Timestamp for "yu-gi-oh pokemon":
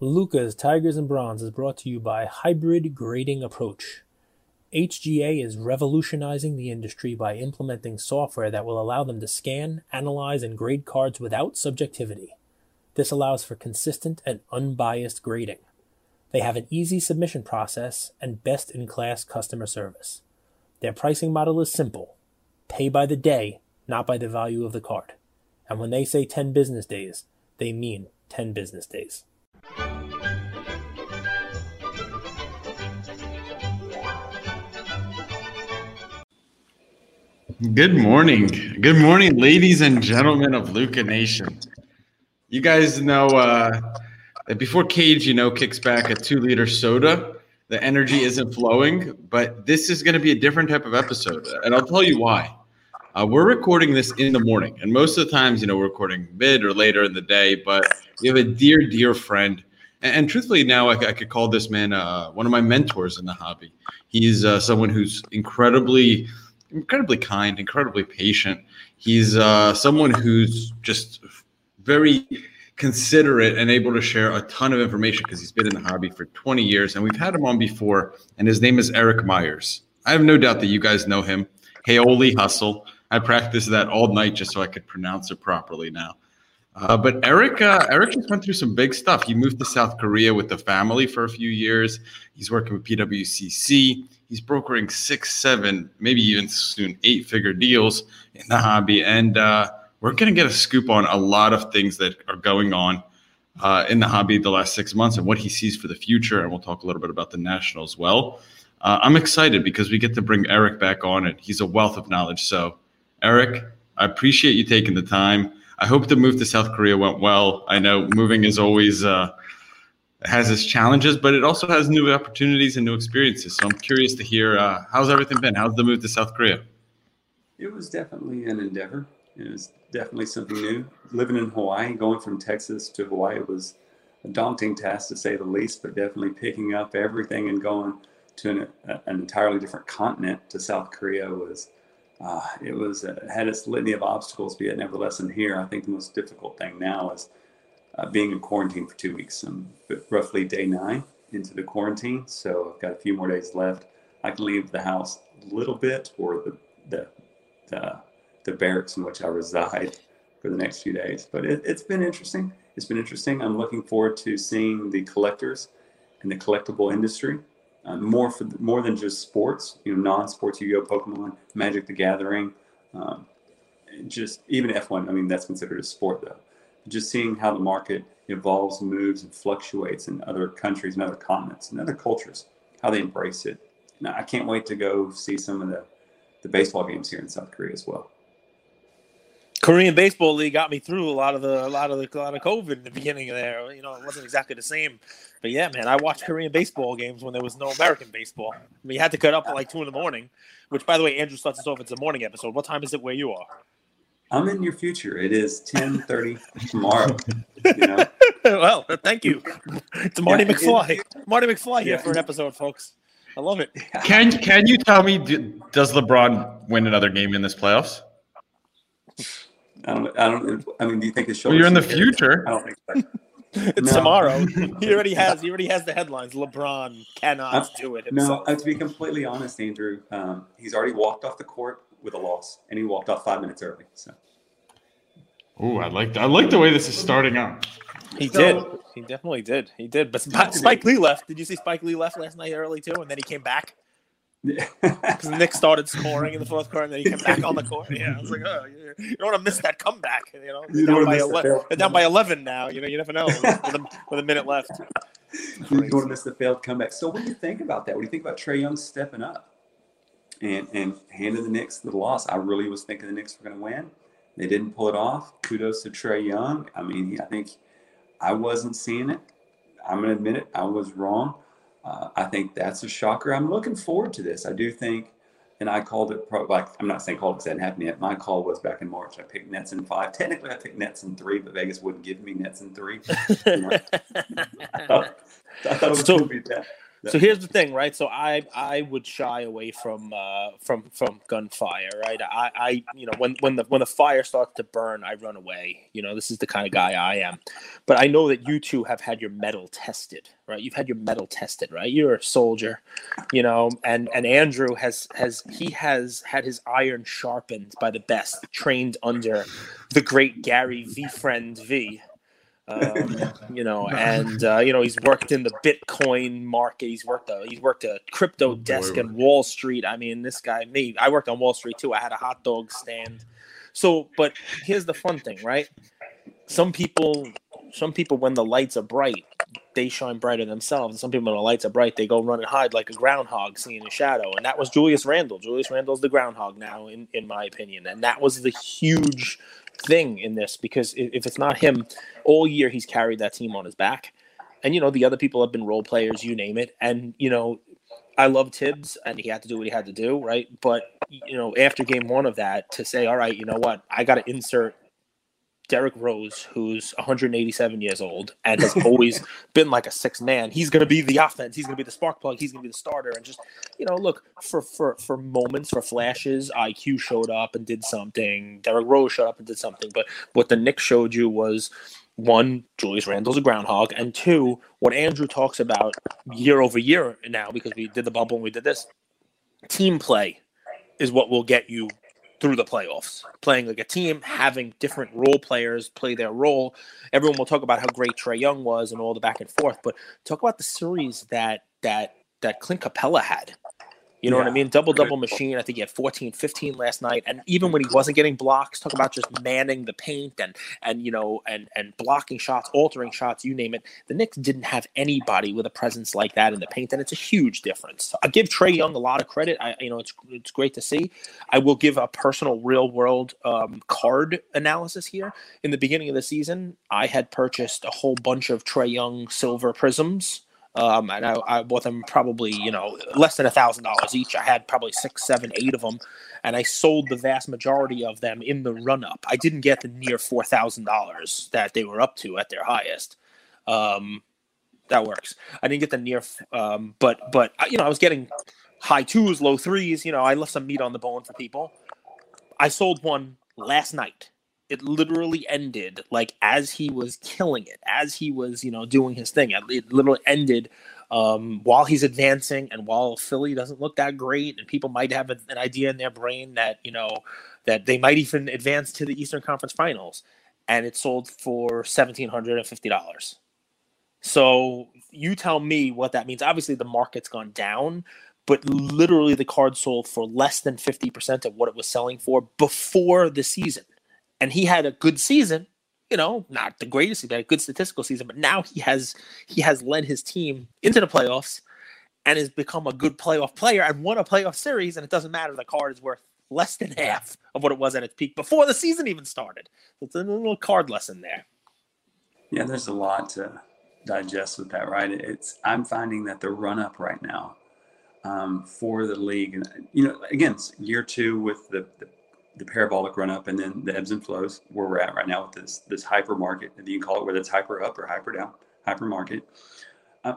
170.60-171.36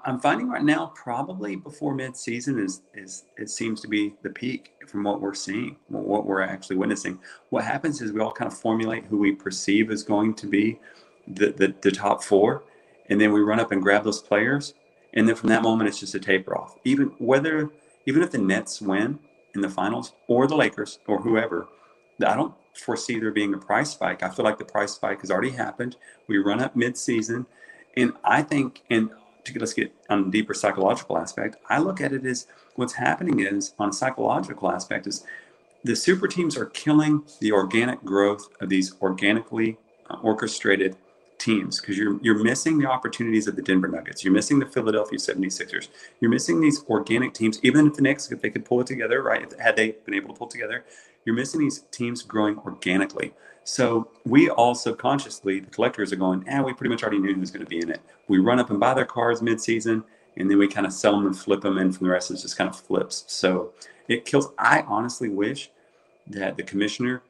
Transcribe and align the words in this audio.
i'm 0.06 0.20
finding 0.20 0.48
right 0.48 0.64
now 0.64 0.92
probably 0.96 1.56
before 1.56 1.94
mid-season 1.94 2.60
is 2.60 2.82
is 2.94 3.26
it 3.38 3.50
seems 3.50 3.82
to 3.82 3.88
be 3.88 4.14
the 4.22 4.30
peak 4.30 4.74
from 4.92 5.04
what 5.04 5.22
we're 5.22 5.34
seeing 5.34 5.78
what 5.88 6.26
we're 6.26 6.42
actually 6.42 6.76
witnessing. 6.76 7.18
What 7.50 7.64
happens 7.64 8.02
is 8.02 8.12
we 8.12 8.20
all 8.20 8.32
kind 8.32 8.52
of 8.52 8.58
formulate 8.58 9.06
who 9.06 9.18
we 9.18 9.32
perceive 9.32 9.90
is 9.90 10.04
going 10.04 10.34
to 10.36 10.48
be 10.48 10.80
the, 11.28 11.52
the, 11.52 11.74
the 11.82 11.92
top 11.92 12.24
four 12.24 12.64
and 13.10 13.20
then 13.20 13.32
we 13.32 13.40
run 13.42 13.60
up 13.60 13.72
and 13.72 13.82
grab 13.82 14.04
those 14.04 14.22
players 14.22 14.74
and 15.14 15.28
then 15.28 15.36
from 15.36 15.50
that 15.50 15.64
moment 15.64 15.88
it's 15.88 16.00
just 16.00 16.16
a 16.16 16.20
taper 16.20 16.58
off. 16.58 16.76
Even 16.84 17.08
whether 17.20 17.70
even 18.06 18.22
if 18.22 18.32
the 18.32 18.38
nets 18.38 18.82
win 18.82 19.20
in 19.56 19.62
the 19.62 19.70
finals 19.70 20.14
or 20.28 20.48
the 20.48 20.56
lakers 20.56 21.00
or 21.08 21.22
whoever 21.22 21.68
I 22.24 22.36
don't 22.36 22.54
foresee 22.74 23.20
there 23.20 23.32
being 23.32 23.54
a 23.54 23.58
price 23.58 23.92
spike. 23.92 24.24
I 24.24 24.30
feel 24.30 24.46
like 24.46 24.58
the 24.58 24.66
price 24.66 24.94
spike 24.94 25.22
has 25.22 25.32
already 25.32 25.52
happened. 25.52 25.98
We 26.28 26.38
run 26.38 26.62
up 26.62 26.76
mid-season, 26.76 27.46
and 27.98 28.14
I 28.24 28.42
think, 28.42 28.84
and 28.90 29.10
to, 29.46 29.60
let's 29.60 29.74
get 29.74 29.94
on 30.10 30.28
a 30.28 30.32
deeper 30.32 30.54
psychological 30.54 31.18
aspect. 31.18 31.58
I 31.70 31.80
look 31.80 32.02
at 32.02 32.14
it 32.14 32.26
as 32.26 32.48
what's 32.76 32.94
happening 32.94 33.40
is 33.40 33.74
on 33.80 33.90
a 33.90 33.94
psychological 33.94 34.72
aspect 34.72 35.08
is 35.08 35.26
the 35.84 35.96
super 35.96 36.28
teams 36.28 36.56
are 36.58 36.68
killing 36.68 37.24
the 37.40 37.52
organic 37.52 38.04
growth 38.04 38.48
of 38.62 38.70
these 38.70 38.94
organically 39.02 39.78
uh, 40.10 40.18
orchestrated 40.22 40.96
teams 41.42 41.82
because 41.82 41.98
you're 41.98 42.20
you're 42.22 42.42
missing 42.44 42.78
the 42.78 42.86
opportunities 42.86 43.48
of 43.48 43.56
the 43.56 43.62
Denver 43.62 43.88
Nuggets. 43.88 44.24
You're 44.24 44.34
missing 44.34 44.60
the 44.60 44.66
Philadelphia 44.66 45.18
76ers. 45.18 45.88
You're 46.20 46.32
missing 46.32 46.62
these 46.62 46.84
organic 46.86 47.34
teams, 47.34 47.60
even 47.64 47.88
if 47.88 47.96
the 47.96 48.04
Knicks, 48.04 48.32
if 48.32 48.42
they 48.42 48.50
could 48.50 48.64
pull 48.64 48.80
it 48.82 48.88
together, 48.88 49.24
right? 49.24 49.52
Had 49.60 49.76
they 49.76 49.92
been 50.06 50.14
able 50.14 50.34
to 50.34 50.38
pull 50.38 50.48
together, 50.48 50.86
you're 51.26 51.36
missing 51.36 51.60
these 51.60 51.80
teams 51.92 52.22
growing 52.22 52.58
organically. 52.60 53.34
So 53.64 54.10
we 54.26 54.50
all 54.50 54.76
subconsciously, 54.76 55.60
the 55.60 55.70
collectors 55.70 56.12
are 56.12 56.18
going, 56.18 56.46
ah, 56.50 56.62
we 56.62 56.74
pretty 56.74 56.90
much 56.90 57.04
already 57.04 57.20
knew 57.20 57.34
who's 57.34 57.52
going 57.52 57.66
to 57.66 57.70
be 57.70 57.80
in 57.80 57.90
it. 57.90 58.02
We 58.28 58.40
run 58.40 58.60
up 58.60 58.70
and 58.70 58.80
buy 58.80 58.94
their 58.94 59.06
cars 59.06 59.42
mid-season, 59.42 60.04
and 60.38 60.50
then 60.50 60.58
we 60.58 60.68
kind 60.68 60.88
of 60.88 60.94
sell 60.94 61.14
them 61.14 61.26
and 61.28 61.38
flip 61.38 61.62
them, 61.62 61.78
and 61.78 61.96
from 61.96 62.08
the 62.08 62.12
rest 62.12 62.32
it 62.32 62.38
just 62.38 62.58
kind 62.58 62.70
of 62.70 62.80
flips. 62.80 63.24
So 63.28 63.74
it 64.08 64.26
kills. 64.26 64.50
I 64.58 64.82
honestly 64.88 65.30
wish 65.30 65.72
that 66.28 66.58
the 66.58 66.64
commissioner 66.64 67.22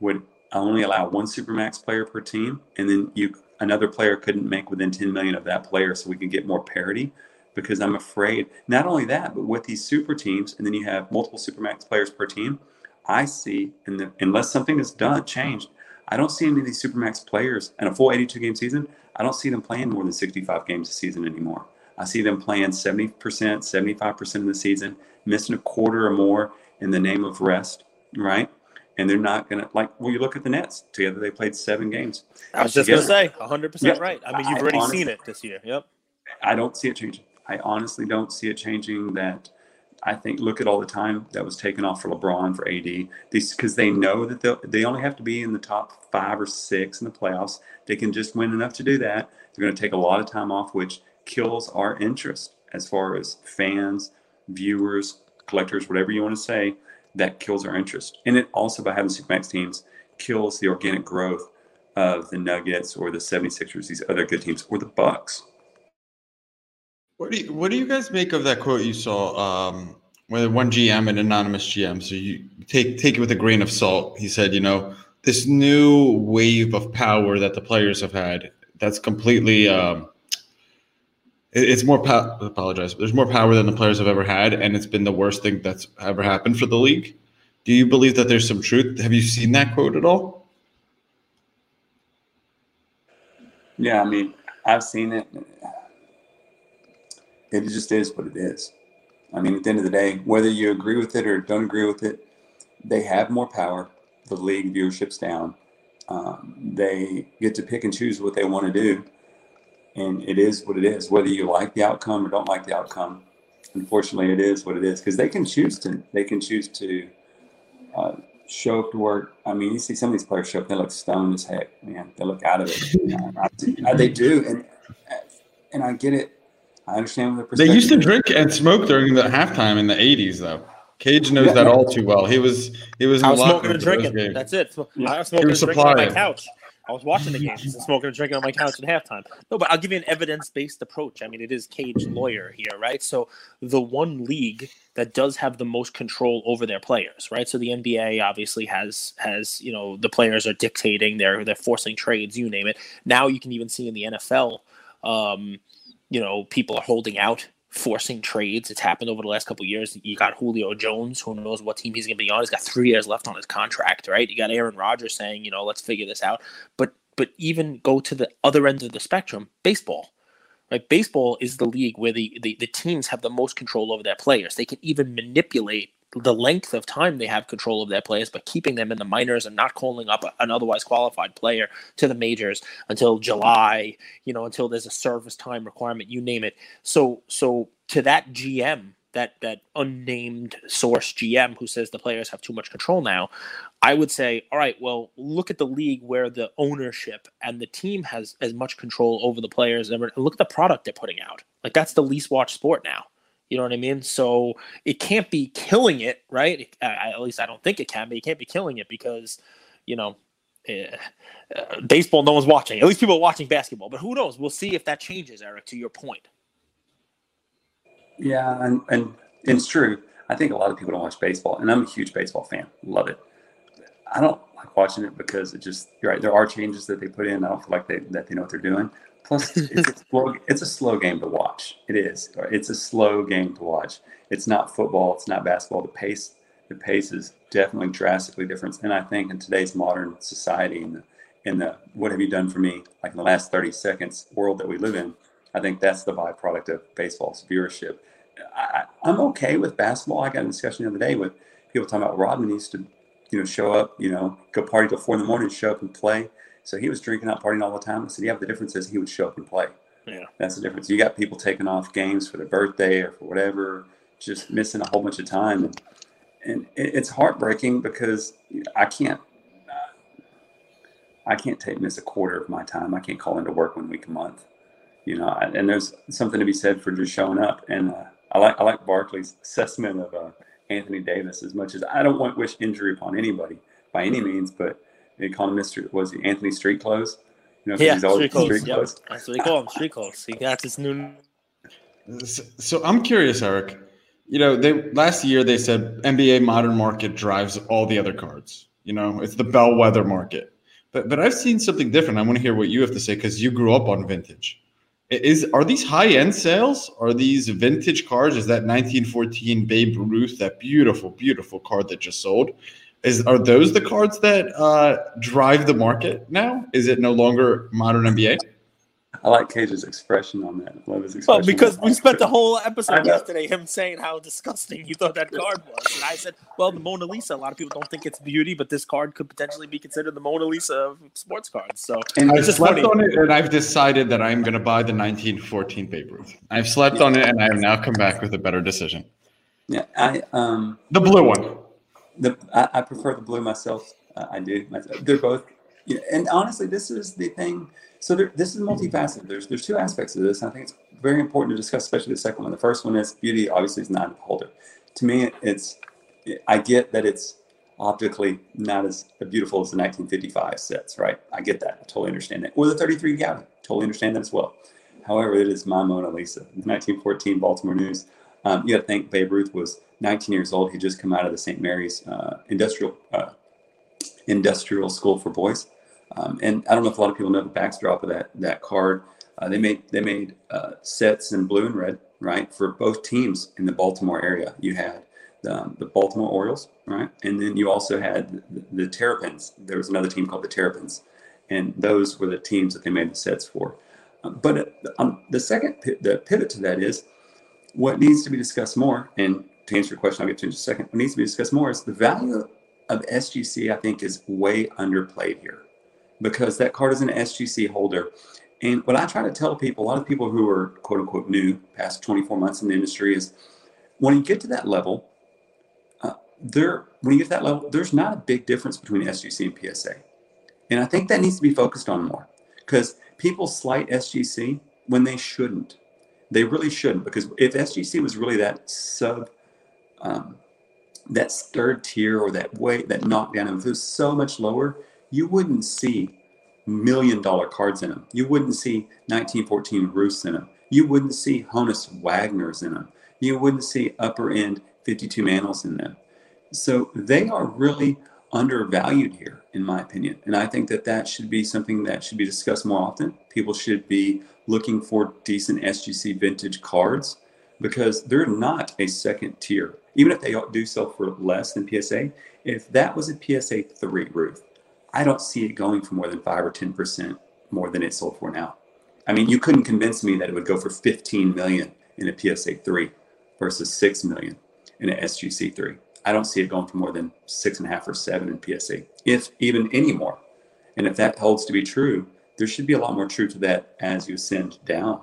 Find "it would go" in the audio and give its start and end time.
470.28-470.56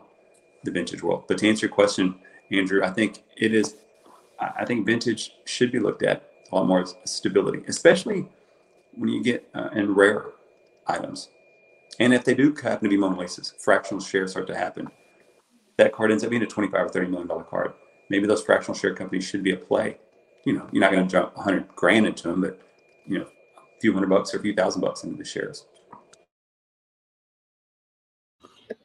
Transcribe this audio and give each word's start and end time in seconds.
the 0.63 0.71
vintage 0.71 1.03
world. 1.03 1.25
But 1.27 1.37
to 1.39 1.49
answer 1.49 1.65
your 1.65 1.75
question, 1.75 2.15
Andrew, 2.49 2.81
I 2.81 2.91
think 2.91 3.23
it 3.35 3.53
is. 3.53 3.75
I 4.39 4.65
think 4.65 4.85
vintage 4.85 5.31
should 5.45 5.71
be 5.71 5.79
looked 5.79 6.03
at 6.03 6.29
a 6.51 6.55
lot 6.55 6.67
more 6.67 6.81
as 6.81 6.95
stability, 7.05 7.63
especially 7.67 8.27
when 8.93 9.09
you 9.09 9.23
get 9.23 9.49
uh, 9.55 9.69
in 9.73 9.95
rare 9.95 10.25
items. 10.87 11.29
And 11.99 12.13
if 12.13 12.25
they 12.25 12.33
do 12.35 12.53
happen 12.55 12.83
to 12.85 12.89
be 12.89 12.97
Mona 12.97 13.17
Lisas, 13.17 13.53
fractional 13.61 14.01
shares 14.01 14.31
start 14.31 14.47
to 14.47 14.57
happen. 14.57 14.89
That 15.77 15.93
card 15.93 16.11
ends 16.11 16.23
up 16.23 16.29
being 16.29 16.43
a 16.43 16.47
25 16.47 16.85
or 16.85 16.89
30 16.89 17.07
million 17.07 17.27
dollar 17.27 17.43
card. 17.43 17.73
Maybe 18.09 18.27
those 18.27 18.43
fractional 18.43 18.77
share 18.77 18.93
companies 18.95 19.25
should 19.25 19.43
be 19.43 19.51
a 19.53 19.57
play. 19.57 19.97
You 20.45 20.53
know, 20.53 20.67
you're 20.71 20.81
not 20.81 20.91
going 20.91 21.05
to 21.05 21.09
drop 21.11 21.35
100 21.35 21.75
grand 21.75 22.05
into 22.07 22.29
them, 22.29 22.41
but 22.41 22.59
you 23.07 23.19
know, 23.19 23.25
a 23.25 23.79
few 23.81 23.93
hundred 23.93 24.09
bucks 24.09 24.33
or 24.33 24.39
a 24.39 24.41
few 24.41 24.55
thousand 24.55 24.81
bucks 24.81 25.03
into 25.03 25.17
the 25.17 25.25
shares. 25.25 25.65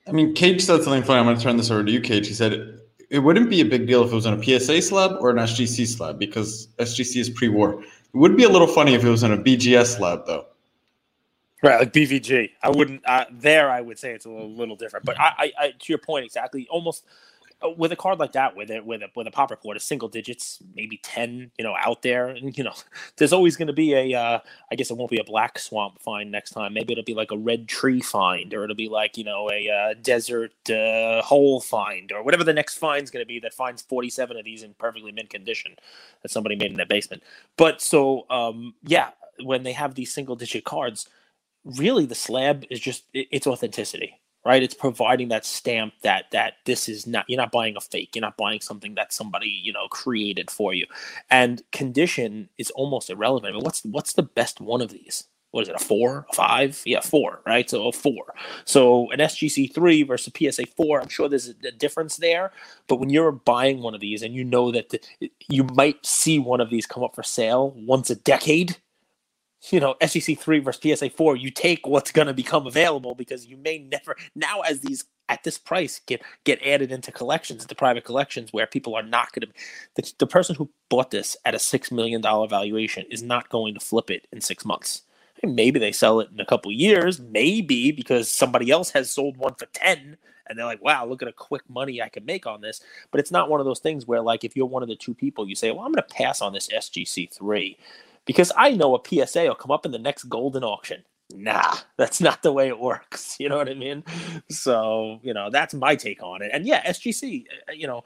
I 0.08 0.12
mean, 0.12 0.34
Cage 0.34 0.62
said 0.62 0.82
something 0.82 1.04
funny. 1.04 1.20
I'm 1.20 1.26
going 1.26 1.38
to 1.38 1.42
turn 1.42 1.56
this 1.58 1.70
over 1.70 1.84
to 1.84 1.92
you, 1.92 2.00
Cage. 2.00 2.28
He 2.28 2.34
said 2.34 2.79
it 3.10 3.18
wouldn't 3.18 3.50
be 3.50 3.60
a 3.60 3.64
big 3.64 3.86
deal 3.86 4.04
if 4.04 4.12
it 4.12 4.14
was 4.14 4.24
on 4.24 4.40
a 4.40 4.42
PSA 4.42 4.80
slab 4.82 5.16
or 5.20 5.30
an 5.30 5.36
SGC 5.36 5.86
slab 5.86 6.18
because 6.18 6.68
SGC 6.78 7.16
is 7.20 7.28
pre-war. 7.28 7.82
It 7.82 8.16
would 8.16 8.36
be 8.36 8.44
a 8.44 8.48
little 8.48 8.68
funny 8.68 8.94
if 8.94 9.04
it 9.04 9.08
was 9.08 9.24
on 9.24 9.32
a 9.32 9.36
BGS 9.36 9.96
slab, 9.96 10.26
though. 10.26 10.46
Right, 11.62 11.80
like 11.80 11.92
BVG. 11.92 12.50
I 12.62 12.70
wouldn't. 12.70 13.02
Uh, 13.06 13.26
there, 13.30 13.70
I 13.70 13.80
would 13.80 13.98
say 13.98 14.12
it's 14.12 14.24
a 14.24 14.30
little, 14.30 14.54
little 14.54 14.76
different. 14.76 15.04
But 15.04 15.20
I, 15.20 15.32
I, 15.36 15.52
I, 15.58 15.70
to 15.72 15.92
your 15.92 15.98
point, 15.98 16.24
exactly. 16.24 16.66
Almost 16.70 17.04
with 17.76 17.92
a 17.92 17.96
card 17.96 18.18
like 18.20 18.32
that, 18.32 18.56
with 18.56 18.70
it, 18.70 18.84
with 18.86 19.02
a 19.02 19.08
with 19.16 19.26
a 19.26 19.30
pop 19.32 19.50
report, 19.50 19.76
a 19.76 19.80
single 19.80 20.08
digits, 20.08 20.60
maybe 20.74 20.98
ten, 21.02 21.50
you 21.58 21.64
know, 21.64 21.76
out 21.78 22.02
there, 22.02 22.28
and 22.28 22.56
you 22.58 22.64
know, 22.64 22.74
there's 23.18 23.32
always 23.32 23.56
going 23.56 23.68
to 23.68 23.74
be 23.74 23.94
a. 23.94 24.18
Uh, 24.18 24.40
I 24.72 24.76
guess 24.76 24.90
it 24.90 24.96
won't 24.96 25.10
be 25.10 25.20
a 25.20 25.24
black 25.24 25.58
swamp 25.58 26.00
find 26.02 26.30
next 26.30 26.52
time. 26.52 26.74
Maybe 26.74 26.92
it'll 26.92 27.04
be 27.04 27.14
like 27.14 27.32
a 27.32 27.38
red 27.38 27.68
tree 27.68 28.00
find, 28.00 28.54
or 28.54 28.64
it'll 28.64 28.76
be 28.76 28.88
like 28.88 29.18
you 29.18 29.24
know 29.24 29.50
a 29.50 29.68
uh, 29.70 29.94
desert 30.02 30.52
uh, 30.70 31.22
hole 31.22 31.60
find, 31.60 32.12
or 32.12 32.22
whatever 32.22 32.44
the 32.44 32.54
next 32.54 32.76
find's 32.78 33.10
going 33.10 33.24
to 33.24 33.28
be 33.28 33.40
that 33.40 33.54
finds 33.54 33.82
47 33.82 34.38
of 34.38 34.44
these 34.44 34.62
in 34.62 34.74
perfectly 34.74 35.12
mint 35.12 35.30
condition 35.30 35.76
that 36.22 36.30
somebody 36.30 36.56
made 36.56 36.72
in 36.72 36.78
their 36.78 36.86
basement. 36.86 37.22
But 37.56 37.82
so, 37.82 38.26
um, 38.30 38.74
yeah, 38.84 39.10
when 39.42 39.64
they 39.64 39.72
have 39.72 39.94
these 39.96 40.12
single 40.14 40.36
digit 40.36 40.64
cards 40.64 41.06
really 41.64 42.06
the 42.06 42.16
slab 42.16 42.64
is 42.70 42.80
just 42.80 43.04
it- 43.14 43.28
it's 43.32 43.48
authenticity 43.48 44.19
right? 44.44 44.62
It's 44.62 44.74
providing 44.74 45.28
that 45.28 45.44
stamp 45.44 45.94
that 46.02 46.30
that 46.32 46.54
this 46.64 46.88
is 46.88 47.06
not 47.06 47.24
you're 47.28 47.40
not 47.40 47.52
buying 47.52 47.76
a 47.76 47.80
fake. 47.80 48.14
You're 48.14 48.22
not 48.22 48.36
buying 48.36 48.60
something 48.60 48.94
that 48.94 49.12
somebody 49.12 49.48
you 49.48 49.72
know 49.72 49.88
created 49.88 50.50
for 50.50 50.74
you. 50.74 50.86
And 51.30 51.62
condition 51.72 52.48
is 52.58 52.70
almost 52.72 53.10
irrelevant. 53.10 53.52
I 53.52 53.56
mean, 53.56 53.64
what's 53.64 53.84
what's 53.84 54.14
the 54.14 54.22
best 54.22 54.60
one 54.60 54.80
of 54.80 54.90
these? 54.90 55.24
What 55.52 55.62
is 55.62 55.68
it 55.68 55.74
a 55.74 55.84
four 55.84 56.26
a 56.30 56.32
five? 56.32 56.80
Yeah 56.86 57.00
four 57.00 57.42
right? 57.46 57.68
So 57.68 57.88
a 57.88 57.92
four. 57.92 58.34
So 58.64 59.10
an 59.10 59.18
sgc 59.18 59.74
3 59.74 60.04
versus 60.04 60.32
psa 60.36 60.64
4 60.76 61.00
i'm 61.00 61.08
sure 61.08 61.28
there's 61.28 61.48
a, 61.48 61.54
a 61.66 61.72
difference 61.72 62.16
there. 62.16 62.52
But 62.88 62.96
when 62.96 63.10
you're 63.10 63.32
buying 63.32 63.82
one 63.82 63.94
of 63.94 64.00
these 64.00 64.22
and 64.22 64.34
you 64.34 64.44
know 64.44 64.70
that 64.70 64.90
the, 64.90 65.00
you 65.48 65.64
might 65.74 66.04
see 66.06 66.38
one 66.38 66.60
of 66.60 66.70
these 66.70 66.86
come 66.86 67.02
up 67.02 67.14
for 67.14 67.22
sale 67.22 67.74
once 67.76 68.10
a 68.10 68.16
decade 68.16 68.76
you 69.70 69.80
know, 69.80 69.94
SGC 70.00 70.38
three 70.38 70.58
versus 70.58 70.98
PSA 70.98 71.10
four, 71.10 71.36
you 71.36 71.50
take 71.50 71.86
what's 71.86 72.12
going 72.12 72.26
to 72.26 72.34
become 72.34 72.66
available 72.66 73.14
because 73.14 73.46
you 73.46 73.56
may 73.56 73.78
never 73.78 74.16
now 74.34 74.60
as 74.60 74.80
these 74.80 75.04
at 75.28 75.44
this 75.44 75.58
price 75.58 76.00
get 76.06 76.22
get 76.44 76.60
added 76.64 76.90
into 76.90 77.12
collections, 77.12 77.62
into 77.62 77.74
private 77.74 78.04
collections 78.04 78.52
where 78.52 78.66
people 78.66 78.94
are 78.94 79.02
not 79.02 79.32
going 79.32 79.48
to. 79.48 79.54
The, 79.96 80.12
the 80.18 80.26
person 80.26 80.56
who 80.56 80.70
bought 80.88 81.10
this 81.10 81.36
at 81.44 81.54
a 81.54 81.58
six 81.58 81.92
million 81.92 82.20
dollar 82.20 82.48
valuation 82.48 83.04
is 83.10 83.22
not 83.22 83.48
going 83.50 83.74
to 83.74 83.80
flip 83.80 84.10
it 84.10 84.26
in 84.32 84.40
six 84.40 84.64
months. 84.64 85.02
Maybe 85.42 85.78
they 85.78 85.92
sell 85.92 86.20
it 86.20 86.28
in 86.32 86.40
a 86.40 86.44
couple 86.44 86.70
years, 86.70 87.18
maybe 87.18 87.92
because 87.92 88.30
somebody 88.30 88.70
else 88.70 88.90
has 88.90 89.10
sold 89.10 89.38
one 89.38 89.54
for 89.54 89.66
10 89.72 90.18
and 90.46 90.58
they're 90.58 90.66
like, 90.66 90.82
wow, 90.82 91.06
look 91.06 91.22
at 91.22 91.28
a 91.28 91.32
quick 91.32 91.62
money 91.70 92.02
I 92.02 92.10
can 92.10 92.26
make 92.26 92.46
on 92.46 92.60
this. 92.60 92.82
But 93.10 93.20
it's 93.20 93.30
not 93.30 93.48
one 93.48 93.60
of 93.60 93.64
those 93.64 93.78
things 93.78 94.06
where, 94.06 94.20
like, 94.20 94.44
if 94.44 94.54
you're 94.54 94.66
one 94.66 94.82
of 94.82 94.88
the 94.88 94.96
two 94.96 95.14
people, 95.14 95.48
you 95.48 95.54
say, 95.54 95.70
well, 95.70 95.80
I'm 95.80 95.92
going 95.92 96.04
to 96.06 96.14
pass 96.14 96.42
on 96.42 96.52
this 96.52 96.68
SGC3 96.68 97.76
because 98.30 98.52
I 98.56 98.70
know 98.70 98.94
a 98.94 99.00
PSA 99.04 99.42
will 99.42 99.56
come 99.56 99.72
up 99.72 99.84
in 99.84 99.90
the 99.90 99.98
next 99.98 100.28
Goldin 100.28 100.62
auction. 100.62 101.02
Nah, 101.34 101.78
that's 101.96 102.20
not 102.20 102.44
the 102.44 102.52
way 102.52 102.68
it 102.68 102.78
works. 102.78 103.36
You 103.40 103.48
know 103.48 103.56
what 103.56 103.68
I 103.68 103.74
mean? 103.74 104.04
So, 104.50 105.18
you 105.24 105.34
know, 105.34 105.50
that's 105.50 105.74
my 105.74 105.96
take 105.96 106.22
on 106.22 106.40
it. 106.40 106.52
And 106.54 106.64
yeah, 106.64 106.88
SGC, 106.88 107.44
uh, 107.68 107.72
you 107.72 107.88
know, 107.88 108.04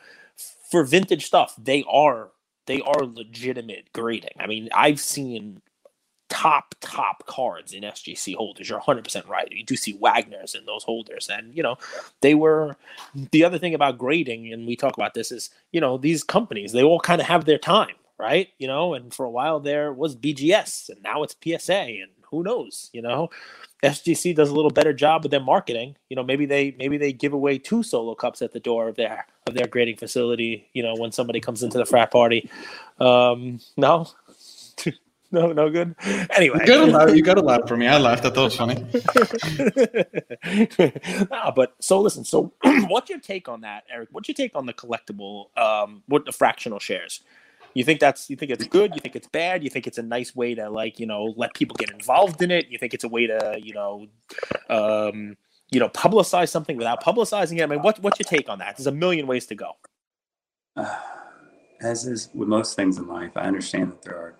for 0.71 0.83
vintage 0.83 1.27
stuff, 1.27 1.55
they 1.59 1.85
are 1.91 2.31
they 2.67 2.81
are 2.81 3.05
legitimate 3.05 3.93
grading. 3.93 4.37
I 4.41 4.47
mean, 4.47 4.71
I've 4.75 4.99
seen 4.99 5.61
top 6.31 6.75
top 6.81 7.27
cards 7.27 7.75
in 7.75 7.83
SGC 7.83 8.35
holders. 8.37 8.71
You're 8.71 8.81
100% 8.81 9.29
right. 9.29 9.53
You 9.53 9.65
do 9.65 9.77
see 9.77 9.99
Wagner's 10.01 10.55
in 10.55 10.65
those 10.65 10.85
holders 10.85 11.29
and 11.31 11.55
you 11.55 11.63
know, 11.63 11.77
they 12.23 12.35
were 12.35 12.77
the 13.33 13.45
other 13.45 13.59
thing 13.59 13.75
about 13.75 13.99
grading 13.99 14.51
and 14.53 14.67
we 14.67 14.77
talk 14.77 14.97
about 14.97 15.15
this 15.15 15.31
is, 15.31 15.51
you 15.73 15.83
know, 15.83 15.99
these 15.99 16.25
companies, 16.25 16.73
they 16.73 16.83
all 16.83 17.01
kind 17.01 17.21
of 17.21 17.27
have 17.27 17.45
their 17.45 17.59
time, 17.59 17.97
right? 18.19 18.49
You 18.59 18.67
know, 18.67 18.95
and 18.95 19.13
for 19.13 19.25
a 19.25 19.31
while 19.31 19.61
there 19.61 19.93
was 19.93 20.17
BGS 20.17 20.91
and 20.91 21.03
now 21.03 21.23
it's 21.23 21.37
PSA 21.43 21.73
and 21.75 22.11
who 22.31 22.43
knows, 22.43 22.91
you 22.93 23.03
know. 23.03 23.31
SGC 23.83 24.35
does 24.35 24.49
a 24.49 24.55
little 24.55 24.71
better 24.71 24.93
job 24.93 25.23
with 25.23 25.31
their 25.31 25.41
marketing. 25.41 25.97
You 26.09 26.17
know, 26.17 26.23
maybe 26.23 26.47
they 26.47 26.75
maybe 26.79 26.97
they 26.97 27.13
give 27.13 27.35
away 27.35 27.59
two 27.59 27.83
solo 27.83 28.15
cups 28.15 28.41
at 28.41 28.53
the 28.53 28.61
door 28.61 28.89
of 28.89 28.97
their 28.97 29.27
of 29.47 29.55
their 29.55 29.67
grading 29.67 29.97
facility. 29.97 30.69
You 30.73 30.83
know, 30.83 30.95
when 30.97 31.13
somebody 31.13 31.41
comes 31.41 31.63
into 31.63 31.79
the 31.79 31.85
frat 31.85 32.11
party. 32.11 32.51
Um, 32.99 33.61
no, 33.77 34.09
no, 35.33 35.53
no 35.53 35.69
good. 35.69 35.95
Anyway, 36.35 36.61
you 36.61 36.67
got 36.67 36.85
to 36.87 36.93
laugh. 36.93 37.15
You 37.15 37.23
got 37.23 37.35
to 37.35 37.43
laugh 37.43 37.69
for 37.69 37.77
me. 37.77 37.87
I 37.87 37.99
laughed. 37.99 38.25
I 38.25 38.31
thought 38.31 38.39
it 38.39 38.45
was 38.45 38.57
funny. 38.57 38.87
no, 41.31 41.53
but 41.55 41.75
so 41.81 42.01
listen. 42.01 42.25
So, 42.25 42.53
what's 42.89 43.11
your 43.11 43.21
take 43.21 43.49
on 43.51 43.61
that, 43.63 43.85
Eric? 43.93 44.09
What's 44.13 44.29
your 44.29 44.35
take 44.35 44.57
on 44.57 44.65
the 44.65 44.73
collectible, 44.73 45.57
um, 45.59 46.03
what 46.07 46.25
the 46.25 46.33
fractional 46.33 46.79
shares? 46.79 47.21
You 47.75 47.85
think 47.85 48.01
that's 48.01 48.31
you 48.31 48.37
think 48.37 48.53
it's 48.53 48.67
good? 48.67 48.95
You 48.95 49.01
think 49.01 49.17
it's 49.17 49.27
bad? 49.27 49.65
You 49.65 49.71
think 49.71 49.87
it's 49.87 49.99
a 49.99 50.03
nice 50.03 50.35
way 50.35 50.55
to 50.55 50.71
like 50.71 51.01
you 51.01 51.07
know 51.07 51.35
let 51.37 51.55
people 51.55 51.77
get 51.77 51.91
involved 51.91 52.41
in 52.41 52.51
it? 52.51 52.69
You 52.69 52.79
think 52.79 52.95
it's 52.95 53.05
a 53.05 53.09
way 53.09 53.27
to 53.27 53.59
you 53.63 53.75
know, 53.75 54.07
um, 54.71 55.37
you 55.71 55.81
know, 55.81 55.89
publicize 55.89 56.51
something 56.51 56.77
without 56.77 57.03
publicizing 57.03 57.59
it? 57.59 57.63
I 57.63 57.67
mean, 57.67 57.83
what 57.83 57.99
what's 58.01 58.19
your 58.19 58.25
take 58.25 58.49
on 58.49 58.61
that? 58.61 58.77
There's 58.77 58.87
a 58.87 58.93
million 58.93 59.27
ways 59.27 59.47
to 59.47 59.55
go. 59.55 59.73
As 61.81 62.07
is 62.07 62.31
with 62.33 62.49
most 62.49 62.77
things 62.77 62.97
in 62.97 63.09
life, 63.09 63.33
I 63.35 63.43
understand 63.43 63.93
that 63.93 64.03
there 64.03 64.17
are 64.17 64.37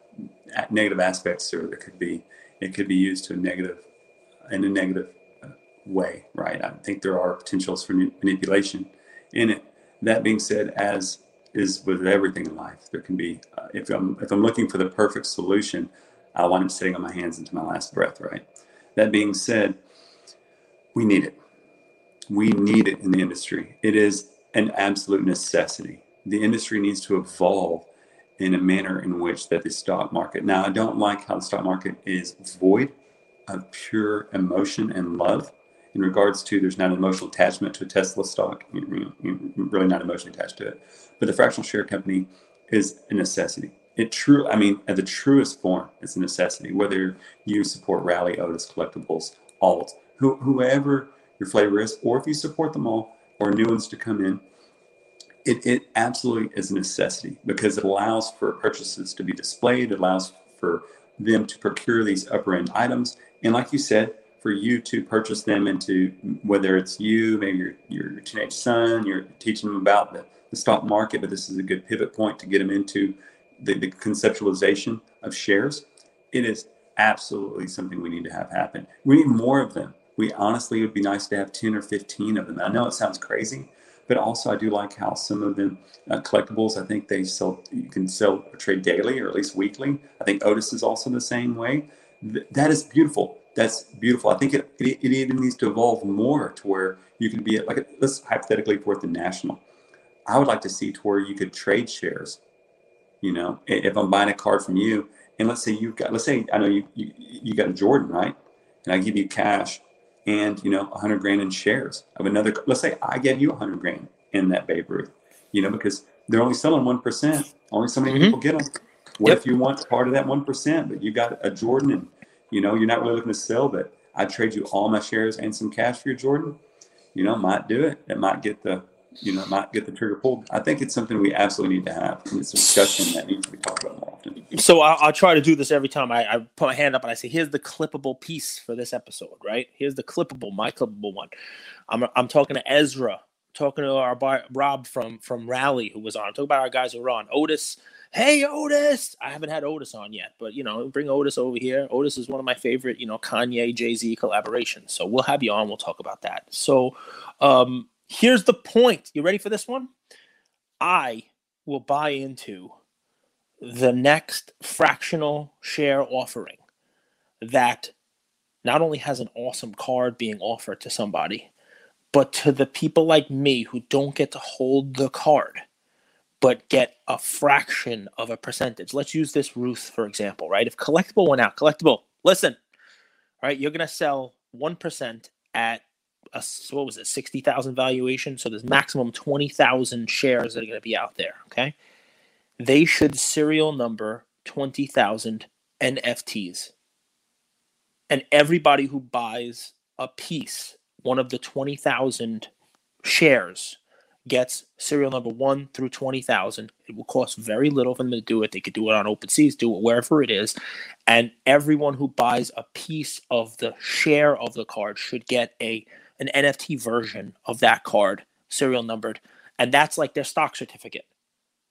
negative 0.71 1.01
aspects 1.01 1.53
or 1.53 1.67
there 1.67 1.77
could 1.77 1.99
be 1.99 2.25
it 2.61 2.75
could 2.75 2.89
be 2.89 2.95
used 2.95 3.25
to 3.25 3.35
a 3.35 3.37
negative 3.37 3.79
in 4.51 4.65
a 4.65 4.69
negative 4.69 5.09
uh, 5.43 5.49
way 5.87 6.27
right 6.35 6.65
i 6.65 6.71
think 6.85 7.03
there 7.03 7.21
are 7.21 7.35
potentials 7.35 7.85
for 7.85 7.95
manipulation 7.95 8.89
in 9.33 9.51
it 9.51 9.65
that 10.03 10.23
being 10.23 10.39
said 10.39 10.69
as 10.77 11.19
is 11.55 11.85
with 11.85 12.07
everything 12.07 12.47
in 12.47 12.57
life. 12.57 12.91
There 12.91 13.01
can 13.01 13.17
be 13.17 13.41
uh, 13.57 13.69
if 13.73 13.89
i'm 13.91 14.19
if 14.21 14.31
i'm 14.33 14.43
looking 14.43 14.69
for 14.69 14.79
the 14.79 14.87
perfect 14.87 15.27
solution 15.27 15.89
i 16.35 16.45
want 16.45 16.65
it 16.65 16.71
sitting 16.71 16.95
on 16.95 17.03
my 17.03 17.13
hands 17.13 17.39
into 17.39 17.55
my 17.55 17.63
last 17.63 17.95
breath 17.95 18.21
right? 18.21 18.47
That 18.97 19.13
being 19.13 19.35
said 19.35 19.77
we 20.95 21.05
need 21.05 21.25
it. 21.25 21.39
We 22.31 22.51
need 22.51 22.89
it 22.89 23.01
in 23.01 23.11
the 23.11 23.21
industry. 23.21 23.77
It 23.83 23.97
is 23.97 24.31
an 24.55 24.71
absolute 24.71 25.25
necessity. 25.25 26.03
The 26.25 26.43
industry 26.43 26.81
needs 26.81 27.01
to 27.03 27.17
evolve 27.17 27.85
in 28.39 28.55
a 28.55 28.59
manner 28.59 29.01
in 29.01 29.21
which 29.21 29.49
that 29.49 29.63
the 29.63 29.71
stock 29.71 30.13
market. 30.13 30.45
Now, 30.45 30.65
I 30.65 30.71
don't 30.71 30.97
like 30.97 31.27
how 31.27 31.37
the 31.37 31.43
stock 31.43 31.65
market 31.65 31.97
is 32.07 32.37
void 32.61 32.93
of 33.49 33.71
pure 33.71 34.29
emotion 34.33 34.93
and 34.93 35.19
love 35.19 35.53
in 35.95 36.01
regards 36.01 36.43
to 36.45 36.61
there's 36.61 36.79
not 36.79 36.91
an 36.91 36.97
emotional 36.97 37.29
attachment 37.29 37.75
to 37.75 37.85
a 37.85 37.87
Tesla 37.87 38.25
stock, 38.25 38.65
really 38.73 39.87
not 39.87 40.03
emotionally 40.03 40.37
attached 40.37 40.59
to 40.59 40.69
it. 40.69 40.83
But 41.21 41.27
the 41.27 41.33
fractional 41.33 41.65
share 41.65 41.85
company 41.85 42.27
is 42.71 43.01
a 43.11 43.15
necessity. 43.15 43.71
It 43.97 44.11
true, 44.11 44.49
I 44.49 44.57
mean, 44.57 44.81
at 44.89 44.97
the 44.97 45.03
truest 45.03 45.61
form, 45.61 45.89
it's 46.03 46.17
a 46.17 46.21
necessity. 46.21 46.73
Whether 46.73 47.17
you 47.45 47.63
support 47.63 48.03
Rally, 48.03 48.41
Otis, 48.41 48.71
Collectibles, 48.71 49.37
Alt, 49.61 49.95
who, 50.17 50.37
whoever 50.37 51.11
your 51.39 51.49
flavor 51.49 51.81
is, 51.81 51.99
or 52.03 52.19
if 52.19 52.27
you 52.27 52.35
support 52.35 52.73
them 52.73 52.87
all, 52.87 53.17
or 53.39 53.53
new 53.53 53.67
ones 53.67 53.87
to 53.89 53.97
come 53.97 54.25
in, 54.25 54.41
it, 55.45 55.65
it 55.67 55.83
absolutely 55.95 56.51
is 56.57 56.71
a 56.71 56.75
necessity 56.75 57.37
because 57.47 57.79
it 57.79 57.85
allows 57.85 58.33
for 58.33 58.53
purchases 58.53 59.15
to 59.15 59.23
be 59.23 59.33
displayed. 59.33 59.93
It 59.93 59.99
allows 59.99 60.33
for 60.59 60.85
them 61.19 61.47
to 61.47 61.59
procure 61.59 62.03
these 62.03 62.29
upper 62.31 62.57
end 62.57 62.71
items. 62.75 63.17
And 63.43 63.53
like 63.53 63.73
you 63.73 63.79
said, 63.79 64.15
for 64.45 64.51
you 64.51 64.79
to 64.79 65.03
purchase 65.03 65.43
them 65.43 65.67
into 65.67 66.13
whether 66.43 66.77
it's 66.77 67.01
you, 67.01 67.39
maybe 67.39 67.57
your, 67.57 67.75
your 67.89 68.21
teenage 68.21 68.53
son, 68.53 69.07
you're 69.07 69.23
teaching 69.39 69.71
them 69.71 69.81
about 69.81 70.13
the, 70.13 70.23
the 70.51 70.57
stock 70.57 70.85
market, 70.85 71.23
but 71.23 71.31
this 71.31 71.49
is 71.49 71.57
a 71.57 71.63
good 71.63 71.89
pivot 71.89 72.15
point 72.15 72.39
to 72.39 72.47
get 72.47 72.59
them 72.59 72.69
into 72.69 73.15
the, 73.63 73.73
the 73.73 73.91
conceptualization 73.91 75.01
of 75.23 75.35
shares. 75.35 75.87
It 76.31 76.45
is 76.45 76.67
absolutely 76.99 77.69
something 77.69 78.03
we 78.03 78.11
need 78.11 78.25
to 78.25 78.33
have 78.35 78.51
happen. 78.51 78.87
We 79.07 79.17
need 79.17 79.29
more 79.29 79.63
of 79.63 79.73
them. 79.73 79.95
We 80.19 80.31
honestly, 80.35 80.83
would 80.83 80.93
be 80.93 81.01
nice 81.01 81.27
to 81.29 81.39
have 81.39 81.51
10 81.51 81.75
or 81.75 81.81
15 81.81 82.37
of 82.37 82.47
them. 82.47 82.61
I 82.61 82.69
know 82.69 82.87
it 82.87 82.93
sounds 82.93 83.17
crazy, 83.17 83.71
but 84.09 84.19
also, 84.19 84.53
I 84.53 84.57
do 84.57 84.69
like 84.69 84.95
how 84.95 85.15
some 85.15 85.43
of 85.43 85.57
them 85.57 85.79
uh, 86.11 86.21
collectibles. 86.21 86.77
I 86.77 86.85
think 86.87 87.09
they 87.09 87.25
sell. 87.25 87.63
You 87.73 87.89
can 87.89 88.07
sell 88.07 88.45
or 88.53 88.59
trade 88.59 88.83
daily 88.83 89.19
or 89.21 89.29
at 89.31 89.35
least 89.35 89.57
weekly. 89.57 89.99
I 90.21 90.25
think 90.25 90.45
Otis 90.45 90.75
is 90.75 90.83
also 90.83 91.09
the 91.09 91.21
same 91.23 91.57
way. 91.57 91.89
Th- 92.21 92.47
that 92.51 92.71
is 92.71 92.83
beautiful. 92.83 93.39
That's 93.57 93.85
beautiful. 93.85 94.31
I 94.31 94.37
think 94.37 94.55
it, 94.55 94.71
it, 94.79 94.99
it, 95.01 95.13
even 95.13 95.37
needs 95.37 95.57
to 95.57 95.71
evolve 95.71 96.05
more 96.05 96.51
to 96.51 96.67
where 96.67 96.99
you 97.19 97.31
can 97.31 97.43
be 97.43 97.57
at, 97.57 97.69
like 97.69 97.89
let's 98.01 98.21
hypothetically 98.23 98.79
worth 98.79 99.03
the 99.03 99.07
national. 99.07 99.61
I 100.27 100.39
would 100.39 100.49
like 100.49 100.61
to 100.63 100.69
see 100.69 100.91
to 100.93 101.01
where 101.01 101.21
you 101.21 101.35
could 101.35 101.53
trade 101.53 101.89
shares. 101.89 102.41
You 103.21 103.33
know, 103.33 103.61
if 103.67 103.97
I'm 103.97 104.11
buying 104.11 104.29
a 104.29 104.35
card 104.35 104.65
from 104.65 104.77
you, 104.77 105.09
and 105.39 105.49
let's 105.49 105.63
say 105.63 105.73
you've 105.73 105.97
got, 105.97 106.13
let's 106.13 106.25
say 106.25 106.45
I 106.53 106.59
know 106.59 106.67
you 106.67 106.87
you, 106.95 107.13
you 107.17 107.55
got 107.55 107.69
a 107.69 107.73
Jordan, 107.73 108.09
right? 108.09 108.35
And 108.85 108.93
I 108.93 108.99
give 108.99 109.17
you 109.17 109.29
cash 109.29 109.81
and 110.27 110.63
you 110.65 110.71
know 110.71 110.85
100 110.85 111.21
grand 111.21 111.41
in 111.41 111.51
shares 111.51 112.05
of 112.17 112.27
another 112.27 112.55
let's 112.67 112.81
say 112.81 112.97
i 113.03 113.19
gave 113.19 113.41
you 113.41 113.51
100 113.51 113.81
grand 113.81 114.09
in 114.33 114.49
that 114.49 114.67
babe 114.67 114.91
ruth 114.91 115.11
you 115.53 115.63
know 115.63 115.71
because 115.71 116.05
they're 116.29 116.43
only 116.43 116.55
selling 116.55 116.83
1% 116.83 117.55
only 117.73 117.89
so 117.89 118.01
many 118.01 118.15
mm-hmm. 118.15 118.25
people 118.25 118.41
get 118.41 118.59
them 118.59 118.67
what 119.19 119.31
yep. 119.31 119.39
if 119.39 119.47
you 119.47 119.57
want 119.57 119.87
part 119.89 120.09
of 120.09 120.15
that 120.15 120.27
1% 120.27 120.89
but 120.89 121.03
you 121.03 121.13
got 121.13 121.39
a 121.43 121.51
jordan 121.51 121.93
and 121.93 122.09
you 122.55 122.61
know 122.61 122.77
you're 122.77 122.87
not 122.87 123.03
really 123.03 123.17
looking 123.17 123.33
to 123.33 123.39
sell 123.39 123.69
but 123.69 123.93
i 124.15 124.25
trade 124.25 124.55
you 124.55 124.63
all 124.67 124.89
my 124.89 125.01
shares 125.01 125.39
and 125.39 125.55
some 125.55 125.71
cash 125.71 125.99
for 125.99 126.11
your 126.11 126.17
jordan 126.17 126.57
you 127.15 127.25
know 127.25 127.35
might 127.35 127.67
do 127.69 127.83
it 127.85 128.01
it 128.09 128.17
might 128.17 128.43
get 128.43 128.63
the 128.63 128.81
you 129.21 129.33
know 129.33 129.45
might 129.47 129.73
get 129.73 129.87
the 129.87 129.93
trigger 129.93 130.17
pulled 130.17 130.47
i 130.53 130.61
think 130.61 130.81
it's 130.81 130.95
something 130.95 131.21
we 131.21 131.35
absolutely 131.35 131.79
need 131.79 131.87
to 131.87 131.93
have 131.93 132.23
and 132.31 132.41
it's 132.41 132.53
a 132.53 132.57
discussion 132.57 133.13
that 133.13 133.27
needs 133.27 133.45
to 133.45 133.53
be 133.53 133.59
talked 133.59 133.83
about 133.83 133.99
more 133.99 134.13
often. 134.13 134.59
so 134.59 134.81
I'll, 134.83 134.97
I'll, 135.01 135.13
try 135.13 135.35
to 135.35 135.41
do 135.41 135.57
this 135.57 135.73
every 135.73 135.89
time 135.89 136.13
I, 136.13 136.33
I, 136.33 136.47
put 136.57 136.67
my 136.67 136.75
hand 136.75 136.95
up 136.95 137.03
and 137.03 137.11
I 137.11 137.15
say, 137.15 137.29
"Here's 137.29 137.51
the 137.51 137.59
clippable 137.59 138.21
piece 138.21 138.59
for 138.59 138.75
this 138.75 138.93
episode." 138.93 139.37
Right? 139.45 139.69
Here's 139.77 139.95
the 139.95 140.03
clippable, 140.03 140.55
my 140.55 140.71
clippable 140.71 141.15
one. 141.15 141.29
I'm 141.89 142.05
I'm 142.17 142.29
talking 142.29 142.55
to 142.55 142.71
Ezra, 142.71 143.21
talking 143.53 143.85
to 143.85 143.93
our 143.93 144.17
bar, 144.17 144.45
Rob 144.53 144.87
from 144.87 145.19
from 145.19 145.49
Rally 145.49 145.91
who 145.93 146.01
was 146.01 146.17
on. 146.17 146.29
Talking 146.29 146.45
about 146.45 146.61
our 146.61 146.71
guys 146.71 146.93
who 146.93 147.01
were 147.01 147.11
on. 147.11 147.29
Otis, 147.33 147.77
hey 148.15 148.45
Otis. 148.45 149.17
I 149.21 149.31
haven't 149.31 149.51
had 149.51 149.65
Otis 149.65 149.95
on 149.95 150.13
yet, 150.13 150.35
but 150.39 150.55
you 150.55 150.63
know, 150.63 150.89
bring 150.89 151.11
Otis 151.11 151.37
over 151.37 151.59
here. 151.61 151.89
Otis 151.91 152.17
is 152.17 152.29
one 152.29 152.39
of 152.39 152.47
my 152.47 152.55
favorite, 152.55 153.01
you 153.01 153.07
know, 153.07 153.19
Kanye 153.19 153.75
Jay 153.75 153.95
Z 153.97 154.17
collaborations. 154.17 154.91
So 154.93 155.05
we'll 155.05 155.25
have 155.25 155.43
you 155.43 155.53
on. 155.53 155.67
We'll 155.69 155.77
talk 155.77 155.99
about 155.99 156.23
that. 156.23 156.47
So 156.51 156.97
um, 157.41 157.89
here's 158.09 158.45
the 158.45 158.55
point. 158.55 159.11
You 159.15 159.23
ready 159.23 159.39
for 159.39 159.51
this 159.51 159.67
one? 159.67 159.89
I 160.81 161.25
will 161.67 161.81
buy 161.81 162.11
into 162.11 162.71
the 163.61 163.93
next 163.93 164.53
fractional 164.63 165.55
share 165.61 166.03
offering 166.03 166.59
that 167.43 167.91
not 168.65 168.81
only 168.81 168.99
has 168.99 169.21
an 169.21 169.29
awesome 169.35 169.75
card 169.75 170.17
being 170.19 170.39
offered 170.41 170.81
to 170.83 170.91
somebody, 170.91 171.51
but 172.13 172.33
to 172.33 172.53
the 172.53 172.67
people 172.67 173.07
like 173.07 173.29
me 173.29 173.65
who 173.65 173.81
don't 173.89 174.15
get 174.15 174.31
to 174.33 174.39
hold 174.39 174.97
the 174.97 175.11
card, 175.11 175.59
but 176.45 176.69
get 176.71 176.99
a 177.09 177.19
fraction 177.19 178.09
of 178.19 178.31
a 178.31 178.39
percentage. 178.39 178.95
Let's 178.95 179.17
use 179.17 179.33
this 179.33 179.57
Ruth, 179.57 179.93
for 179.95 180.07
example, 180.07 180.51
right? 180.51 180.69
If 180.69 180.77
collectible 180.77 181.29
went 181.29 181.43
out, 181.43 181.57
collectible, 181.57 182.03
listen, 182.25 182.59
right? 183.43 183.59
You're 183.59 183.73
to 183.81 183.89
sell 183.89 184.35
1% 184.57 185.31
at 185.55 185.83
a, 186.35 186.45
what 186.73 186.87
was 186.87 186.99
it, 186.99 187.09
60,000 187.09 187.75
valuation. 187.77 188.39
So 188.39 188.51
there's 188.51 188.65
maximum 188.65 189.13
20,000 189.13 190.11
shares 190.11 190.55
that 190.55 190.65
are 190.65 190.67
to 190.81 190.83
be 190.83 190.97
out 190.97 191.17
there, 191.17 191.37
okay? 191.49 191.75
they 192.61 192.87
should 192.87 193.19
serial 193.19 193.73
number 193.73 194.25
20,000 194.47 195.47
NFTs. 195.83 196.73
And 198.11 198.25
everybody 198.33 198.87
who 198.87 199.01
buys 199.01 199.75
a 199.99 200.09
piece, 200.09 200.77
one 201.03 201.19
of 201.21 201.31
the 201.31 201.39
20,000 201.39 202.49
shares, 203.05 203.79
gets 204.27 204.65
serial 204.79 205.11
number 205.11 205.31
one 205.31 205.69
through 205.75 205.91
20,000. 205.91 206.73
It 206.89 206.97
will 206.97 207.05
cost 207.05 207.37
very 207.37 207.71
little 207.71 207.95
for 207.95 208.03
them 208.03 208.13
to 208.13 208.21
do 208.21 208.43
it. 208.43 208.53
They 208.53 208.61
could 208.61 208.73
do 208.73 208.89
it 208.91 208.95
on 208.95 209.07
OpenSeas, 209.07 209.57
do 209.57 209.75
it 209.75 209.83
wherever 209.83 210.23
it 210.23 210.31
is. 210.31 210.55
And 211.07 211.31
everyone 211.47 211.95
who 211.95 212.09
buys 212.09 212.51
a 212.57 212.65
piece 212.75 213.21
of 213.31 213.57
the 213.59 213.75
share 213.79 214.37
of 214.37 214.55
the 214.55 214.65
card 214.65 214.99
should 214.99 215.27
get 215.27 215.55
a 215.61 215.87
an 216.21 216.31
NFT 216.35 216.81
version 216.81 217.37
of 217.45 217.59
that 217.61 217.83
card, 217.83 218.25
serial 218.49 218.85
numbered. 218.85 219.21
And 219.59 219.73
that's 219.73 219.99
like 219.99 220.15
their 220.15 220.25
stock 220.25 220.57
certificate. 220.57 221.07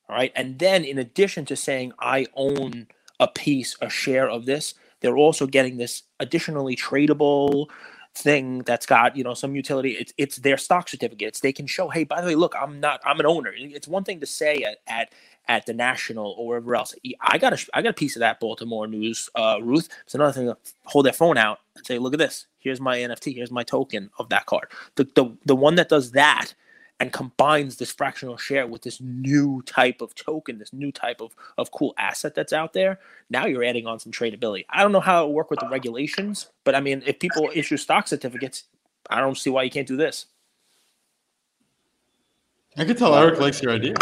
All 0.09 0.15
right. 0.15 0.33
And 0.35 0.59
then 0.59 0.83
in 0.83 0.97
addition 0.97 1.45
to 1.45 1.55
saying, 1.55 1.93
I 1.99 2.27
own 2.35 2.87
a 3.19 3.27
piece, 3.27 3.77
a 3.81 3.89
share 3.89 4.29
of 4.29 4.45
this, 4.45 4.73
they're 4.99 5.17
also 5.17 5.47
getting 5.47 5.77
this 5.77 6.03
additionally 6.19 6.75
tradable 6.75 7.69
thing 8.15 8.59
that's 8.59 8.85
got 8.85 9.17
you 9.17 9.23
know 9.23 9.33
some 9.33 9.55
utility 9.55 9.91
it's 9.91 10.13
it's 10.17 10.37
their 10.37 10.57
stock 10.57 10.89
certificates. 10.89 11.39
They 11.39 11.53
can 11.53 11.67
show 11.67 11.89
hey 11.89 12.03
by 12.03 12.21
the 12.21 12.27
way 12.27 12.35
look 12.35 12.55
i'm 12.59 12.79
not 12.79 13.01
i'm 13.05 13.19
an 13.19 13.25
owner. 13.25 13.53
It's 13.55 13.87
one 13.87 14.03
thing 14.03 14.19
to 14.19 14.25
say 14.25 14.63
at 14.63 14.77
at, 14.87 15.13
at 15.47 15.65
the 15.65 15.73
national 15.73 16.35
or 16.37 16.47
wherever 16.47 16.75
else 16.75 16.95
i 17.21 17.37
got 17.37 17.53
a 17.53 17.67
i 17.73 17.81
got 17.81 17.89
a 17.89 17.93
piece 17.93 18.15
of 18.15 18.21
that 18.21 18.39
baltimore 18.39 18.87
news 18.87 19.29
uh 19.35 19.57
ruth. 19.61 19.89
It's 20.05 20.15
another 20.15 20.33
thing 20.33 20.53
hold 20.85 21.05
their 21.05 21.13
phone 21.13 21.37
out 21.37 21.59
and 21.75 21.85
say 21.85 21.99
look 21.99 22.13
at 22.13 22.19
this. 22.19 22.47
Here's 22.59 22.81
my 22.81 22.97
nft 22.97 23.35
here's 23.35 23.51
my 23.51 23.63
token 23.63 24.09
of 24.19 24.29
that 24.29 24.45
card. 24.45 24.67
The 24.95 25.05
the, 25.15 25.35
the 25.45 25.55
one 25.55 25.75
that 25.75 25.89
does 25.89 26.11
that 26.11 26.53
and 26.99 27.11
combines 27.11 27.77
this 27.77 27.91
fractional 27.91 28.37
share 28.37 28.67
with 28.67 28.81
this 28.81 29.01
new 29.01 29.61
type 29.63 30.01
of 30.01 30.15
token, 30.15 30.57
this 30.57 30.73
new 30.73 30.91
type 30.91 31.21
of, 31.21 31.35
of 31.57 31.71
cool 31.71 31.93
asset 31.97 32.35
that's 32.35 32.53
out 32.53 32.73
there, 32.73 32.99
now 33.29 33.45
you're 33.45 33.63
adding 33.63 33.87
on 33.87 33.99
some 33.99 34.11
tradability. 34.11 34.65
I 34.69 34.83
don't 34.83 34.91
know 34.91 34.99
how 34.99 35.25
it 35.25 35.31
work 35.31 35.49
with 35.49 35.59
the 35.59 35.67
regulations, 35.67 36.49
but 36.63 36.75
I 36.75 36.79
mean, 36.79 37.03
if 37.05 37.19
people 37.19 37.49
issue 37.53 37.77
stock 37.77 38.07
certificates, 38.07 38.65
I 39.09 39.19
don't 39.19 39.37
see 39.37 39.49
why 39.49 39.63
you 39.63 39.71
can't 39.71 39.87
do 39.87 39.97
this. 39.97 40.27
I 42.77 42.85
could 42.85 42.97
tell 42.97 43.15
Eric 43.15 43.39
likes 43.39 43.61
your 43.61 43.73
idea. 43.73 43.95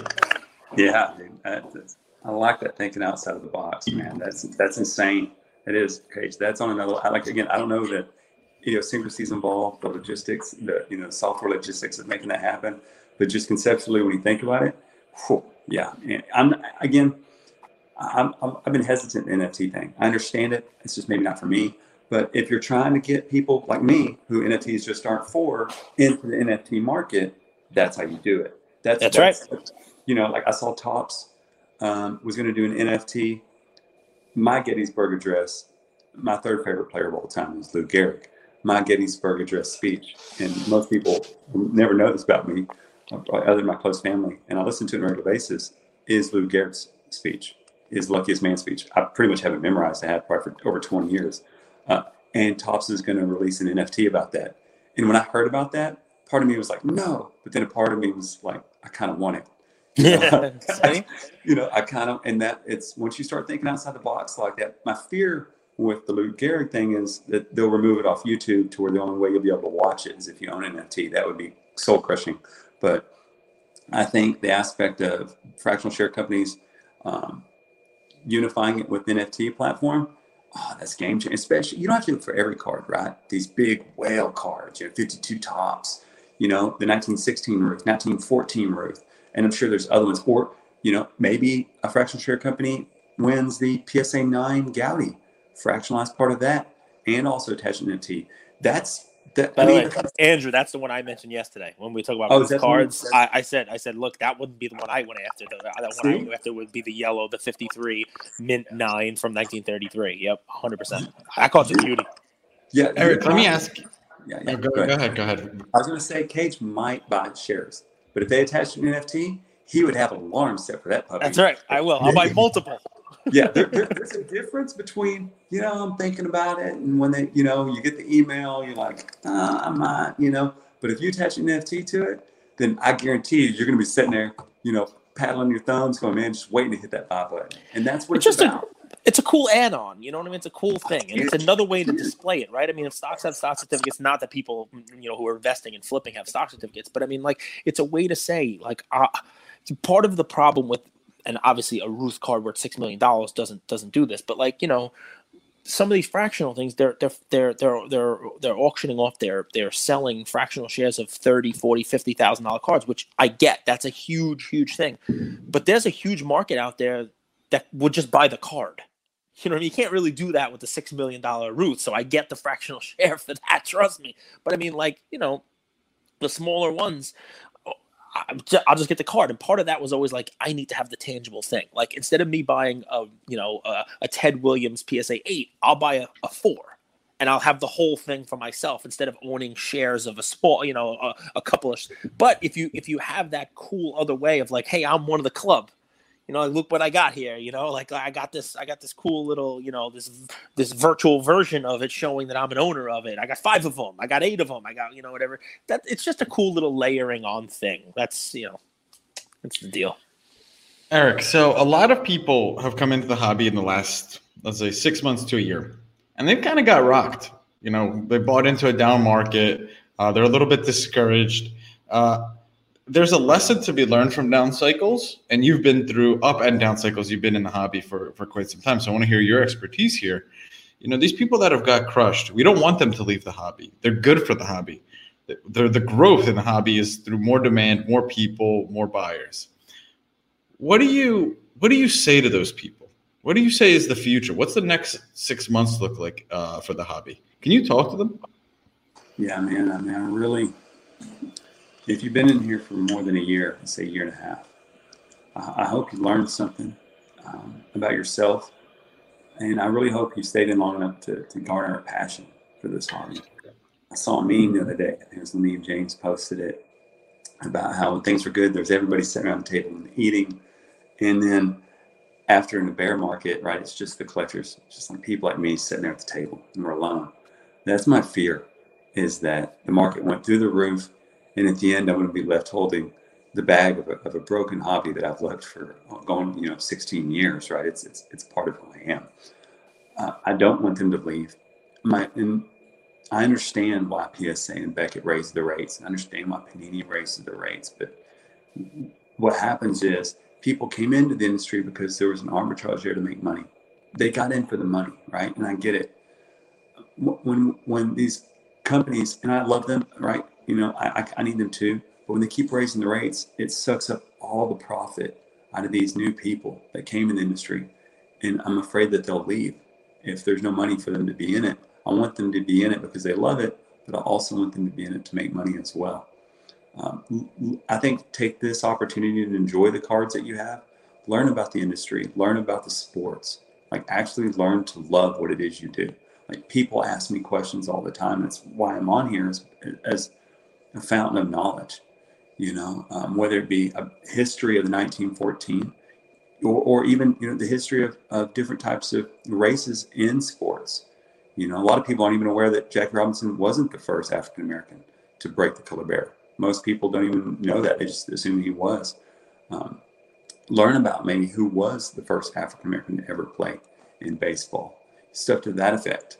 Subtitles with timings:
[0.77, 4.17] Yeah, I like that thinking outside of the box, man.
[4.17, 5.31] That's that's insane.
[5.67, 6.37] It is, Cage.
[6.37, 6.95] That's on another.
[7.03, 7.47] I like again.
[7.49, 8.07] I don't know that
[8.65, 12.79] idiosyncrasies involved, the logistics, the you know software logistics of making that happen.
[13.17, 14.77] But just conceptually, when you think about it,
[15.27, 15.93] whew, yeah,
[16.33, 17.15] I'm again,
[17.97, 19.93] I'm, i have been hesitant in the NFT thing.
[19.99, 20.69] I understand it.
[20.81, 21.77] It's just maybe not for me.
[22.09, 26.27] But if you're trying to get people like me, who NFTs just aren't for, into
[26.27, 27.33] the NFT market,
[27.71, 28.59] that's how you do it.
[28.83, 29.71] That's, that's, that's right.
[30.07, 31.29] You know, like I saw Topps
[31.79, 33.39] um, was going to do an NFT.
[34.35, 35.67] My Gettysburg Address,
[36.13, 38.25] my third favorite player of all time is Lou Gehrig
[38.63, 40.15] my Gettysburg Address speech.
[40.39, 42.65] And most people never know this about me,
[43.11, 45.73] other than my close family, and I listen to it on a regular basis,
[46.07, 47.55] is Lou Gehrig's speech,
[47.89, 48.87] his luckiest man speech.
[48.95, 50.03] I pretty much have it memorized.
[50.03, 51.43] I had probably for over 20 years.
[51.87, 54.55] Uh, and is going to release an NFT about that.
[54.97, 55.97] And when I heard about that,
[56.29, 57.31] part of me was like, no.
[57.43, 59.45] But then a part of me was like, I kind of want it.
[59.97, 60.51] Yeah,
[61.43, 64.37] you know, I kind of, and that it's once you start thinking outside the box
[64.37, 65.49] like that, my fear
[65.81, 69.01] with the Lou Gehrig thing is that they'll remove it off YouTube to where the
[69.01, 71.11] only way you'll be able to watch it is if you own an NFT.
[71.11, 72.39] That would be soul crushing.
[72.79, 73.11] But
[73.91, 76.57] I think the aspect of fractional share companies
[77.03, 77.43] um,
[78.25, 80.09] unifying it with NFT platform,
[80.55, 81.33] oh, that's game changing.
[81.33, 83.15] Especially, you don't have to look for every card, right?
[83.29, 86.05] These big whale cards, you know, 52 Topps,
[86.37, 89.03] you know, the 1916 Ruth, 1914 Ruth.
[89.33, 90.21] And I'm sure there's other ones.
[90.25, 90.51] Or,
[90.83, 95.15] you know, maybe a fractional share company wins the PSA 9 Goudey
[95.55, 96.73] fractionalized part of that,
[97.07, 98.27] and also attaching NFT.
[98.61, 99.55] That's that.
[99.55, 102.31] By I mean, way, Andrew, that's the one I mentioned yesterday when we talk about
[102.31, 103.09] oh, cards.
[103.13, 105.45] I, I, said, I said, look, that wouldn't be the one I went after.
[105.49, 108.05] The, that one I went after would be the yellow, the '53
[108.39, 110.17] mint nine from 1933.
[110.21, 110.77] Yep, 100.
[110.77, 112.03] percent I call it the beauty.
[112.73, 113.77] Yeah, Eric, let me ask.
[114.27, 114.51] Yeah, yeah.
[114.51, 115.15] Oh, go, go, ahead.
[115.15, 115.61] Go ahead.
[115.73, 117.83] I was going to say Cage might buy shares,
[118.13, 119.39] but if they attach an NFT,
[119.71, 121.23] he would have an alarm set for that puppy.
[121.23, 121.57] That's right.
[121.69, 121.97] I will.
[122.01, 122.77] I'll buy multiple
[123.31, 127.11] yeah, there, there, there's a difference between you know I'm thinking about it, and when
[127.11, 130.53] they you know you get the email, you're like, ah, I'm not, you know.
[130.81, 133.81] But if you attach an NFT to it, then I guarantee you, you're going to
[133.81, 137.09] be sitting there, you know, paddling your thumbs, going, man, just waiting to hit that
[137.09, 138.63] buy button, and that's what it's, it's just about.
[138.63, 138.67] A-
[139.03, 140.03] it's a cool add-on.
[140.03, 140.35] You know what I mean?
[140.35, 142.69] It's a cool thing, and it's another way to display it, right?
[142.69, 145.73] I mean, if stocks have stock certificates, not that people, you know, who are investing
[145.73, 148.83] and flipping have stock certificates, but I mean, like, it's a way to say, like,
[148.91, 149.07] uh,
[149.83, 150.81] part of the problem with
[151.25, 154.21] and obviously a Ruth card worth six million dollars doesn't doesn't do this.
[154.21, 154.91] But like you know,
[155.63, 159.71] some of these fractional things, they're they're they're they're they're they're auctioning off their they're
[159.71, 163.59] selling fractional shares of 30, 40, 50,000 dollar cards, which I get.
[163.65, 164.97] That's a huge huge thing.
[165.47, 167.07] But there's a huge market out there
[167.51, 168.81] that would just buy the card.
[169.37, 171.79] You know, I mean, you can't really do that with the six million dollar Ruth.
[171.79, 173.65] So I get the fractional share for that.
[173.65, 174.15] Trust me.
[174.43, 175.43] But I mean, like you know,
[176.19, 177.13] the smaller ones,
[178.13, 179.29] I'll just get the card.
[179.29, 181.65] And part of that was always like, I need to have the tangible thing.
[181.73, 185.75] Like instead of me buying a, you know, a, a Ted Williams PSA eight, I'll
[185.75, 186.77] buy a, a, four,
[187.19, 190.67] and I'll have the whole thing for myself instead of owning shares of a sport,
[190.67, 191.79] you know, a, a couple of.
[192.17, 195.19] But if you if you have that cool other way of like, hey, I'm one
[195.19, 195.71] of the club,
[196.31, 197.35] you know, look what I got here.
[197.35, 200.09] You know, like I got this, I got this cool little, you know, this
[200.55, 203.19] this virtual version of it showing that I'm an owner of it.
[203.19, 203.95] I got five of them.
[203.99, 204.65] I got eight of them.
[204.65, 205.41] I got, you know, whatever.
[205.67, 207.91] That it's just a cool little layering on thing.
[207.97, 208.61] That's you know,
[209.43, 209.97] that's the deal.
[210.89, 214.59] Eric, so a lot of people have come into the hobby in the last, let's
[214.59, 215.75] say, six months to a year,
[216.15, 217.29] and they've kind of got rocked.
[217.61, 219.69] You know, they bought into a down market.
[219.99, 221.51] Uh, they're a little bit discouraged.
[221.89, 222.29] Uh,
[222.87, 226.59] there's a lesson to be learned from down cycles and you've been through up and
[226.59, 229.03] down cycles you've been in the hobby for for quite some time so i want
[229.03, 230.25] to hear your expertise here
[230.79, 233.31] you know these people that have got crushed we don't want them to leave the
[233.31, 234.81] hobby they're good for the hobby
[235.49, 239.49] the, the growth in the hobby is through more demand, more people, more buyers.
[240.57, 242.89] What do you what do you say to those people?
[243.21, 244.33] What do you say is the future?
[244.33, 247.21] What's the next six months look like uh, for the hobby?
[247.41, 248.19] Can you talk to them?
[249.17, 249.71] Yeah, man.
[249.71, 250.53] I mean, I really,
[251.87, 254.17] if you've been in here for more than a year, say a year and a
[254.17, 254.47] half,
[255.35, 256.75] I, I hope you learned something
[257.25, 258.51] um, about yourself.
[259.39, 262.27] And I really hope you stayed in long enough to, to garner a passion
[262.61, 263.19] for this hobby.
[263.91, 264.93] I saw a meme the other day.
[265.01, 266.65] I think it was Liam James posted it
[267.41, 270.39] about how when things were good, there's everybody sitting around the table and eating.
[270.99, 271.61] And then
[272.29, 275.57] after in the bear market, right, it's just the collectors, just like people like me
[275.57, 277.11] sitting there at the table and we're alone.
[277.65, 278.45] That's my fear
[278.95, 280.89] is that the market went through the roof.
[281.37, 282.91] And at the end, I'm going to be left holding
[283.33, 286.57] the bag of a, of a broken hobby that I've loved for going, you know,
[286.57, 287.65] 16 years, right?
[287.65, 289.03] It's, it's, it's part of who I am.
[289.97, 291.35] Uh, I don't want them to leave.
[291.83, 292.43] My, and
[293.11, 295.81] I understand why PSA and Beckett raised the rates.
[295.81, 297.73] I understand why Panini raises the rates.
[297.77, 297.93] But
[299.17, 303.01] what happens is people came into the industry because there was an arbitrage there to
[303.01, 303.43] make money.
[303.97, 305.35] They got in for the money, right?
[305.35, 305.95] And I get it.
[306.97, 308.25] When when these
[308.63, 310.23] companies, and I love them, right?
[310.51, 311.79] You know, I, I need them too.
[312.05, 315.71] But when they keep raising the rates, it sucks up all the profit out of
[315.71, 317.69] these new people that came in the industry.
[318.21, 319.55] And I'm afraid that they'll leave
[320.03, 321.57] if there's no money for them to be in it.
[321.87, 324.53] I want them to be in it because they love it, but I also want
[324.53, 326.09] them to be in it to make money as well.
[326.77, 327.29] Um,
[327.69, 330.63] I think take this opportunity to enjoy the cards that you have,
[331.07, 333.39] learn about the industry, learn about the sports,
[333.71, 335.93] like actually learn to love what it is you do.
[336.27, 338.21] Like people ask me questions all the time.
[338.21, 339.45] That's why I'm on here as,
[339.85, 340.11] as
[340.75, 341.81] a fountain of knowledge,
[342.37, 345.73] you know, um, whether it be a history of the 1914
[346.43, 350.85] or, or even, you know, the history of, of different types of races in sports.
[351.35, 354.11] You know, a lot of people aren't even aware that Jackie Robinson wasn't the first
[354.11, 354.83] African American
[355.19, 356.13] to break the color barrier.
[356.37, 357.79] most people don't even know that.
[357.79, 358.95] They just assume he was.
[359.49, 359.79] Um,
[360.49, 363.59] learn about maybe who was the first African American to ever play
[364.01, 364.79] in baseball.
[365.13, 366.17] Stuff to that effect.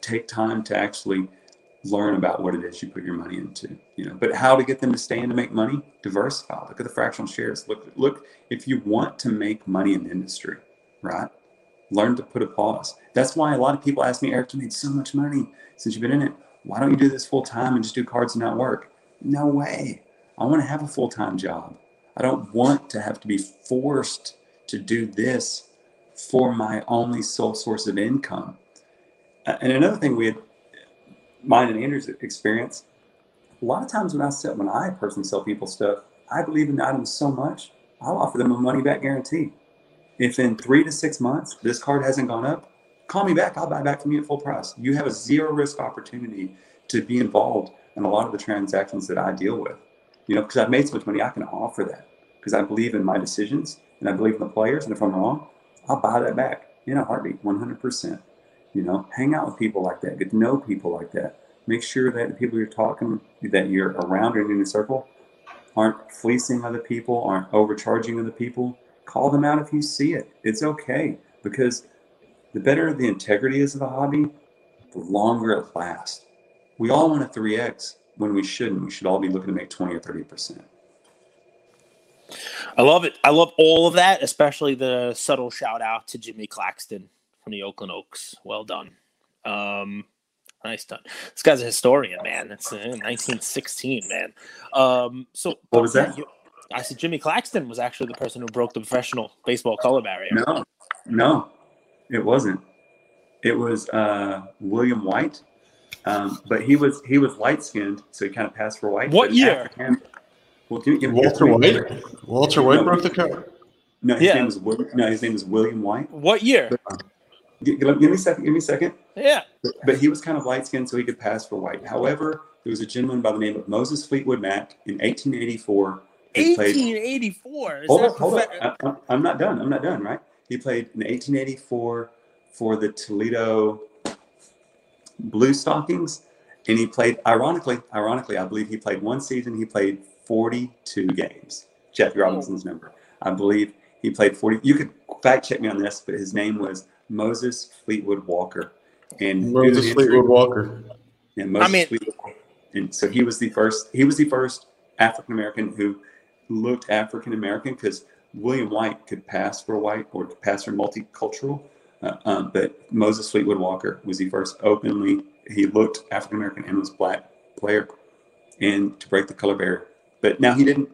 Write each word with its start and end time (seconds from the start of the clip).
Take 0.00 0.28
time 0.28 0.62
to 0.64 0.76
actually 0.76 1.28
learn 1.84 2.14
about 2.14 2.42
what 2.42 2.54
it 2.54 2.64
is 2.64 2.82
you 2.82 2.88
put 2.88 3.04
your 3.04 3.14
money 3.14 3.38
into. 3.38 3.76
You 3.96 4.06
know, 4.06 4.14
but 4.14 4.34
how 4.34 4.56
to 4.56 4.64
get 4.64 4.80
them 4.80 4.92
to 4.92 4.98
stay 4.98 5.18
in 5.18 5.28
to 5.28 5.34
make 5.34 5.52
money? 5.52 5.82
Diversify. 6.02 6.68
Look 6.68 6.80
at 6.80 6.86
the 6.86 6.92
fractional 6.92 7.30
shares. 7.30 7.68
Look, 7.68 7.90
look. 7.96 8.26
If 8.50 8.68
you 8.68 8.80
want 8.84 9.18
to 9.20 9.30
make 9.30 9.66
money 9.66 9.94
in 9.94 10.04
the 10.04 10.10
industry, 10.10 10.58
right? 11.00 11.28
Learn 11.90 12.16
to 12.16 12.22
put 12.22 12.42
a 12.42 12.46
pause. 12.46 12.94
That's 13.14 13.36
why 13.36 13.54
a 13.54 13.58
lot 13.58 13.74
of 13.74 13.84
people 13.84 14.04
ask 14.04 14.22
me, 14.22 14.32
Eric, 14.32 14.54
you 14.54 14.60
made 14.60 14.72
so 14.72 14.90
much 14.90 15.14
money 15.14 15.48
since 15.76 15.94
you've 15.94 16.02
been 16.02 16.12
in 16.12 16.22
it. 16.22 16.32
Why 16.64 16.80
don't 16.80 16.90
you 16.90 16.96
do 16.96 17.08
this 17.08 17.26
full 17.26 17.42
time 17.42 17.74
and 17.74 17.82
just 17.82 17.94
do 17.94 18.04
cards 18.04 18.34
and 18.34 18.42
not 18.42 18.56
work? 18.56 18.92
No 19.20 19.46
way. 19.46 20.02
I 20.38 20.44
want 20.44 20.62
to 20.62 20.68
have 20.68 20.82
a 20.82 20.88
full 20.88 21.08
time 21.08 21.36
job. 21.36 21.76
I 22.16 22.22
don't 22.22 22.52
want 22.54 22.90
to 22.90 23.00
have 23.00 23.20
to 23.20 23.26
be 23.26 23.38
forced 23.38 24.36
to 24.68 24.78
do 24.78 25.06
this 25.06 25.68
for 26.30 26.54
my 26.54 26.82
only 26.88 27.22
sole 27.22 27.54
source 27.54 27.86
of 27.86 27.98
income. 27.98 28.56
And 29.46 29.72
another 29.72 29.96
thing 29.96 30.14
we 30.16 30.26
had, 30.26 30.36
mine 31.42 31.68
and 31.68 31.82
Andrew's 31.82 32.08
experience, 32.08 32.84
a 33.60 33.64
lot 33.64 33.82
of 33.82 33.90
times 33.90 34.14
when 34.14 34.22
I 34.22 34.30
sell, 34.30 34.54
when 34.54 34.68
I 34.68 34.90
personally 34.90 35.28
sell 35.28 35.44
people 35.44 35.66
stuff, 35.66 35.98
I 36.30 36.42
believe 36.42 36.68
in 36.68 36.76
the 36.76 36.86
items 36.86 37.12
so 37.12 37.30
much, 37.30 37.72
I'll 38.00 38.18
offer 38.18 38.38
them 38.38 38.52
a 38.52 38.58
money 38.58 38.82
back 38.82 39.02
guarantee. 39.02 39.52
If 40.18 40.38
in 40.38 40.56
three 40.56 40.84
to 40.84 40.92
six 40.92 41.20
months 41.20 41.56
this 41.62 41.78
card 41.78 42.04
hasn't 42.04 42.28
gone 42.28 42.46
up, 42.46 42.70
call 43.06 43.24
me 43.24 43.34
back. 43.34 43.56
I'll 43.56 43.68
buy 43.68 43.82
back 43.82 44.02
from 44.02 44.12
you 44.12 44.20
at 44.20 44.26
full 44.26 44.38
price. 44.38 44.74
You 44.76 44.94
have 44.94 45.06
a 45.06 45.10
zero 45.10 45.52
risk 45.52 45.78
opportunity 45.78 46.56
to 46.88 47.02
be 47.02 47.18
involved 47.18 47.72
in 47.96 48.04
a 48.04 48.10
lot 48.10 48.26
of 48.26 48.32
the 48.32 48.38
transactions 48.38 49.06
that 49.08 49.18
I 49.18 49.32
deal 49.32 49.58
with. 49.58 49.76
You 50.26 50.36
know, 50.36 50.42
because 50.42 50.56
I've 50.56 50.70
made 50.70 50.88
so 50.88 50.94
much 50.94 51.06
money, 51.06 51.22
I 51.22 51.30
can 51.30 51.42
offer 51.44 51.84
that 51.84 52.08
because 52.38 52.54
I 52.54 52.62
believe 52.62 52.94
in 52.94 53.04
my 53.04 53.18
decisions 53.18 53.80
and 54.00 54.08
I 54.08 54.12
believe 54.12 54.34
in 54.34 54.40
the 54.40 54.48
players. 54.48 54.84
And 54.84 54.94
if 54.94 55.02
I'm 55.02 55.12
wrong, 55.12 55.46
I'll 55.88 56.00
buy 56.00 56.20
that 56.20 56.36
back 56.36 56.68
in 56.86 56.96
a 56.96 57.04
heartbeat, 57.04 57.42
100%. 57.44 58.20
You 58.74 58.82
know, 58.82 59.06
hang 59.14 59.34
out 59.34 59.46
with 59.46 59.58
people 59.58 59.82
like 59.82 60.00
that, 60.00 60.18
get 60.18 60.30
to 60.30 60.36
know 60.36 60.58
people 60.58 60.92
like 60.92 61.12
that. 61.12 61.40
Make 61.66 61.82
sure 61.82 62.10
that 62.10 62.28
the 62.28 62.34
people 62.34 62.58
you're 62.58 62.66
talking, 62.66 63.20
that 63.42 63.68
you're 63.68 63.90
around 63.92 64.36
or 64.36 64.50
in 64.50 64.58
the 64.58 64.66
circle, 64.66 65.06
aren't 65.76 66.10
fleecing 66.10 66.64
other 66.64 66.78
people, 66.78 67.22
aren't 67.22 67.52
overcharging 67.52 68.18
other 68.18 68.30
people. 68.30 68.76
Call 69.04 69.30
them 69.30 69.44
out 69.44 69.60
if 69.60 69.72
you 69.72 69.82
see 69.82 70.14
it. 70.14 70.30
It's 70.42 70.62
okay 70.62 71.18
because 71.42 71.86
the 72.54 72.60
better 72.60 72.92
the 72.92 73.06
integrity 73.06 73.60
is 73.60 73.74
of 73.74 73.80
the 73.80 73.88
hobby, 73.88 74.26
the 74.92 74.98
longer 74.98 75.52
it 75.52 75.66
lasts 75.76 76.26
we 76.82 76.90
all 76.90 77.10
want 77.10 77.22
a 77.22 77.26
3x 77.26 77.94
when 78.16 78.34
we 78.34 78.42
shouldn't. 78.42 78.82
We 78.82 78.90
should 78.90 79.06
all 79.06 79.20
be 79.20 79.28
looking 79.28 79.48
to 79.48 79.52
make 79.52 79.70
20 79.70 79.94
or 79.94 80.00
30%. 80.00 80.60
I 82.76 82.82
love 82.82 83.04
it. 83.04 83.18
I 83.22 83.30
love 83.30 83.52
all 83.56 83.86
of 83.86 83.94
that, 83.94 84.20
especially 84.22 84.74
the 84.74 85.14
subtle 85.14 85.50
shout 85.50 85.80
out 85.82 86.08
to 86.08 86.18
Jimmy 86.18 86.48
Claxton 86.48 87.08
from 87.42 87.52
the 87.52 87.62
Oakland 87.62 87.92
Oaks. 87.92 88.34
Well 88.44 88.64
done. 88.64 88.90
Um, 89.44 90.04
nice 90.64 90.84
done. 90.84 91.00
This 91.32 91.42
guy's 91.42 91.62
a 91.62 91.66
historian, 91.66 92.20
man. 92.22 92.50
It's 92.50 92.72
uh, 92.72 92.76
1916, 92.76 94.04
man. 94.08 94.32
Um, 94.72 95.26
so 95.32 95.56
what 95.70 95.82
was 95.82 95.92
that? 95.94 96.16
You, 96.16 96.26
I 96.72 96.82
said 96.82 96.98
Jimmy 96.98 97.18
Claxton 97.18 97.68
was 97.68 97.78
actually 97.78 98.06
the 98.06 98.14
person 98.14 98.40
who 98.40 98.48
broke 98.48 98.72
the 98.72 98.80
professional 98.80 99.32
baseball 99.44 99.76
color 99.76 100.00
barrier. 100.00 100.30
No, 100.32 100.64
no, 101.06 101.48
it 102.10 102.24
wasn't. 102.24 102.60
It 103.42 103.58
was 103.58 103.88
uh, 103.90 104.42
William 104.60 105.04
White 105.04 105.42
um, 106.04 106.38
but 106.48 106.62
he 106.62 106.76
was 106.76 107.00
he 107.06 107.18
was 107.18 107.36
light 107.36 107.62
skinned, 107.62 108.02
so 108.10 108.24
he 108.24 108.30
kind 108.30 108.46
of 108.46 108.54
passed 108.54 108.80
for 108.80 108.90
white. 108.90 109.10
What 109.10 109.32
year? 109.32 109.70
well, 110.68 110.80
give, 110.80 111.00
give, 111.00 111.12
Walter 111.12 111.46
White. 111.46 112.24
Walter 112.26 112.62
White 112.62 112.76
no, 112.76 112.84
broke 112.84 113.02
the 113.02 113.10
code. 113.10 113.44
No, 114.02 114.14
his 114.14 114.22
yeah. 114.24 114.34
name 114.34 114.46
was 114.46 114.58
no, 114.94 115.06
his 115.06 115.22
name 115.22 115.34
is 115.34 115.44
William 115.44 115.82
White. 115.82 116.10
What 116.10 116.42
year? 116.42 116.68
But, 116.70 116.80
uh, 116.86 116.96
give, 117.64 117.80
give, 117.80 118.00
me 118.00 118.12
a 118.12 118.18
second. 118.18 118.44
Give 118.44 118.52
me 118.52 118.58
a 118.58 118.62
second. 118.62 118.94
Yeah. 119.16 119.42
But, 119.62 119.72
but 119.84 119.98
he 119.98 120.08
was 120.08 120.20
kind 120.20 120.36
of 120.36 120.46
light 120.46 120.66
skinned, 120.66 120.88
so 120.88 120.96
he 120.96 121.04
could 121.04 121.18
pass 121.18 121.46
for 121.46 121.56
white. 121.56 121.86
However, 121.86 122.42
there 122.64 122.70
was 122.70 122.80
a 122.80 122.86
gentleman 122.86 123.20
by 123.20 123.32
the 123.32 123.38
name 123.38 123.56
of 123.56 123.68
Moses 123.68 124.06
Fleetwood 124.06 124.40
Mac 124.40 124.78
in 124.86 124.94
1884. 124.98 126.02
1884. 126.34 127.84
hold 127.86 128.00
on, 128.00 128.10
hold 128.16 128.34
on. 128.34 128.76
I, 128.84 128.94
I'm 129.08 129.22
not 129.22 129.38
done. 129.38 129.60
I'm 129.60 129.68
not 129.68 129.82
done. 129.82 130.02
Right? 130.02 130.20
He 130.48 130.56
played 130.56 130.90
in 130.94 131.00
1884 131.00 132.10
for 132.52 132.76
the 132.76 132.90
Toledo 132.90 133.80
Blue 135.18 135.54
Stockings, 135.54 136.22
and 136.68 136.78
he 136.78 136.86
played. 136.86 137.18
Ironically, 137.26 137.80
ironically, 137.94 138.38
I 138.38 138.46
believe 138.46 138.68
he 138.68 138.76
played 138.76 139.02
one 139.02 139.20
season. 139.20 139.56
He 139.56 139.64
played 139.64 140.02
42 140.24 141.08
games. 141.08 141.66
Oh. 142.00 142.10
Robinson's 142.14 142.64
number. 142.64 142.92
I 143.20 143.30
believe 143.30 143.74
he 144.00 144.10
played 144.10 144.36
40. 144.36 144.60
You 144.62 144.74
could 144.74 144.90
fact 145.22 145.46
check 145.46 145.60
me 145.60 145.68
on 145.68 145.78
this, 145.78 146.02
but 146.04 146.14
his 146.14 146.34
name 146.34 146.58
was 146.58 146.86
Moses 147.12 147.70
Fleetwood 147.84 148.26
Walker. 148.26 148.72
And 149.20 149.52
Moses 149.52 149.92
Fleetwood 149.92 150.26
Walker. 150.26 150.82
And 151.36 151.52
Moses 151.52 151.68
I 151.68 151.72
mean, 151.72 151.86
Fleetwood 151.86 152.14
Walker. 152.18 152.36
And 152.74 152.94
so 152.94 153.08
he 153.08 153.22
was 153.22 153.38
the 153.38 153.50
first. 153.50 153.88
He 153.92 154.04
was 154.04 154.16
the 154.16 154.28
first 154.28 154.66
African 154.98 155.34
American 155.34 155.76
who 155.76 156.00
looked 156.48 156.90
African 156.90 157.34
American 157.34 157.74
because 157.74 158.06
William 158.34 158.70
White 158.70 159.06
could 159.06 159.26
pass 159.26 159.62
for 159.62 159.78
white 159.78 160.06
or 160.12 160.26
could 160.26 160.40
pass 160.40 160.64
for 160.64 160.72
multicultural. 160.72 161.62
Uh, 162.02 162.16
um, 162.24 162.50
but 162.52 162.92
Moses 162.92 163.30
Fleetwood 163.30 163.58
Walker 163.58 164.00
was 164.04 164.18
the 164.18 164.28
first 164.28 164.56
openly, 164.62 165.22
he 165.48 165.66
looked 165.66 166.00
African 166.10 166.38
American 166.38 166.64
and 166.64 166.78
was 166.78 166.90
black 166.90 167.30
player. 167.56 167.88
and 168.60 168.98
to 169.00 169.08
break 169.08 169.26
the 169.26 169.34
color 169.34 169.54
barrier. 169.54 169.86
But 170.20 170.40
now 170.40 170.54
he 170.54 170.64
didn't. 170.64 170.88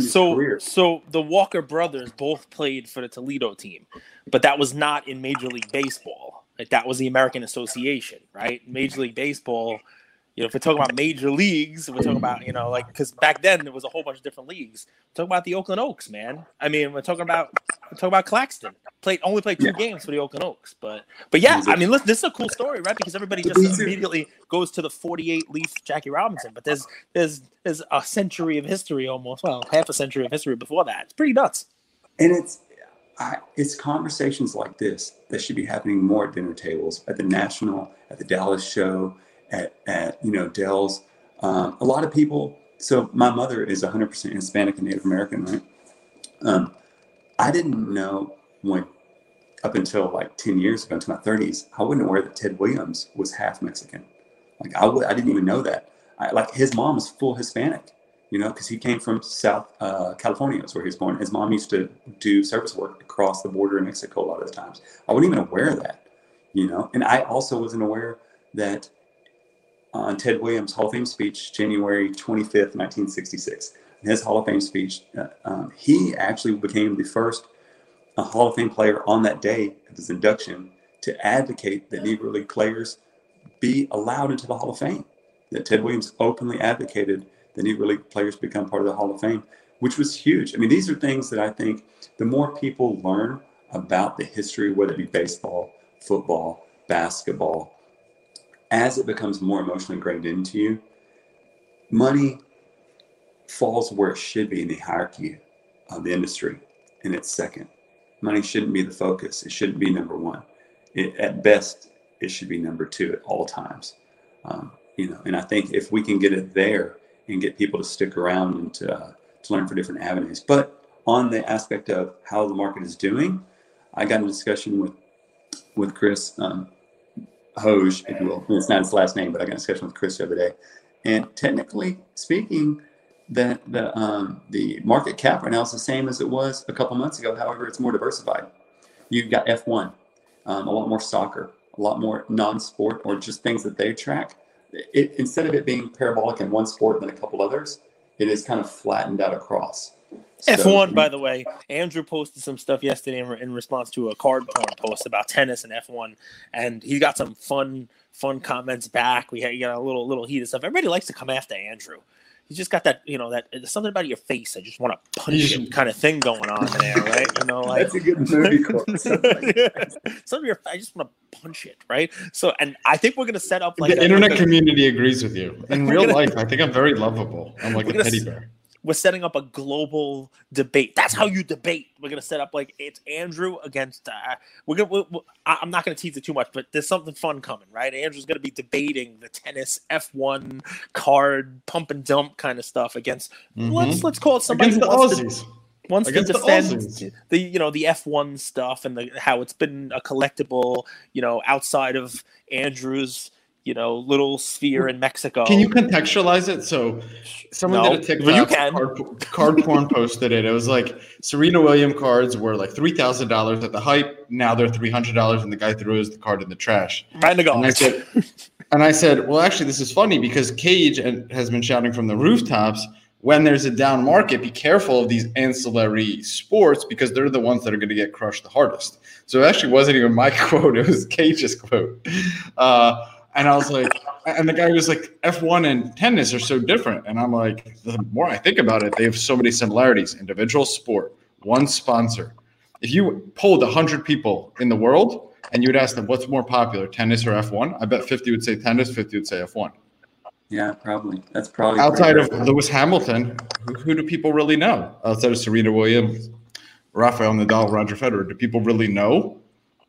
So, 0.00 0.34
career. 0.34 0.60
so 0.60 1.02
the 1.10 1.22
Walker 1.22 1.62
brothers 1.62 2.12
both 2.12 2.48
played 2.50 2.88
for 2.88 3.00
the 3.00 3.08
Toledo 3.08 3.54
team, 3.54 3.86
but 4.30 4.42
that 4.42 4.58
was 4.58 4.74
not 4.74 5.08
in 5.08 5.20
Major 5.20 5.48
League 5.48 5.70
Baseball. 5.72 6.44
Like 6.58 6.70
that 6.70 6.86
was 6.86 6.98
the 6.98 7.06
American 7.06 7.42
Association, 7.42 8.20
right? 8.32 8.66
Major 8.66 9.00
League 9.00 9.14
Baseball. 9.14 9.80
You 10.36 10.42
know, 10.42 10.46
if 10.46 10.54
we're 10.54 10.58
talking 10.58 10.78
about 10.78 10.96
major 10.96 11.30
leagues, 11.30 11.88
we're 11.88 11.98
talking 11.98 12.16
about 12.16 12.44
you 12.44 12.52
know, 12.52 12.68
like 12.70 12.88
because 12.88 13.12
back 13.12 13.40
then 13.42 13.64
there 13.64 13.72
was 13.72 13.84
a 13.84 13.88
whole 13.88 14.02
bunch 14.02 14.18
of 14.18 14.24
different 14.24 14.48
leagues. 14.48 14.86
We're 14.88 15.22
talking 15.24 15.28
about 15.28 15.44
the 15.44 15.54
Oakland 15.54 15.80
Oaks, 15.80 16.10
man. 16.10 16.44
I 16.60 16.68
mean, 16.68 16.92
we're 16.92 17.02
talking 17.02 17.22
about 17.22 17.50
talking 17.94 18.08
about 18.08 18.26
Claxton. 18.26 18.74
Played 19.02 19.20
only 19.22 19.42
played 19.42 19.60
two 19.60 19.68
Yeah. 19.68 19.72
games 19.72 20.04
for 20.04 20.12
the 20.12 20.18
Oakland 20.18 20.44
Oaks, 20.44 20.74
but 20.80 21.04
but 21.30 21.40
yeah, 21.40 21.62
I 21.68 21.76
mean, 21.76 21.90
listen, 21.90 22.06
this 22.06 22.18
is 22.18 22.24
a 22.24 22.30
cool 22.30 22.48
story, 22.48 22.80
right? 22.80 22.96
Because 22.96 23.14
everybody 23.14 23.44
just 23.44 23.64
immediately 23.78 24.28
goes 24.48 24.70
to 24.72 24.82
the 24.82 24.90
48 24.90 25.50
leaf 25.50 25.82
Jackie 25.84 26.10
Robinson, 26.10 26.52
but 26.54 26.64
there's 26.64 26.86
there's 27.14 27.42
there's 27.64 27.82
a 27.92 28.02
century 28.02 28.58
of 28.58 28.64
history 28.64 29.08
almost, 29.08 29.44
well, 29.44 29.68
half 29.70 29.88
a 29.88 29.92
century 29.92 30.24
of 30.26 30.32
history 30.32 30.56
before 30.56 30.84
that. 30.86 31.04
It's 31.04 31.12
pretty 31.12 31.32
nuts. 31.34 31.66
and 32.18 32.32
it's 32.32 32.60
I, 33.18 33.38
it's 33.56 33.74
conversations 33.76 34.54
like 34.56 34.78
this 34.78 35.12
that 35.30 35.40
should 35.40 35.56
be 35.56 35.64
happening 35.66 36.02
more 36.02 36.28
at 36.28 36.34
dinner 36.34 36.54
tables 36.54 37.04
at 37.08 37.16
the 37.16 37.22
national 37.22 37.90
at 38.10 38.18
the 38.18 38.24
dallas 38.24 38.68
show 38.68 39.16
at, 39.52 39.74
at 39.86 40.18
you 40.24 40.32
know 40.32 40.48
dell's 40.48 41.02
um, 41.40 41.76
a 41.80 41.84
lot 41.84 42.02
of 42.04 42.12
people 42.12 42.56
so 42.78 43.08
my 43.12 43.30
mother 43.30 43.62
is 43.64 43.84
100% 43.84 44.32
hispanic 44.32 44.78
and 44.78 44.88
native 44.88 45.04
american 45.04 45.44
right 45.44 45.62
um, 46.42 46.74
i 47.38 47.50
didn't 47.50 47.92
know 47.92 48.34
when 48.62 48.86
up 49.64 49.74
until 49.74 50.10
like 50.12 50.36
10 50.36 50.58
years 50.58 50.84
ago 50.84 50.96
into 50.96 51.10
my 51.10 51.16
30s 51.16 51.68
i 51.78 51.82
wasn't 51.82 52.02
aware 52.02 52.22
that 52.22 52.36
ted 52.36 52.58
williams 52.58 53.10
was 53.14 53.32
half 53.34 53.62
mexican 53.62 54.04
like 54.62 54.76
i 54.76 54.82
w- 54.82 55.06
I 55.06 55.14
didn't 55.14 55.30
even 55.30 55.44
know 55.44 55.62
that 55.62 55.90
I, 56.18 56.30
like 56.30 56.52
his 56.52 56.74
mom 56.74 56.96
was 56.96 57.08
full 57.10 57.34
hispanic 57.34 57.94
you 58.34 58.40
know, 58.40 58.48
because 58.48 58.66
he 58.66 58.78
came 58.78 58.98
from 58.98 59.22
South 59.22 59.68
uh, 59.80 60.14
California, 60.14 60.60
is 60.60 60.74
where 60.74 60.82
he 60.82 60.88
was 60.88 60.96
born. 60.96 61.18
His 61.18 61.30
mom 61.30 61.52
used 61.52 61.70
to 61.70 61.88
do 62.18 62.42
service 62.42 62.74
work 62.74 63.00
across 63.00 63.42
the 63.42 63.48
border 63.48 63.78
in 63.78 63.84
Mexico 63.84 64.24
a 64.24 64.26
lot 64.26 64.42
of 64.42 64.48
the 64.48 64.52
times. 64.52 64.82
I 65.08 65.12
wasn't 65.12 65.32
even 65.32 65.46
aware 65.46 65.68
of 65.68 65.80
that, 65.84 66.02
you 66.52 66.66
know. 66.66 66.90
And 66.94 67.04
I 67.04 67.20
also 67.20 67.60
wasn't 67.60 67.84
aware 67.84 68.18
that 68.54 68.90
on 69.92 70.16
Ted 70.16 70.40
Williams' 70.40 70.72
Hall 70.72 70.86
of 70.86 70.92
Fame 70.92 71.06
speech, 71.06 71.52
January 71.52 72.10
25th, 72.10 72.74
1966, 72.74 73.74
in 73.76 73.80
his 74.04 74.22
Hall 74.22 74.38
of 74.38 74.46
Fame 74.46 74.60
speech, 74.60 75.02
uh, 75.16 75.26
um, 75.44 75.72
he 75.76 76.14
actually 76.16 76.54
became 76.54 76.96
the 76.96 77.04
first 77.04 77.46
uh, 78.16 78.22
Hall 78.22 78.48
of 78.48 78.54
Fame 78.54 78.70
player 78.70 79.02
on 79.08 79.22
that 79.22 79.40
day 79.40 79.74
of 79.90 79.96
his 79.96 80.10
induction 80.10 80.70
to 81.02 81.26
advocate 81.26 81.90
that 81.90 82.02
Negro 82.02 82.32
League 82.32 82.48
players 82.48 82.98
be 83.60 83.88
allowed 83.90 84.30
into 84.30 84.46
the 84.46 84.56
Hall 84.56 84.70
of 84.70 84.78
Fame. 84.78 85.04
That 85.50 85.66
Ted 85.66 85.82
Williams 85.82 86.14
openly 86.18 86.60
advocated 86.60 87.26
the 87.54 87.62
Negro 87.62 87.86
League 87.86 88.10
players 88.10 88.36
become 88.36 88.68
part 88.68 88.82
of 88.82 88.86
the 88.86 88.94
Hall 88.94 89.14
of 89.14 89.20
Fame, 89.20 89.42
which 89.80 89.98
was 89.98 90.14
huge. 90.16 90.54
I 90.54 90.58
mean, 90.58 90.70
these 90.70 90.90
are 90.90 90.94
things 90.94 91.30
that 91.30 91.38
I 91.38 91.50
think 91.50 91.84
the 92.18 92.24
more 92.24 92.56
people 92.56 93.00
learn 93.02 93.40
about 93.72 94.16
the 94.16 94.24
history, 94.24 94.72
whether 94.72 94.92
it 94.92 94.98
be 94.98 95.04
baseball, 95.04 95.70
football, 96.00 96.66
basketball, 96.88 97.74
as 98.70 98.98
it 98.98 99.06
becomes 99.06 99.40
more 99.40 99.60
emotionally 99.60 99.96
ingrained 99.96 100.26
into 100.26 100.58
you, 100.58 100.80
money 101.90 102.38
falls 103.48 103.92
where 103.92 104.10
it 104.10 104.18
should 104.18 104.50
be 104.50 104.62
in 104.62 104.68
the 104.68 104.76
hierarchy 104.76 105.38
of 105.90 106.04
the 106.04 106.12
industry, 106.12 106.58
and 107.04 107.14
it's 107.14 107.30
second. 107.30 107.68
Money 108.20 108.42
shouldn't 108.42 108.72
be 108.72 108.82
the 108.82 108.90
focus. 108.90 109.42
It 109.44 109.52
shouldn't 109.52 109.78
be 109.78 109.90
number 109.90 110.16
one. 110.16 110.42
It, 110.94 111.16
at 111.16 111.42
best, 111.42 111.90
it 112.20 112.28
should 112.28 112.48
be 112.48 112.58
number 112.58 112.86
two 112.86 113.12
at 113.12 113.22
all 113.24 113.44
times. 113.44 113.94
Um, 114.44 114.72
you 114.96 115.10
know, 115.10 115.20
and 115.24 115.36
I 115.36 115.40
think 115.40 115.72
if 115.72 115.92
we 115.92 116.02
can 116.02 116.18
get 116.18 116.32
it 116.32 116.54
there 116.54 116.96
and 117.28 117.40
get 117.40 117.58
people 117.58 117.80
to 117.80 117.84
stick 117.84 118.16
around 118.16 118.54
and 118.54 118.74
to, 118.74 118.94
uh, 118.94 119.12
to 119.42 119.52
learn 119.52 119.66
for 119.66 119.74
different 119.74 120.02
avenues. 120.02 120.40
But 120.40 120.80
on 121.06 121.30
the 121.30 121.48
aspect 121.50 121.90
of 121.90 122.14
how 122.24 122.46
the 122.46 122.54
market 122.54 122.82
is 122.82 122.96
doing, 122.96 123.44
I 123.94 124.04
got 124.04 124.20
in 124.20 124.24
a 124.24 124.28
discussion 124.28 124.80
with 124.80 124.92
with 125.76 125.94
Chris 125.94 126.38
um, 126.38 126.68
Hoge, 127.56 128.04
if 128.08 128.20
you 128.20 128.26
will. 128.26 128.44
It's 128.48 128.68
not 128.68 128.78
his 128.80 128.92
last 128.92 129.16
name, 129.16 129.32
but 129.32 129.40
I 129.40 129.44
got 129.44 129.52
a 129.52 129.56
discussion 129.56 129.86
with 129.86 129.94
Chris 129.94 130.18
the 130.18 130.24
other 130.24 130.34
day. 130.34 130.52
And 131.04 131.34
technically 131.36 131.98
speaking, 132.14 132.80
that 133.34 133.60
the 133.70 133.96
um, 133.98 134.40
the 134.50 134.80
market 134.84 135.16
cap 135.16 135.42
right 135.42 135.52
now 135.52 135.62
is 135.62 135.72
the 135.72 135.78
same 135.78 136.08
as 136.08 136.20
it 136.20 136.28
was 136.28 136.64
a 136.68 136.72
couple 136.72 136.96
months 136.96 137.18
ago. 137.18 137.34
However, 137.34 137.66
it's 137.66 137.80
more 137.80 137.92
diversified. 137.92 138.46
You've 139.10 139.30
got 139.30 139.46
F1, 139.46 139.92
um, 140.46 140.68
a 140.68 140.70
lot 140.70 140.88
more 140.88 141.00
soccer, 141.00 141.50
a 141.76 141.80
lot 141.80 142.00
more 142.00 142.24
non-sport 142.28 143.02
or 143.04 143.16
just 143.16 143.42
things 143.42 143.62
that 143.64 143.76
they 143.76 143.92
track. 143.92 144.36
It, 144.72 145.14
instead 145.18 145.46
of 145.46 145.54
it 145.54 145.66
being 145.66 145.88
parabolic 145.88 146.40
in 146.40 146.50
one 146.50 146.66
sport 146.66 147.00
and 147.00 147.08
then 147.08 147.16
a 147.16 147.20
couple 147.20 147.42
others, 147.42 147.80
it 148.18 148.28
is 148.28 148.44
kind 148.44 148.60
of 148.60 148.70
flattened 148.70 149.20
out 149.20 149.34
across. 149.34 149.92
F1, 150.46 150.94
by 150.94 151.08
the 151.08 151.18
way, 151.18 151.44
Andrew 151.68 152.02
posted 152.02 152.42
some 152.42 152.58
stuff 152.58 152.82
yesterday 152.82 153.18
in, 153.18 153.32
in 153.40 153.52
response 153.52 153.90
to 153.90 154.10
a 154.10 154.14
card 154.14 154.44
porn 154.54 154.66
post 154.78 155.06
about 155.06 155.26
tennis 155.26 155.64
and 155.64 155.72
F1, 155.72 156.14
and 156.52 156.82
he 156.82 156.98
got 156.98 157.16
some 157.16 157.34
fun, 157.34 157.88
fun 158.12 158.40
comments 158.40 158.86
back. 158.86 159.32
We 159.32 159.40
had 159.40 159.54
you 159.54 159.60
got 159.60 159.76
a 159.76 159.80
little, 159.80 160.06
little 160.06 160.26
heated 160.26 160.46
stuff. 160.48 160.62
Everybody 160.62 160.88
likes 160.88 161.06
to 161.06 161.12
come 161.12 161.30
after 161.30 161.54
Andrew. 161.54 161.98
He's 162.48 162.58
just 162.58 162.70
got 162.70 162.84
that, 162.84 163.00
you 163.06 163.16
know, 163.16 163.30
that 163.30 163.46
there's 163.52 163.70
something 163.70 163.88
about 163.88 164.06
your 164.06 164.18
face. 164.18 164.54
I 164.56 164.60
just 164.60 164.78
want 164.78 164.92
to 164.92 165.20
punch 165.20 165.52
him 165.52 165.66
kind 165.68 165.88
of 165.88 165.96
thing 165.96 166.20
going 166.20 166.48
on 166.50 166.66
there, 166.78 166.94
right? 167.02 167.26
You 167.40 167.46
know, 167.46 167.62
like 167.62 167.82
That's 167.84 167.94
a 167.94 168.00
good 168.00 168.30
movie 168.30 168.62
quote. 168.62 169.00
Something 169.00 169.32
like 169.74 169.92
some 170.26 170.40
of 170.40 170.44
your, 170.44 170.60
I 170.66 170.76
just 170.76 170.94
want 170.94 171.10
to 171.32 171.38
punch 171.40 171.64
it, 171.64 171.78
right? 171.88 172.12
So, 172.32 172.52
and 172.60 172.76
I 172.84 172.98
think 172.98 173.16
we're 173.16 173.24
gonna 173.26 173.40
set 173.40 173.62
up 173.62 173.80
like 173.80 173.94
the 173.94 174.00
a- 174.00 174.04
internet 174.04 174.32
community 174.36 174.86
agrees 174.88 175.22
with 175.22 175.34
you. 175.36 175.64
In 175.70 175.86
real 175.86 176.02
gonna- 176.02 176.12
life, 176.14 176.32
I 176.36 176.44
think 176.44 176.60
I'm 176.60 176.72
very 176.72 176.94
lovable. 176.94 177.54
I'm 177.62 177.72
like 177.72 177.86
a 177.88 177.92
gonna 177.92 178.04
teddy 178.04 178.18
s- 178.18 178.24
bear. 178.24 178.50
We're 178.84 178.92
setting 178.94 179.24
up 179.24 179.34
a 179.34 179.42
global 179.42 180.30
debate. 180.52 180.94
That's 180.94 181.14
how 181.14 181.24
you 181.26 181.42
debate. 181.42 181.88
We're 182.00 182.10
gonna 182.10 182.22
set 182.22 182.38
up 182.38 182.50
like 182.52 182.74
it's 182.78 183.00
Andrew 183.10 183.56
against. 183.64 184.08
Uh, 184.08 184.36
we're 184.66 184.76
gonna. 184.76 184.90
we 184.90 185.04
we 185.10 185.20
I- 185.46 185.58
I'm 185.62 185.70
not 185.70 185.84
gonna 185.84 185.94
tease 185.96 186.16
it 186.16 186.24
too 186.24 186.34
much, 186.34 186.48
but 186.52 186.66
there's 186.72 186.86
something 186.86 187.14
fun 187.14 187.40
coming, 187.40 187.66
right? 187.72 187.92
Andrew's 187.92 188.26
gonna 188.26 188.40
be 188.40 188.50
debating 188.50 189.18
the 189.20 189.28
tennis 189.28 189.80
F1 189.90 190.60
card 190.92 191.64
pump 191.66 191.90
and 191.90 192.04
dump 192.04 192.36
kind 192.36 192.58
of 192.58 192.64
stuff 192.64 192.94
against. 192.94 193.32
Let's 193.56 194.04
let's 194.04 194.18
call 194.18 194.36
it 194.36 194.42
somebody 194.42 194.70
Against 194.74 194.84
who 194.84 194.90
the 194.90 194.96
wants 194.96 195.40
to, 195.40 195.46
wants 195.88 196.08
to 196.08 196.12
Against 196.12 196.32
the 196.32 196.38
defend 196.38 197.12
the 197.30 197.38
you 197.38 197.58
know 197.58 197.70
the 197.70 197.84
F1 197.84 198.38
stuff 198.38 198.84
and 198.84 198.96
the 198.96 199.10
how 199.18 199.40
it's 199.40 199.52
been 199.54 199.92
a 199.94 200.00
collectible, 200.00 200.84
you 201.14 201.22
know, 201.22 201.40
outside 201.46 201.96
of 201.96 202.22
Andrew's 202.52 203.30
you 203.64 203.74
know 203.74 203.96
little 203.96 204.38
sphere 204.38 204.88
in 204.88 204.98
Mexico. 205.00 205.44
Can 205.46 205.58
you 205.58 205.68
contextualize 205.68 206.48
it? 206.48 206.62
So, 206.64 207.00
someone 207.52 207.82
No, 207.82 207.90
did 207.92 208.00
a 208.00 208.04
TikTok. 208.04 208.36
you 208.36 208.46
can. 208.46 208.72
Card, 208.72 209.20
card 209.20 209.58
porn 209.64 209.88
posted 209.88 210.32
it. 210.32 210.44
It 210.44 210.50
was 210.50 210.68
like 210.68 211.00
Serena 211.22 211.60
Williams 211.60 211.94
cards 211.98 212.36
were 212.36 212.56
like 212.56 212.70
three 212.70 212.92
thousand 212.92 213.28
dollars 213.28 213.64
at 213.64 213.72
the 213.72 213.80
hype. 213.80 214.26
Now 214.30 214.54
they're 214.54 214.68
three 214.68 214.90
hundred 214.90 215.14
dollars, 215.14 215.42
and 215.42 215.52
the 215.52 215.56
guy 215.56 215.72
throws 215.74 216.10
the 216.10 216.18
card 216.18 216.42
in 216.42 216.48
the 216.48 216.54
trash. 216.56 217.04
in 217.12 217.20
the 217.20 217.52
And 217.52 217.66
I 217.66 217.70
said, 217.70 218.04
and 218.72 218.82
I 218.82 218.92
said, 218.92 219.28
well, 219.28 219.40
actually, 219.40 219.66
this 219.66 219.80
is 219.80 219.92
funny 219.92 220.18
because 220.18 220.50
Cage 220.52 220.98
and- 220.98 221.30
has 221.32 221.50
been 221.50 221.62
shouting 221.62 221.92
from 221.92 222.06
the 222.06 222.16
rooftops. 222.16 222.86
When 223.20 223.42
there's 223.44 223.64
a 223.64 223.70
down 223.70 224.04
market, 224.04 224.42
be 224.42 224.50
careful 224.50 225.00
of 225.00 225.08
these 225.08 225.24
ancillary 225.34 226.20
sports 226.22 226.84
because 226.84 227.10
they're 227.14 227.30
the 227.30 227.40
ones 227.40 227.64
that 227.64 227.72
are 227.72 227.78
going 227.78 227.88
to 227.88 227.94
get 227.94 228.12
crushed 228.12 228.42
the 228.42 228.50
hardest. 228.50 228.98
So 229.24 229.40
it 229.42 229.46
actually 229.46 229.72
wasn't 229.72 229.96
even 229.96 230.12
my 230.12 230.28
quote; 230.38 230.76
it 230.76 230.86
was 230.86 231.06
Cage's 231.06 231.54
quote. 231.54 232.06
Uh, 232.58 233.02
and 233.34 233.48
I 233.48 233.56
was 233.56 233.70
like, 233.70 233.90
and 234.26 234.48
the 234.48 234.52
guy 234.52 234.70
was 234.70 234.88
like, 234.88 235.18
F1 235.22 235.66
and 235.70 235.96
tennis 235.96 236.32
are 236.32 236.38
so 236.38 236.58
different. 236.58 237.06
And 237.06 237.18
I'm 237.18 237.32
like, 237.32 237.76
the 237.82 237.98
more 238.12 238.26
I 238.26 238.36
think 238.36 238.58
about 238.58 238.82
it, 238.82 238.94
they 238.96 239.04
have 239.04 239.18
so 239.18 239.36
many 239.36 239.50
similarities. 239.50 240.14
Individual 240.14 240.64
sport, 240.64 241.14
one 241.42 241.66
sponsor. 241.66 242.34
If 242.80 242.92
you 242.92 243.32
polled 243.34 243.62
100 243.62 244.04
people 244.04 244.52
in 244.60 244.68
the 244.68 244.76
world 244.76 245.32
and 245.52 245.62
you 245.62 245.68
would 245.68 245.76
ask 245.76 245.96
them 245.96 246.06
what's 246.06 246.28
more 246.28 246.44
popular, 246.44 246.86
tennis 246.86 247.26
or 247.26 247.32
F1, 247.32 247.76
I 247.80 247.86
bet 247.86 248.04
50 248.04 248.30
would 248.30 248.44
say 248.44 248.56
tennis, 248.56 248.94
50 248.94 249.16
would 249.18 249.26
say 249.26 249.40
F1. 249.40 249.72
Yeah, 250.48 250.72
probably. 250.72 251.22
That's 251.32 251.48
probably 251.48 251.80
Outside 251.80 252.16
of 252.16 252.28
Lewis 252.46 252.68
Hamilton, 252.68 253.36
who, 253.66 253.74
who 253.74 253.94
do 253.94 254.02
people 254.04 254.32
really 254.32 254.56
know? 254.56 254.94
Outside 255.04 255.32
of 255.32 255.38
Serena 255.38 255.72
Williams, 255.72 256.30
Rafael 256.92 257.32
Nadal, 257.32 257.70
Roger 257.72 257.96
Federer, 257.96 258.28
do 258.28 258.34
people 258.34 258.60
really 258.60 258.86
know? 258.86 259.40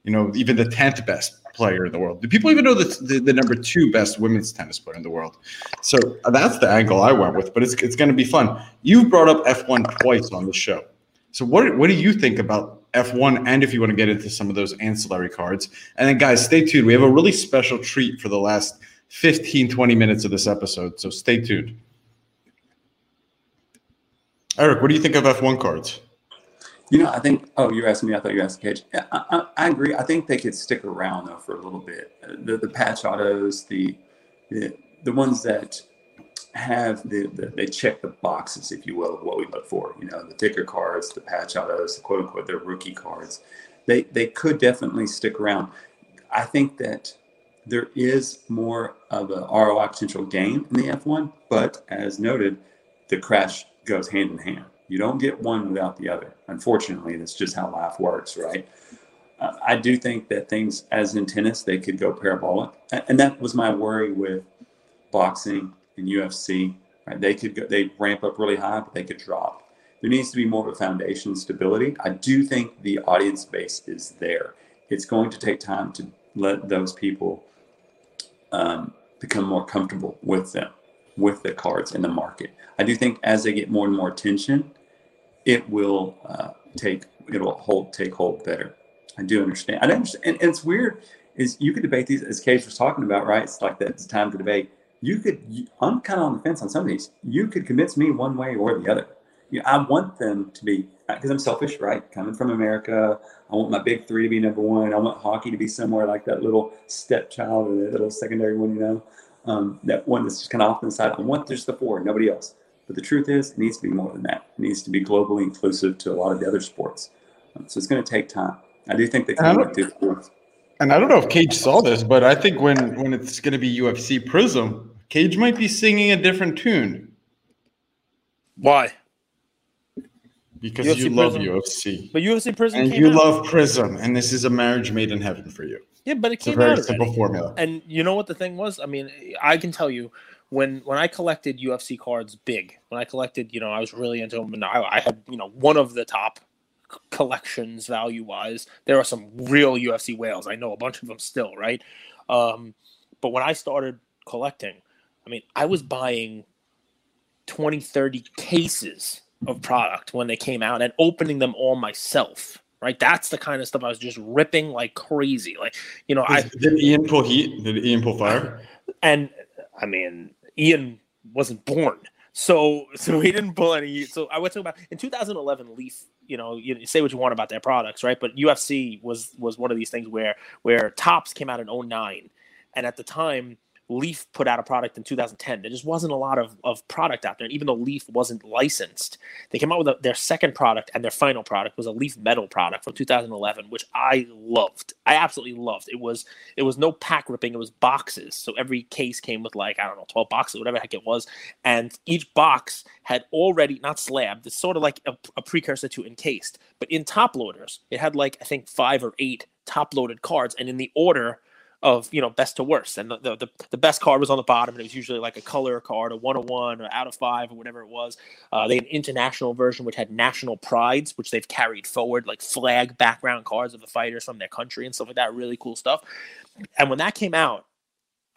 You 0.04 0.12
know, 0.12 0.32
even 0.34 0.56
the 0.56 0.66
10th 0.66 1.06
best 1.06 1.42
player 1.56 1.86
in 1.86 1.92
the 1.92 2.00
world. 2.00 2.22
Do 2.22 2.28
people 2.28 2.52
even 2.52 2.64
know 2.64 2.74
the, 2.74 2.86
the, 3.02 3.20
the 3.20 3.34
number 3.34 3.56
two 3.56 3.92
best 3.92 4.20
women's 4.20 4.52
tennis 4.52 4.78
player 4.78 4.96
in 4.96 5.04
the 5.04 5.10
world? 5.10 5.38
So 5.82 5.98
that's 6.32 6.60
the 6.60 6.70
angle 6.70 7.02
I 7.02 7.12
went 7.12 7.36
with, 7.36 7.54
but 7.54 7.64
it's, 7.64 7.74
it's 7.76 7.96
going 7.96 8.10
to 8.10 8.16
be 8.16 8.26
fun. 8.26 8.62
You've 8.82 9.10
brought 9.10 9.30
up 9.30 9.46
F1 9.46 10.00
twice 10.00 10.32
on 10.32 10.46
the 10.46 10.54
show. 10.54 10.84
So 11.32 11.46
what, 11.46 11.78
what 11.78 11.88
do 11.88 11.94
you 11.94 12.14
think 12.14 12.40
about 12.40 12.90
F1 12.94 13.48
and 13.48 13.64
if 13.64 13.74
you 13.74 13.80
want 13.80 13.90
to 13.90 13.96
get 13.96 14.10
into 14.10 14.30
some 14.30 14.50
of 14.50 14.56
those 14.56 14.74
ancillary 14.80 15.30
cards? 15.30 15.70
And 15.98 16.08
then, 16.08 16.18
guys, 16.18 16.44
stay 16.44 16.66
tuned. 16.66 16.86
We 16.86 16.94
have 16.94 17.02
a 17.02 17.10
really 17.10 17.32
special 17.32 17.78
treat 17.78 18.22
for 18.22 18.30
the 18.30 18.40
last 18.40 18.80
15, 19.10 19.70
20 19.70 19.96
minutes 19.96 20.26
of 20.26 20.32
this 20.32 20.48
episode. 20.48 21.00
So 21.00 21.10
stay 21.10 21.42
tuned. 21.42 21.78
Eric, 24.58 24.82
what 24.82 24.88
do 24.88 24.96
you 24.96 25.02
think 25.02 25.16
of 25.16 25.26
F1 25.26 25.60
cards? 25.60 26.00
You 26.92 27.00
know, 27.00 27.10
I 27.10 27.20
think. 27.20 27.50
Oh, 27.58 27.72
you 27.72 27.86
asked 27.88 28.04
me. 28.04 28.14
I 28.14 28.20
thought 28.20 28.34
you 28.34 28.42
asked 28.42 28.62
Cage. 28.62 28.84
I, 28.94 29.02
I, 29.12 29.48
I 29.58 29.70
agree. 29.70 29.96
I 29.96 30.04
think 30.04 30.28
they 30.28 30.38
could 30.38 30.54
stick 30.54 30.86
around 30.86 31.28
though 31.28 31.38
for 31.38 31.56
a 31.56 31.62
little 31.62 31.80
bit. 31.80 32.12
The 32.46 32.58
the 32.58 32.70
patch 32.70 33.06
autos, 33.06 33.64
the 33.64 33.98
the, 34.50 34.78
the 35.04 35.12
ones 35.12 35.42
that 35.44 35.82
have 36.54 37.08
the, 37.10 37.28
the, 37.28 37.48
they 37.48 37.66
check 37.66 38.02
the 38.02 38.10
boxes, 38.22 38.72
if 38.72 38.86
you 38.88 38.96
will, 38.96 39.16
of 39.16 39.24
what 39.24 39.38
we 39.38 39.46
look 39.48 39.68
for. 39.68 39.96
You 40.00 40.06
know, 40.08 40.24
the 40.28 40.36
thicker 40.36 40.64
cards, 40.64 41.10
the 41.10 41.22
patch 41.22 41.56
autos, 41.56 41.96
the 41.98 42.02
quote 42.02 42.22
unquote, 42.22 42.48
their 42.48 42.60
rookie 42.60 42.94
cards. 42.94 43.42
They 43.88 44.04
they 44.04 44.28
could 44.28 44.60
definitely 44.60 45.08
stick 45.08 45.40
around. 45.40 45.72
I 46.32 46.44
think 46.44 46.78
that 46.78 47.16
there 47.66 47.88
is 47.96 48.40
more 48.48 48.96
of 49.10 49.32
a 49.32 49.48
ROI 49.52 49.88
potential 49.88 50.24
gain 50.24 50.66
in 50.70 50.76
the 50.76 50.90
F1, 50.90 51.32
but 51.50 51.84
as 51.90 52.20
noted, 52.20 52.58
the 53.10 53.18
crash 53.18 53.66
goes 53.86 54.08
hand 54.08 54.32
in 54.32 54.38
hand. 54.38 54.66
You 54.88 54.98
don't 54.98 55.18
get 55.18 55.42
one 55.42 55.70
without 55.70 55.98
the 55.98 56.10
other. 56.10 56.34
Unfortunately, 56.48 57.16
that's 57.18 57.34
just 57.34 57.56
how 57.56 57.72
life 57.72 58.00
works, 58.00 58.38
right? 58.38 58.68
Uh, 59.40 59.54
I 59.66 59.76
do 59.78 59.98
think 59.98 60.30
that 60.30 60.48
things, 60.48 60.86
as 60.92 61.16
in 61.16 61.26
tennis, 61.26 61.64
they 61.64 61.78
could 61.78 61.98
go 61.98 62.14
parabolic, 62.14 62.72
and 63.08 63.20
that 63.20 63.40
was 63.42 63.54
my 63.54 63.74
worry 63.74 64.12
with 64.12 64.44
boxing 65.12 65.74
and 65.98 66.08
UFC. 66.08 66.76
Right? 67.06 67.20
They 67.20 67.34
could 67.34 67.56
go, 67.56 67.66
they 67.68 67.92
ramp 67.98 68.24
up 68.24 68.40
really 68.40 68.56
high, 68.56 68.80
but 68.80 68.94
they 68.94 69.04
could 69.04 69.18
drop. 69.18 69.64
There 70.02 70.10
needs 70.10 70.30
to 70.32 70.38
be 70.38 70.46
more 70.46 70.68
of 70.68 70.74
a 70.74 70.78
foundation 70.78 71.36
stability. 71.36 71.96
I 72.00 72.10
do 72.10 72.44
think 72.44 72.82
the 72.82 73.00
audience 73.00 73.46
base 73.46 73.82
is 73.88 74.12
there. 74.20 74.54
It's 74.90 75.06
going 75.06 75.30
to 75.32 75.40
take 75.40 75.60
time 75.60 75.92
to 75.94 76.08
let 76.36 76.70
those 76.70 76.94
people 76.94 77.44
um, 78.52 78.94
become 79.20 79.46
more 79.46 79.66
comfortable 79.66 80.18
with 80.22 80.54
them, 80.54 80.72
with 81.18 81.44
the 81.44 81.54
cards 81.54 81.94
in 81.94 82.02
the 82.02 82.08
market. 82.08 82.52
I 82.78 82.84
do 82.84 82.96
think 82.96 83.20
as 83.24 83.44
they 83.44 83.54
get 83.54 83.70
more 83.70 83.88
and 83.88 83.96
more 83.96 84.10
attention, 84.10 84.72
it 85.46 85.70
will 85.70 86.18
uh, 86.26 86.50
take 86.76 87.04
it 87.32 87.42
will 87.42 87.58
hold 87.58 87.94
take 87.94 88.14
hold 88.14 88.44
better. 88.44 88.76
I 89.18 89.24
do 89.24 89.42
understand. 89.42 89.80
I 89.82 89.94
understand, 89.94 90.26
and, 90.26 90.42
and, 90.42 90.50
it's 90.50 90.64
weird. 90.64 91.04
Is 91.36 91.58
you 91.60 91.74
could 91.74 91.84
debate 91.84 92.08
these 92.08 92.24
as 92.24 92.40
Cage 92.40 92.66
was 92.66 92.78
talking 92.78 93.04
about, 93.04 93.26
right? 93.26 93.44
It's 93.44 93.62
like 93.62 93.80
that. 93.80 93.90
It's 93.90 94.06
time 94.06 94.32
to 94.32 94.38
debate. 94.38 94.72
You 95.02 95.20
could. 95.20 95.68
I'm 95.82 96.02
kind 96.02 96.20
of 96.20 96.26
on 96.26 96.34
the 96.38 96.40
fence 96.40 96.62
on 96.62 96.70
some 96.70 96.82
of 96.82 96.88
these. 96.88 97.12
You 97.24 97.48
could 97.48 97.66
convince 97.66 97.98
me 97.98 98.12
one 98.12 98.36
way 98.38 98.56
or 98.56 98.80
the 98.80 98.92
other. 98.92 99.08
You 99.52 99.60
know, 99.60 99.66
I 99.66 99.78
want 99.78 100.18
them 100.18 100.52
to 100.54 100.66
be 100.66 100.88
because 101.08 101.30
I'm 101.30 101.40
selfish, 101.40 101.80
right? 101.80 102.10
Coming 102.12 102.34
from 102.34 102.50
America, 102.50 103.20
I 103.52 103.56
want 103.56 103.70
my 103.70 103.80
big 103.80 104.08
three 104.08 104.24
to 104.24 104.30
be 104.30 104.40
number 104.40 104.62
one. 104.62 104.94
I 104.94 104.98
want 104.98 105.20
hockey 105.20 105.52
to 105.52 105.58
be 105.58 105.68
somewhere 105.68 106.08
like 106.08 106.26
that 106.26 106.42
little 106.42 106.74
stepchild 106.88 107.68
or 107.68 107.76
the 107.76 107.92
little 107.92 108.10
secondary 108.10 108.58
one, 108.58 108.74
you 108.74 108.80
know, 108.80 109.04
um, 109.46 109.80
that 109.84 110.08
one 110.08 110.24
that's 110.24 110.40
just 110.40 110.50
kind 110.50 110.62
of 110.62 110.72
off 110.72 110.80
to 110.82 110.88
the 110.88 110.92
side. 110.92 111.14
I 111.18 111.22
want 111.22 111.48
just 111.48 111.66
the 111.66 111.74
four, 111.74 112.00
nobody 112.00 112.30
else. 112.30 112.56
But 112.88 112.96
the 112.96 113.02
truth 113.02 113.30
is, 113.30 113.52
it 113.52 113.58
needs 113.58 113.78
to 113.78 113.84
be 113.84 113.90
more 113.90 114.12
than 114.12 114.24
that. 114.24 114.46
It 114.58 114.62
needs 114.62 114.84
to 114.84 114.90
be 114.90 115.04
globally 115.04 115.44
inclusive 115.44 115.98
to 116.00 116.12
a 116.12 116.16
lot 116.16 116.32
of 116.32 116.40
the 116.40 116.48
other 116.48 116.60
sports. 116.60 117.10
Um, 117.56 117.66
so 117.68 117.78
it's 117.78 117.88
going 117.88 118.04
to 118.04 118.10
take 118.10 118.30
time. 118.30 118.58
I 118.88 118.96
do 118.96 119.08
think 119.08 119.26
they 119.26 119.34
can 119.34 119.74
do 119.74 119.90
sports. 119.90 120.30
And 120.80 120.92
I 120.92 121.00
don't 121.00 121.10
know 121.10 121.18
if 121.18 121.30
Cage 121.30 121.54
saw 121.54 121.82
this, 121.82 122.04
but 122.04 122.24
I 122.24 122.36
think 122.36 122.60
when 122.60 122.96
when 123.02 123.14
it's 123.14 123.40
going 123.40 123.54
to 123.54 123.58
be 123.58 123.80
UFC 123.80 124.24
Prizm, 124.24 124.90
Cage 125.10 125.38
might 125.38 125.58
be 125.58 125.68
singing 125.68 126.12
a 126.12 126.16
different 126.22 126.58
tune. 126.58 127.14
Why? 128.58 128.94
because 130.72 130.88
UFC 130.88 130.98
you 130.98 131.10
love 131.10 131.34
Prizm. 131.36 131.62
UFC. 131.62 132.12
But 132.12 132.22
UFC 132.24 132.56
Prizm 132.56 132.76
and 132.76 132.94
you 132.94 133.10
out. 133.10 133.16
love 133.16 133.46
Prizm, 133.46 134.00
and 134.02 134.16
this 134.16 134.34
is 134.34 134.46
a 134.46 134.50
marriage 134.50 134.92
made 134.92 135.12
in 135.12 135.22
heaven 135.22 135.50
for 135.50 135.64
you. 135.64 135.80
Yeah, 136.06 136.14
but 136.14 136.32
it 136.32 136.38
came 136.38 136.54
it's 136.54 136.58
a 136.58 136.66
very 136.66 136.72
out 136.80 136.86
simple 136.86 137.14
formula. 137.14 137.54
And 137.58 137.82
you 137.86 138.04
know 138.04 138.16
what 138.16 138.28
the 138.28 138.36
thing 138.36 138.58
was? 138.58 138.80
I 138.80 138.86
mean, 138.86 139.10
I 139.42 139.58
can 139.58 139.72
tell 139.72 139.90
you 139.90 140.12
when 140.50 140.82
when 140.86 140.98
I 140.98 141.08
collected 141.08 141.60
UFC 141.60 141.98
cards 141.98 142.36
big, 142.36 142.78
when 142.90 143.02
I 143.02 143.06
collected, 143.06 143.54
you 143.54 143.60
know, 143.60 143.72
I 143.72 143.80
was 143.80 143.94
really 143.94 144.22
into 144.22 144.38
them, 144.38 144.54
and 144.54 144.64
I, 144.64 144.84
I 144.84 145.00
had 145.00 145.22
you 145.28 145.38
know 145.38 145.50
one 145.50 145.78
of 145.78 145.96
the 145.96 146.06
top 146.06 146.40
collections 147.10 147.88
value 147.88 148.24
wise. 148.24 148.68
There 148.86 149.00
are 149.00 149.04
some 149.04 149.30
real 149.36 149.76
UFC 149.76 150.16
whales. 150.18 150.48
I 150.48 150.56
know 150.56 150.74
a 150.74 150.78
bunch 150.78 151.02
of 151.02 151.08
them 151.08 151.20
still, 151.20 151.56
right? 151.56 151.82
Um, 152.30 152.76
but 153.22 153.30
when 153.30 153.44
I 153.44 153.54
started 153.54 154.00
collecting, 154.28 154.76
I 155.26 155.30
mean, 155.30 155.42
I 155.56 155.66
was 155.66 155.82
buying 155.82 156.46
20, 157.48 157.80
30 157.80 158.26
cases 158.38 159.22
of 159.48 159.62
product 159.62 160.14
when 160.14 160.28
they 160.28 160.36
came 160.36 160.62
out 160.62 160.82
and 160.82 160.94
opening 161.00 161.40
them 161.40 161.54
all 161.56 161.76
myself. 161.76 162.60
Right, 162.86 163.00
that's 163.00 163.30
the 163.30 163.40
kind 163.40 163.64
of 163.64 163.68
stuff 163.68 163.84
I 163.84 163.90
was 163.90 163.98
just 163.98 164.20
ripping 164.22 164.70
like 164.70 164.94
crazy. 164.94 165.58
Like, 165.60 165.74
you 166.08 166.14
know, 166.14 166.24
I 166.28 166.44
did 166.44 166.78
Ian 166.80 167.08
pull 167.08 167.24
heat? 167.24 167.64
Did 167.64 167.84
Ian 167.84 168.04
pull 168.04 168.16
fire? 168.16 168.62
And 169.02 169.32
I 169.82 169.88
mean, 169.88 170.36
Ian 170.60 171.00
wasn't 171.34 171.66
born, 171.66 171.98
so 172.34 172.86
so 172.94 173.20
he 173.20 173.32
didn't 173.32 173.56
pull 173.56 173.74
any. 173.74 174.06
So 174.06 174.28
I 174.28 174.38
went 174.38 174.54
to 174.54 174.60
about 174.60 174.78
in 174.92 175.00
2011. 175.00 175.76
Leaf, 175.76 176.04
you 176.28 176.38
know, 176.38 176.58
you 176.58 176.86
say 176.86 177.02
what 177.02 177.12
you 177.12 177.18
want 177.18 177.34
about 177.34 177.50
their 177.50 177.60
products, 177.60 178.04
right? 178.04 178.20
But 178.20 178.36
UFC 178.36 179.02
was 179.02 179.32
was 179.40 179.58
one 179.58 179.72
of 179.72 179.78
these 179.78 179.90
things 179.90 180.08
where 180.08 180.36
where 180.62 180.92
Topps 180.92 181.34
came 181.34 181.50
out 181.50 181.60
in 181.60 181.66
09, 181.66 182.30
and 182.76 182.86
at 182.86 182.96
the 182.98 183.04
time 183.04 183.58
Leaf 183.88 184.26
put 184.34 184.48
out 184.48 184.60
a 184.60 184.64
product 184.64 184.98
in 184.98 185.04
2010. 185.04 185.62
There 185.62 185.70
just 185.70 185.86
wasn't 185.86 186.12
a 186.12 186.16
lot 186.16 186.40
of, 186.40 186.58
of 186.64 186.86
product 186.88 187.26
out 187.26 187.38
there. 187.38 187.46
And 187.46 187.54
even 187.54 187.68
though 187.68 187.76
Leaf 187.76 188.10
wasn't 188.10 188.44
licensed, 188.44 189.20
they 189.52 189.60
came 189.60 189.72
out 189.72 189.78
with 189.78 189.88
a, 189.88 189.98
their 190.02 190.16
second 190.16 190.56
product 190.56 190.90
and 190.94 191.04
their 191.04 191.12
final 191.12 191.44
product 191.44 191.78
was 191.78 191.86
a 191.86 191.92
Leaf 191.92 192.18
metal 192.18 192.48
product 192.48 192.84
from 192.84 192.94
2011, 192.94 193.66
which 193.70 193.86
I 193.94 194.28
loved. 194.32 194.94
I 195.06 195.16
absolutely 195.16 195.60
loved. 195.60 195.88
It 195.90 196.00
was 196.00 196.26
it 196.58 196.64
was 196.64 196.78
no 196.78 196.92
pack 196.92 197.30
ripping. 197.30 197.54
It 197.54 197.60
was 197.60 197.70
boxes. 197.70 198.36
So 198.36 198.54
every 198.54 198.84
case 198.84 199.20
came 199.20 199.44
with 199.44 199.56
like 199.56 199.80
I 199.80 199.86
don't 199.86 199.98
know 199.98 200.06
12 200.10 200.30
boxes, 200.30 200.60
whatever 200.60 200.80
heck 200.80 200.94
it 200.94 201.06
was, 201.06 201.28
and 201.64 201.98
each 202.06 202.34
box 202.34 202.86
had 203.04 203.26
already 203.32 203.80
not 203.84 204.00
slabbed. 204.00 204.48
It's 204.48 204.58
sort 204.58 204.78
of 204.78 204.84
like 204.84 205.00
a, 205.06 205.14
a 205.38 205.42
precursor 205.44 205.88
to 205.90 206.06
encased, 206.06 206.58
but 206.80 206.90
in 206.90 207.04
top 207.04 207.36
loaders, 207.36 207.82
it 207.92 208.00
had 208.00 208.16
like 208.16 208.38
I 208.42 208.46
think 208.46 208.68
five 208.68 209.04
or 209.04 209.14
eight 209.20 209.46
top 209.66 209.94
loaded 209.94 210.24
cards, 210.24 210.56
and 210.58 210.70
in 210.70 210.78
the 210.78 210.92
order 210.96 211.40
of 211.84 212.08
you 212.12 212.22
know 212.22 212.30
best 212.30 212.58
to 212.58 212.64
worst. 212.64 212.98
And 212.98 213.12
the, 213.12 213.18
the, 213.18 213.50
the, 213.70 213.78
best 213.78 214.02
card 214.02 214.20
was 214.20 214.30
on 214.30 214.38
the 214.38 214.44
bottom 214.44 214.76
and 214.76 214.82
it 214.82 214.86
was 214.86 214.96
usually 214.96 215.20
like 215.20 215.38
a 215.38 215.42
color 215.42 215.80
card 215.80 216.12
a 216.12 216.16
101 216.16 216.82
or 216.82 216.90
out 216.92 217.08
of 217.08 217.16
five 217.16 217.52
or 217.52 217.56
whatever 217.56 217.82
it 217.82 217.88
was. 217.88 218.18
Uh, 218.52 218.68
they 218.68 218.76
had 218.76 218.86
an 218.86 218.90
international 218.90 219.54
version 219.54 219.86
which 219.86 219.96
had 219.96 220.10
national 220.10 220.58
prides 220.58 221.18
which 221.18 221.32
they've 221.32 221.48
carried 221.48 221.86
forward 221.86 222.26
like 222.26 222.42
flag 222.42 222.98
background 222.98 223.46
cards 223.46 223.74
of 223.74 223.82
the 223.82 223.88
fighters 223.88 224.24
from 224.24 224.38
their 224.38 224.48
country 224.48 224.86
and 224.86 224.96
stuff 224.96 225.08
like 225.08 225.16
that. 225.16 225.34
Really 225.34 225.58
cool 225.58 225.76
stuff. 225.76 226.02
And 226.78 226.90
when 226.90 227.00
that 227.00 227.16
came 227.16 227.34
out 227.34 227.66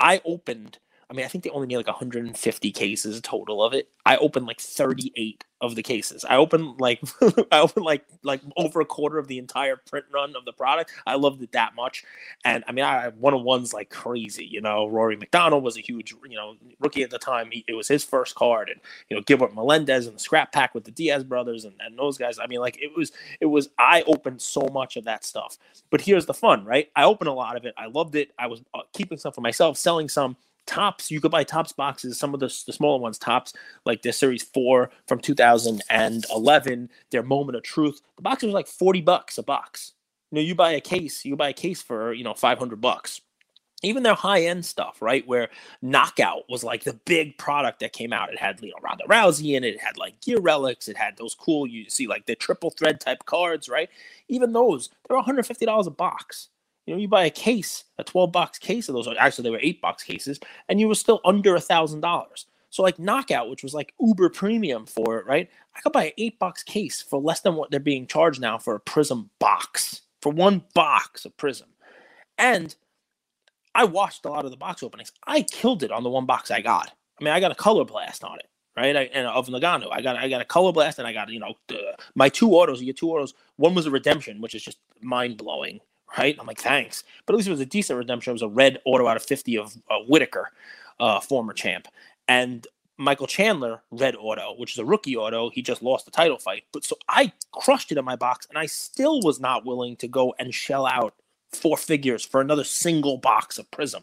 i 0.01 0.21
opened 0.25 0.79
I 1.11 1.15
mean, 1.15 1.25
I 1.25 1.29
think 1.29 1.45
they 1.45 1.51
only 1.51 1.67
made 1.67 1.79
like 1.79 1.87
150 1.87 2.71
cases 2.73 3.21
total 3.23 3.63
of 3.63 3.73
it. 3.73 3.89
I 4.05 4.19
opened 4.19 4.47
like 4.47 4.61
38 4.61 5.45
of 5.61 5.75
the 5.75 5.83
cases. 5.83 6.25
I 6.25 6.37
opened 6.37 6.81
like 6.81 7.01
I 7.53 7.61
opened 7.61 7.85
like 7.85 8.05
like 8.23 8.41
over 8.57 8.81
a 8.81 8.85
quarter 8.85 9.19
of 9.19 9.27
the 9.27 9.39
entire 9.39 9.77
print 9.77 10.07
run 10.13 10.35
of 10.37 10.45
the 10.45 10.53
product. 10.53 10.93
I 11.07 11.17
loved 11.17 11.43
it 11.43 11.53
that 11.53 11.75
much, 11.75 12.05
and 12.45 12.63
I 12.69 12.73
mean, 12.73 12.85
I 12.85 13.09
one 13.09 13.35
on 13.35 13.45
ones 13.45 13.73
like 13.73 13.91
crazy. 13.91 14.45
You 14.45 14.61
know, 14.61 14.87
Rory 14.87 15.17
MacDonald 15.17 15.65
was 15.65 15.77
a 15.77 15.81
huge 15.81 16.15
you 16.29 16.37
know 16.37 16.55
rookie 16.81 17.03
at 17.03 17.11
the 17.11 17.19
time. 17.19 17.51
He, 17.51 17.65
it 17.67 17.75
was 17.75 17.89
his 17.89 18.05
first 18.05 18.35
card, 18.35 18.69
and 18.69 18.81
you 19.09 19.17
know 19.17 19.23
Gilbert 19.23 19.55
Melendez 19.55 20.07
and 20.07 20.15
the 20.15 20.21
scrap 20.21 20.53
pack 20.53 20.75
with 20.75 20.85
the 20.85 20.91
Diaz 20.93 21.25
brothers 21.25 21.65
and, 21.65 21.75
and 21.81 21.99
those 21.99 22.19
guys. 22.19 22.39
I 22.39 22.47
mean, 22.47 22.61
like 22.61 22.81
it 22.81 22.97
was 22.97 23.13
it 23.41 23.47
was 23.47 23.69
I 23.79 24.03
opened 24.03 24.41
so 24.41 24.69
much 24.73 24.97
of 24.97 25.05
that 25.05 25.25
stuff. 25.25 25.59
But 25.91 26.01
here's 26.01 26.27
the 26.27 26.35
fun, 26.35 26.65
right? 26.65 26.91
I 26.95 27.05
opened 27.05 27.29
a 27.29 27.33
lot 27.33 27.57
of 27.57 27.65
it. 27.65 27.75
I 27.77 27.87
loved 27.87 28.15
it. 28.15 28.31
I 28.39 28.47
was 28.47 28.63
uh, 28.75 28.83
keeping 28.93 29.19
some 29.19 29.33
for 29.33 29.41
myself, 29.41 29.77
selling 29.77 30.09
some 30.09 30.37
Topps 30.69 31.11
you 31.11 31.21
could 31.21 31.33
buy 31.33 31.45
Topps 31.45 31.73
boxes 31.73 32.19
some 32.19 32.35
of 32.35 32.41
the, 32.41 32.49
the 32.67 32.75
smaller 32.75 33.01
ones 33.01 33.19
Topps 33.19 33.55
like 33.87 34.03
their 34.03 34.13
series 34.13 34.45
4 34.45 34.91
from 35.09 35.21
2011 35.21 36.91
their 37.11 37.25
moment 37.25 37.57
of 37.57 37.65
truth 37.65 38.03
the 38.17 38.23
boxes 38.23 38.49
was 38.49 38.55
like 38.55 38.69
40 38.69 39.03
bucks 39.03 39.39
a 39.39 39.45
box 39.45 39.95
you 40.31 40.37
know 40.37 40.43
you 40.43 40.55
buy 40.55 40.73
a 40.73 40.83
case 40.83 41.25
you 41.25 41.37
buy 41.37 41.51
a 41.51 41.55
case 41.55 41.83
for 41.83 42.13
you 42.15 42.25
know 42.25 42.35
500 42.35 42.81
bucks 42.81 43.23
even 43.83 44.03
their 44.03 44.15
high 44.15 44.43
end 44.43 44.65
stuff, 44.65 45.01
right? 45.01 45.27
Where 45.27 45.49
Knockout 45.83 46.49
was 46.49 46.65
like 46.65 46.85
the 46.85 46.95
big 47.05 47.39
product 47.39 47.81
that 47.81 47.93
came 47.93 48.13
out. 48.13 48.33
It 48.33 48.39
had 48.39 48.61
you 48.63 48.71
know 48.71 48.77
Ronda 48.83 49.05
Rousey 49.09 49.57
in 49.57 49.65
it. 49.65 49.77
It 49.77 49.81
had 49.81 49.97
like 49.97 50.21
gear 50.21 50.41
relics. 50.41 50.89
It 50.89 50.97
had 50.97 51.17
those 51.17 51.35
cool 51.35 51.67
you 51.67 51.89
see 51.89 52.07
like 52.07 52.27
the 52.27 52.35
triple 52.35 52.71
thread 52.71 53.01
type 53.01 53.25
cards, 53.27 53.69
right? 53.69 53.89
Even 54.29 54.53
those 54.53 54.91
they're 55.09 55.17
150 55.17 55.67
dollars 55.67 55.87
a 55.87 55.91
box. 55.93 56.49
You 56.89 56.95
know, 56.95 57.01
you 57.03 57.09
buy 57.09 57.27
a 57.27 57.31
case, 57.31 57.85
a 57.99 58.05
12 58.05 58.33
box 58.33 58.59
case 58.59 58.89
of 58.89 58.95
those. 58.95 59.07
Actually, 59.19 59.43
they 59.43 59.51
were 59.51 59.61
eight 59.61 59.83
box 59.83 60.03
cases, 60.03 60.41
and 60.71 60.81
you 60.81 60.89
were 60.89 60.95
still 60.95 61.21
under 61.23 61.55
a 61.55 61.61
thousand 61.61 62.01
dollars. 62.01 62.47
So 62.71 62.83
like 62.83 62.99
knockout, 62.99 63.51
which 63.51 63.63
was 63.63 63.75
like 63.75 63.93
uber 64.01 64.31
premium 64.31 64.87
for 64.87 65.19
it, 65.19 65.27
right? 65.27 65.51
I 65.77 65.81
could 65.81 65.93
buy 65.93 66.07
an 66.07 66.13
eight 66.17 66.39
box 66.39 66.63
case 66.63 67.03
for 67.03 67.21
less 67.21 67.41
than 67.41 67.57
what 67.57 67.71
they're 67.71 67.79
being 67.79 68.07
charged 68.07 68.41
now 68.41 68.57
for 68.57 68.75
a 68.75 68.81
Prizm 68.81 69.29
box, 69.39 70.01
for 70.23 70.33
one 70.33 70.65
box 70.73 71.27
of 71.27 71.37
Prizm. 71.37 71.65
And 72.39 72.75
I 73.75 73.85
watched 73.85 74.25
a 74.25 74.31
lot 74.31 74.47
of 74.47 74.51
the 74.51 74.57
box 74.57 74.83
openings. 74.83 75.13
I 75.27 75.43
killed 75.43 75.83
it 75.83 75.93
on 75.93 76.05
the 76.05 76.11
one 76.11 76.25
box 76.25 76.51
I 76.51 76.63
got. 76.63 76.91
I 77.21 77.25
mean, 77.25 77.35
I 77.35 77.41
got 77.41 77.53
a 77.53 77.55
color 77.55 77.85
blast 77.85 78.25
on 78.25 78.39
it, 78.39 78.49
right? 78.79 78.97
I, 78.97 79.03
and 79.13 79.27
of 79.27 79.47
Ngannou, 79.47 79.89
I 79.93 80.01
got 80.01 80.17
I 80.17 80.31
got 80.31 80.41
a 80.41 80.47
color 80.47 80.73
blast, 80.73 80.99
and 80.99 81.07
I 81.07 81.13
got 81.13 81.29
you 81.29 81.41
know 81.41 81.55
my 82.15 82.31
two 82.31 82.53
autos. 82.53 82.81
You 82.81 82.87
get 82.87 82.97
two 82.97 83.11
autos. 83.11 83.35
One 83.57 83.75
was 83.75 83.85
a 83.85 83.91
redemption, 83.91 84.41
which 84.41 84.55
is 84.55 84.63
just 84.63 84.79
mind 85.03 85.37
blowing 85.37 85.81
right? 86.17 86.37
I'm 86.39 86.47
like, 86.47 86.61
thanks. 86.61 87.05
But 87.27 87.35
at 87.35 87.37
least 87.37 87.49
it 87.49 87.53
was 87.53 87.61
a 87.61 87.67
decent 87.67 87.99
redemption. 87.99 88.31
It 88.31 88.35
was 88.35 88.43
a 88.43 88.49
red 88.49 88.79
auto 88.85 89.07
out 89.07 89.17
of 89.17 89.23
50 89.25 89.59
of 89.59 89.77
uh, 89.91 89.99
Whittaker, 90.07 90.51
uh, 91.01 91.21
former 91.21 91.53
champ. 91.53 91.89
And 92.27 92.67
Michael 92.97 93.27
Chandler, 93.27 93.83
red 93.91 94.17
auto, 94.17 94.55
which 94.57 94.73
is 94.73 94.79
a 94.79 94.85
rookie 94.85 95.17
auto. 95.17 95.51
He 95.51 95.63
just 95.63 95.83
lost 95.83 96.05
the 96.05 96.11
title 96.11 96.39
fight. 96.39 96.65
But 96.73 96.85
so 96.85 96.97
I 97.09 97.33
crushed 97.53 97.93
it 97.93 97.99
in 97.99 98.05
my 98.05 98.17
box, 98.17 98.47
and 98.49 98.59
I 98.59 98.67
still 98.67 99.21
was 99.21 99.39
not 99.39 99.65
willing 99.65 99.97
to 99.97 100.09
go 100.09 100.35
and 100.39 100.53
shell 100.53 100.87
out 100.87 101.15
four 101.53 101.77
figures 101.77 102.25
for 102.25 102.41
another 102.41 102.65
single 102.65 103.17
box 103.17 103.59
of 103.59 103.71
Prizm. 103.71 104.03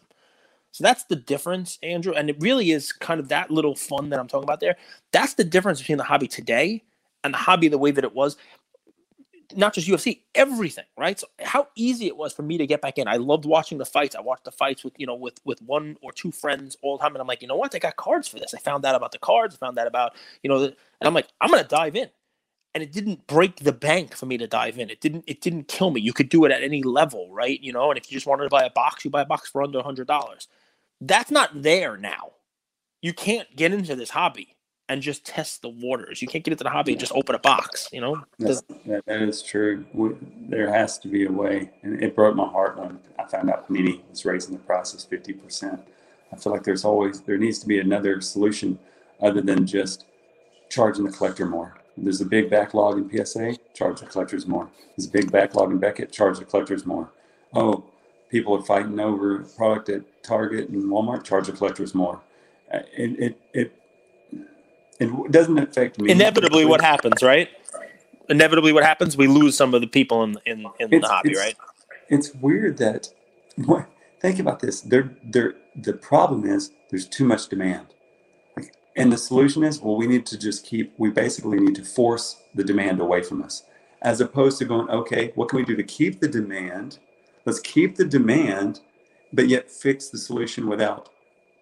So 0.72 0.82
that's 0.82 1.04
the 1.04 1.16
difference, 1.16 1.78
Andrew. 1.82 2.12
And 2.12 2.28
it 2.28 2.36
really 2.38 2.70
is 2.70 2.92
kind 2.92 3.20
of 3.20 3.28
that 3.28 3.50
little 3.50 3.74
fun 3.74 4.10
that 4.10 4.18
I'm 4.18 4.28
talking 4.28 4.44
about 4.44 4.60
there. 4.60 4.76
That's 5.12 5.34
the 5.34 5.44
difference 5.44 5.80
between 5.80 5.98
the 5.98 6.04
hobby 6.04 6.28
today 6.28 6.82
and 7.24 7.32
the 7.32 7.38
hobby 7.38 7.68
the 7.68 7.78
way 7.78 7.90
that 7.90 8.04
it 8.04 8.14
was. 8.14 8.36
Not 9.54 9.74
just 9.74 9.86
UFC, 9.86 10.22
everything, 10.34 10.84
right? 10.98 11.18
So 11.18 11.26
how 11.40 11.68
easy 11.76 12.06
it 12.06 12.16
was 12.16 12.32
for 12.32 12.42
me 12.42 12.58
to 12.58 12.66
get 12.66 12.80
back 12.80 12.98
in. 12.98 13.06
I 13.06 13.16
loved 13.16 13.44
watching 13.44 13.78
the 13.78 13.84
fights. 13.84 14.16
I 14.16 14.20
watched 14.20 14.44
the 14.44 14.50
fights 14.50 14.82
with, 14.82 14.94
you 14.96 15.06
know, 15.06 15.14
with 15.14 15.40
with 15.44 15.60
one 15.62 15.96
or 16.02 16.12
two 16.12 16.32
friends 16.32 16.76
all 16.82 16.96
the 16.96 17.02
time. 17.02 17.14
And 17.14 17.20
I'm 17.20 17.26
like, 17.26 17.42
you 17.42 17.48
know 17.48 17.56
what? 17.56 17.70
They 17.70 17.78
got 17.78 17.96
cards 17.96 18.26
for 18.28 18.38
this. 18.38 18.54
I 18.54 18.58
found 18.58 18.84
out 18.84 18.94
about 18.94 19.12
the 19.12 19.18
cards. 19.18 19.54
I 19.54 19.58
found 19.58 19.78
out 19.78 19.86
about, 19.86 20.14
you 20.42 20.50
know, 20.50 20.60
the, 20.60 20.66
and 20.66 21.06
I'm 21.06 21.14
like, 21.14 21.28
I'm 21.40 21.50
gonna 21.50 21.64
dive 21.64 21.96
in 21.96 22.08
and 22.76 22.82
it 22.82 22.92
didn't 22.92 23.26
break 23.26 23.56
the 23.56 23.72
bank 23.72 24.14
for 24.14 24.26
me 24.26 24.36
to 24.36 24.46
dive 24.46 24.78
in. 24.78 24.90
It 24.90 25.00
didn't 25.00 25.24
it 25.26 25.40
didn't 25.40 25.66
kill 25.66 25.90
me. 25.90 26.02
You 26.02 26.12
could 26.12 26.28
do 26.28 26.44
it 26.44 26.52
at 26.52 26.62
any 26.62 26.82
level, 26.82 27.32
right? 27.32 27.58
You 27.62 27.72
know, 27.72 27.90
and 27.90 27.96
if 27.96 28.12
you 28.12 28.16
just 28.16 28.26
wanted 28.26 28.44
to 28.44 28.50
buy 28.50 28.64
a 28.64 28.70
box, 28.70 29.02
you 29.02 29.10
buy 29.10 29.22
a 29.22 29.26
box 29.26 29.48
for 29.48 29.62
under 29.62 29.82
hundred 29.82 30.06
dollars. 30.06 30.48
That's 31.00 31.30
not 31.30 31.62
there 31.62 31.96
now. 31.96 32.32
You 33.00 33.14
can't 33.14 33.48
get 33.56 33.72
into 33.72 33.96
this 33.96 34.10
hobby 34.10 34.55
and 34.88 35.02
just 35.02 35.24
test 35.24 35.62
the 35.62 35.68
waters. 35.68 36.22
You 36.22 36.28
can't 36.28 36.44
get 36.44 36.52
into 36.52 36.64
the 36.64 36.70
hobby 36.70 36.92
and 36.92 37.00
just 37.00 37.12
open 37.12 37.34
a 37.34 37.38
box, 37.38 37.88
you 37.92 38.00
know? 38.00 38.22
Yes, 38.38 38.62
that, 38.86 39.04
that 39.06 39.22
is 39.22 39.42
true. 39.42 39.84
We, 39.92 40.10
there 40.48 40.72
has 40.72 40.98
to 41.00 41.08
be 41.08 41.24
a 41.26 41.32
way. 41.32 41.70
And 41.82 42.02
it 42.02 42.14
broke 42.14 42.36
my 42.36 42.46
heart 42.46 42.78
when 42.78 43.00
I 43.18 43.24
found 43.24 43.50
out 43.50 43.68
Panini 43.68 44.02
was 44.08 44.24
raising 44.24 44.52
the 44.52 44.60
prices 44.60 45.06
50%. 45.10 45.80
I 46.32 46.36
feel 46.36 46.52
like 46.52 46.62
there's 46.62 46.84
always, 46.84 47.20
there 47.20 47.38
needs 47.38 47.58
to 47.60 47.66
be 47.66 47.80
another 47.80 48.20
solution 48.20 48.78
other 49.20 49.40
than 49.40 49.66
just 49.66 50.04
charging 50.68 51.04
the 51.04 51.12
collector 51.12 51.46
more. 51.46 51.78
There's 51.96 52.20
a 52.20 52.26
big 52.26 52.50
backlog 52.50 52.98
in 52.98 53.24
PSA, 53.24 53.56
charge 53.74 54.00
the 54.00 54.06
collectors 54.06 54.46
more. 54.46 54.68
There's 54.96 55.08
a 55.08 55.10
big 55.10 55.32
backlog 55.32 55.70
in 55.70 55.78
Beckett, 55.78 56.12
charge 56.12 56.38
the 56.38 56.44
collectors 56.44 56.84
more. 56.84 57.10
Oh, 57.54 57.84
people 58.30 58.54
are 58.56 58.62
fighting 58.62 59.00
over 59.00 59.38
product 59.56 59.88
at 59.88 60.22
Target 60.22 60.68
and 60.68 60.84
Walmart, 60.84 61.24
charge 61.24 61.46
the 61.46 61.52
collectors 61.52 61.94
more. 61.94 62.20
Uh, 62.72 62.80
it 62.96 63.18
it 63.18 63.40
it, 63.54 63.82
it 65.00 65.32
doesn't 65.32 65.58
affect 65.58 66.00
me. 66.00 66.10
Inevitably, 66.10 66.64
what 66.64 66.80
happens, 66.80 67.22
right? 67.22 67.48
Inevitably, 68.28 68.72
what 68.72 68.84
happens? 68.84 69.16
We 69.16 69.26
lose 69.26 69.56
some 69.56 69.74
of 69.74 69.80
the 69.80 69.86
people 69.86 70.22
in 70.24 70.38
in, 70.46 70.66
in 70.78 70.90
the 70.90 71.08
hobby, 71.08 71.30
it's, 71.30 71.40
right? 71.40 71.56
It's 72.08 72.34
weird 72.34 72.78
that. 72.78 73.12
Think 74.18 74.38
about 74.38 74.60
this. 74.60 74.80
They're, 74.80 75.14
they're, 75.22 75.54
the 75.74 75.92
problem 75.92 76.44
is 76.46 76.70
there's 76.90 77.06
too 77.06 77.24
much 77.24 77.48
demand. 77.48 77.86
And 78.96 79.12
the 79.12 79.18
solution 79.18 79.62
is, 79.62 79.80
well, 79.80 79.96
we 79.96 80.06
need 80.06 80.24
to 80.26 80.38
just 80.38 80.64
keep, 80.64 80.94
we 80.96 81.10
basically 81.10 81.60
need 81.60 81.74
to 81.76 81.84
force 81.84 82.36
the 82.54 82.64
demand 82.64 82.98
away 83.00 83.22
from 83.22 83.42
us, 83.42 83.62
as 84.00 84.20
opposed 84.22 84.58
to 84.58 84.64
going, 84.64 84.88
okay, 84.88 85.32
what 85.34 85.50
can 85.50 85.58
we 85.58 85.64
do 85.66 85.76
to 85.76 85.82
keep 85.82 86.20
the 86.20 86.28
demand? 86.28 86.98
Let's 87.44 87.60
keep 87.60 87.96
the 87.96 88.06
demand, 88.06 88.80
but 89.34 89.48
yet 89.48 89.70
fix 89.70 90.08
the 90.08 90.18
solution 90.18 90.66
without. 90.66 91.10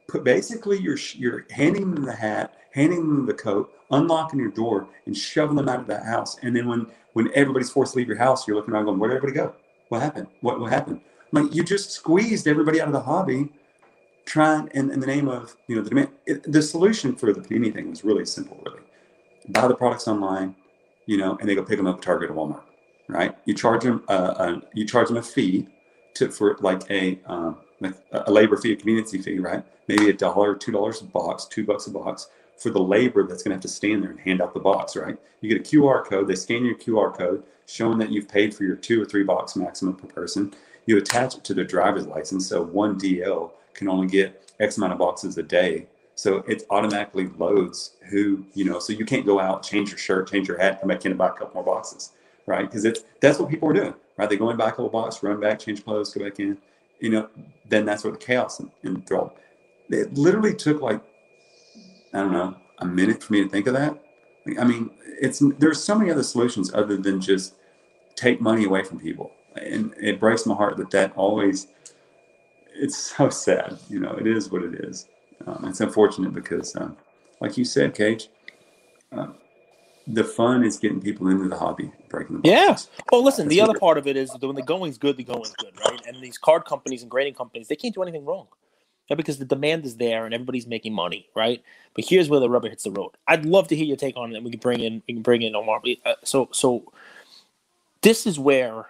Put, 0.06 0.22
basically, 0.22 0.78
you're, 0.78 0.98
you're 1.14 1.46
handing 1.50 1.92
them 1.92 2.04
the 2.04 2.14
hat, 2.14 2.54
handing 2.74 2.98
them 2.98 3.24
the 3.24 3.34
coat, 3.34 3.72
unlocking 3.90 4.40
your 4.40 4.50
door, 4.50 4.88
and 5.06 5.16
shoving 5.16 5.56
them 5.56 5.68
out 5.68 5.80
of 5.80 5.86
the 5.86 6.02
house. 6.02 6.36
And 6.42 6.54
then 6.54 6.66
when, 6.66 6.86
when 7.12 7.30
everybody's 7.34 7.70
forced 7.70 7.92
to 7.92 7.98
leave 7.98 8.08
your 8.08 8.18
house, 8.18 8.46
you're 8.46 8.56
looking 8.56 8.74
around 8.74 8.86
going, 8.86 8.98
where'd 8.98 9.14
everybody 9.14 9.38
go? 9.38 9.54
What 9.88 10.02
happened? 10.02 10.26
What, 10.40 10.58
what 10.58 10.72
happened? 10.72 11.00
Like 11.30 11.54
you 11.54 11.62
just 11.62 11.90
squeezed 11.90 12.48
everybody 12.48 12.80
out 12.80 12.88
of 12.88 12.92
the 12.92 13.00
hobby 13.00 13.48
trying 14.24 14.68
in, 14.74 14.90
in 14.90 15.00
the 15.00 15.06
name 15.06 15.28
of 15.28 15.56
you 15.68 15.76
know 15.76 15.82
the 15.82 15.90
demand 15.90 16.08
it, 16.26 16.50
the 16.50 16.62
solution 16.62 17.14
for 17.14 17.32
the 17.32 17.40
panini 17.40 17.72
thing 17.72 17.90
was 17.90 18.04
really 18.04 18.24
simple 18.24 18.58
really 18.64 18.80
buy 19.50 19.68
the 19.68 19.74
products 19.74 20.08
online 20.08 20.54
you 21.06 21.16
know 21.16 21.36
and 21.40 21.48
they 21.48 21.54
go 21.54 21.62
pick 21.62 21.76
them 21.76 21.86
up 21.86 21.96
at 21.96 22.02
target 22.02 22.30
or 22.30 22.34
walmart 22.34 22.62
right 23.08 23.36
you 23.44 23.52
charge 23.52 23.82
them 23.82 24.02
uh, 24.08 24.34
a, 24.38 24.62
you 24.72 24.86
charge 24.86 25.08
them 25.08 25.18
a 25.18 25.22
fee 25.22 25.66
to 26.14 26.30
for 26.30 26.56
like 26.60 26.88
a 26.90 27.18
um, 27.26 27.58
a 28.12 28.30
labor 28.30 28.56
fee 28.56 28.72
a 28.72 28.76
convenience 28.76 29.10
fee 29.10 29.38
right 29.38 29.62
maybe 29.88 30.08
a 30.08 30.12
dollar 30.12 30.54
two 30.54 30.72
dollars 30.72 31.02
a 31.02 31.04
box 31.04 31.44
two 31.44 31.64
bucks 31.64 31.86
a 31.86 31.90
box 31.90 32.28
for 32.56 32.70
the 32.70 32.80
labor 32.80 33.26
that's 33.26 33.42
going 33.42 33.50
to 33.50 33.56
have 33.56 33.62
to 33.62 33.68
stand 33.68 34.02
there 34.02 34.10
and 34.10 34.20
hand 34.20 34.40
out 34.40 34.54
the 34.54 34.60
box 34.60 34.96
right 34.96 35.18
you 35.40 35.48
get 35.48 35.60
a 35.60 35.76
qr 35.76 36.04
code 36.04 36.26
they 36.26 36.34
scan 36.34 36.64
your 36.64 36.76
qr 36.76 37.16
code 37.16 37.42
showing 37.66 37.98
that 37.98 38.10
you've 38.10 38.28
paid 38.28 38.54
for 38.54 38.64
your 38.64 38.76
two 38.76 39.00
or 39.00 39.04
three 39.04 39.24
box 39.24 39.56
maximum 39.56 39.94
per 39.94 40.06
person 40.06 40.52
you 40.86 40.98
attach 40.98 41.36
it 41.36 41.44
to 41.44 41.54
their 41.54 41.64
driver's 41.64 42.06
license 42.06 42.46
so 42.48 42.62
one 42.62 42.98
dl 42.98 43.50
can 43.74 43.88
only 43.88 44.06
get 44.06 44.44
X 44.60 44.76
amount 44.76 44.92
of 44.92 44.98
boxes 44.98 45.36
a 45.38 45.42
day. 45.42 45.86
So 46.14 46.38
it 46.46 46.62
automatically 46.70 47.28
loads 47.38 47.94
who, 48.08 48.44
you 48.54 48.64
know, 48.64 48.78
so 48.78 48.92
you 48.92 49.04
can't 49.04 49.26
go 49.26 49.40
out, 49.40 49.64
change 49.64 49.90
your 49.90 49.98
shirt, 49.98 50.30
change 50.30 50.46
your 50.46 50.58
hat, 50.58 50.80
come 50.80 50.88
back 50.88 51.04
in 51.04 51.12
and 51.12 51.18
buy 51.18 51.28
a 51.28 51.32
couple 51.32 51.54
more 51.54 51.64
boxes, 51.64 52.12
right? 52.46 52.64
Because 52.64 52.84
it's 52.84 53.00
that's 53.20 53.38
what 53.38 53.50
people 53.50 53.68
are 53.68 53.72
doing, 53.72 53.94
right? 54.16 54.30
They 54.30 54.36
go 54.36 54.50
in, 54.50 54.56
buy 54.56 54.68
a 54.68 54.70
couple 54.70 54.88
boxes, 54.90 55.22
run 55.22 55.40
back, 55.40 55.58
change 55.58 55.84
clothes, 55.84 56.14
go 56.14 56.24
back 56.24 56.38
in, 56.38 56.56
you 57.00 57.10
know, 57.10 57.28
then 57.68 57.84
that's 57.84 58.04
where 58.04 58.12
the 58.12 58.18
chaos 58.18 58.60
and, 58.60 58.70
and 58.84 59.02
It 59.90 60.14
literally 60.14 60.54
took 60.54 60.80
like, 60.80 61.02
I 62.14 62.18
don't 62.18 62.32
know, 62.32 62.56
a 62.78 62.86
minute 62.86 63.22
for 63.22 63.32
me 63.32 63.42
to 63.42 63.48
think 63.48 63.66
of 63.66 63.74
that. 63.74 64.02
I 64.58 64.64
mean, 64.64 64.90
it's 65.20 65.42
there's 65.58 65.82
so 65.82 65.94
many 65.96 66.10
other 66.10 66.22
solutions 66.22 66.72
other 66.72 66.96
than 66.96 67.20
just 67.20 67.54
take 68.14 68.40
money 68.40 68.64
away 68.64 68.84
from 68.84 69.00
people. 69.00 69.32
And 69.56 69.94
it 70.00 70.20
breaks 70.20 70.46
my 70.46 70.54
heart 70.54 70.76
that 70.78 70.90
that 70.90 71.12
always 71.16 71.68
it's 72.74 72.96
so 73.16 73.30
sad. 73.30 73.78
You 73.88 74.00
know, 74.00 74.12
it 74.12 74.26
is 74.26 74.50
what 74.50 74.62
it 74.62 74.74
is. 74.84 75.08
Um, 75.46 75.64
it's 75.68 75.80
unfortunate 75.80 76.32
because, 76.32 76.74
um, 76.76 76.96
like 77.40 77.58
you 77.58 77.64
said, 77.64 77.94
Cage, 77.94 78.28
uh, 79.12 79.28
the 80.06 80.24
fun 80.24 80.64
is 80.64 80.78
getting 80.78 81.00
people 81.00 81.28
into 81.28 81.48
the 81.48 81.56
hobby, 81.56 81.90
breaking 82.08 82.40
the 82.40 82.48
Yeah. 82.48 82.76
Well, 83.10 83.22
listen, 83.22 83.46
That's 83.46 83.56
the 83.56 83.60
other 83.62 83.78
part 83.78 83.98
of 83.98 84.06
it 84.06 84.16
is 84.16 84.30
that 84.30 84.46
when 84.46 84.54
the 84.54 84.62
going's 84.62 84.98
good, 84.98 85.16
the 85.16 85.24
going's 85.24 85.54
good, 85.54 85.72
right? 85.80 86.00
And 86.06 86.22
these 86.22 86.38
card 86.38 86.64
companies 86.64 87.02
and 87.02 87.10
grading 87.10 87.34
companies, 87.34 87.68
they 87.68 87.76
can't 87.76 87.94
do 87.94 88.02
anything 88.02 88.24
wrong. 88.24 88.46
Yeah, 89.08 89.16
because 89.16 89.38
the 89.38 89.44
demand 89.44 89.84
is 89.84 89.96
there 89.96 90.24
and 90.24 90.32
everybody's 90.32 90.66
making 90.66 90.94
money, 90.94 91.28
right? 91.36 91.62
But 91.94 92.06
here's 92.06 92.28
where 92.30 92.40
the 92.40 92.48
rubber 92.48 92.70
hits 92.70 92.84
the 92.84 92.90
road. 92.90 93.10
I'd 93.28 93.44
love 93.44 93.68
to 93.68 93.76
hear 93.76 93.84
your 93.84 93.98
take 93.98 94.16
on 94.16 94.32
it. 94.32 94.36
And 94.36 94.44
we 94.44 94.50
can 94.50 94.60
bring 94.60 94.80
in, 94.80 95.02
we 95.06 95.14
can 95.14 95.22
bring 95.22 95.42
in 95.42 95.54
Omar. 95.54 95.82
Uh, 96.06 96.14
so, 96.24 96.48
so 96.52 96.90
this 98.00 98.26
is 98.26 98.38
where, 98.38 98.86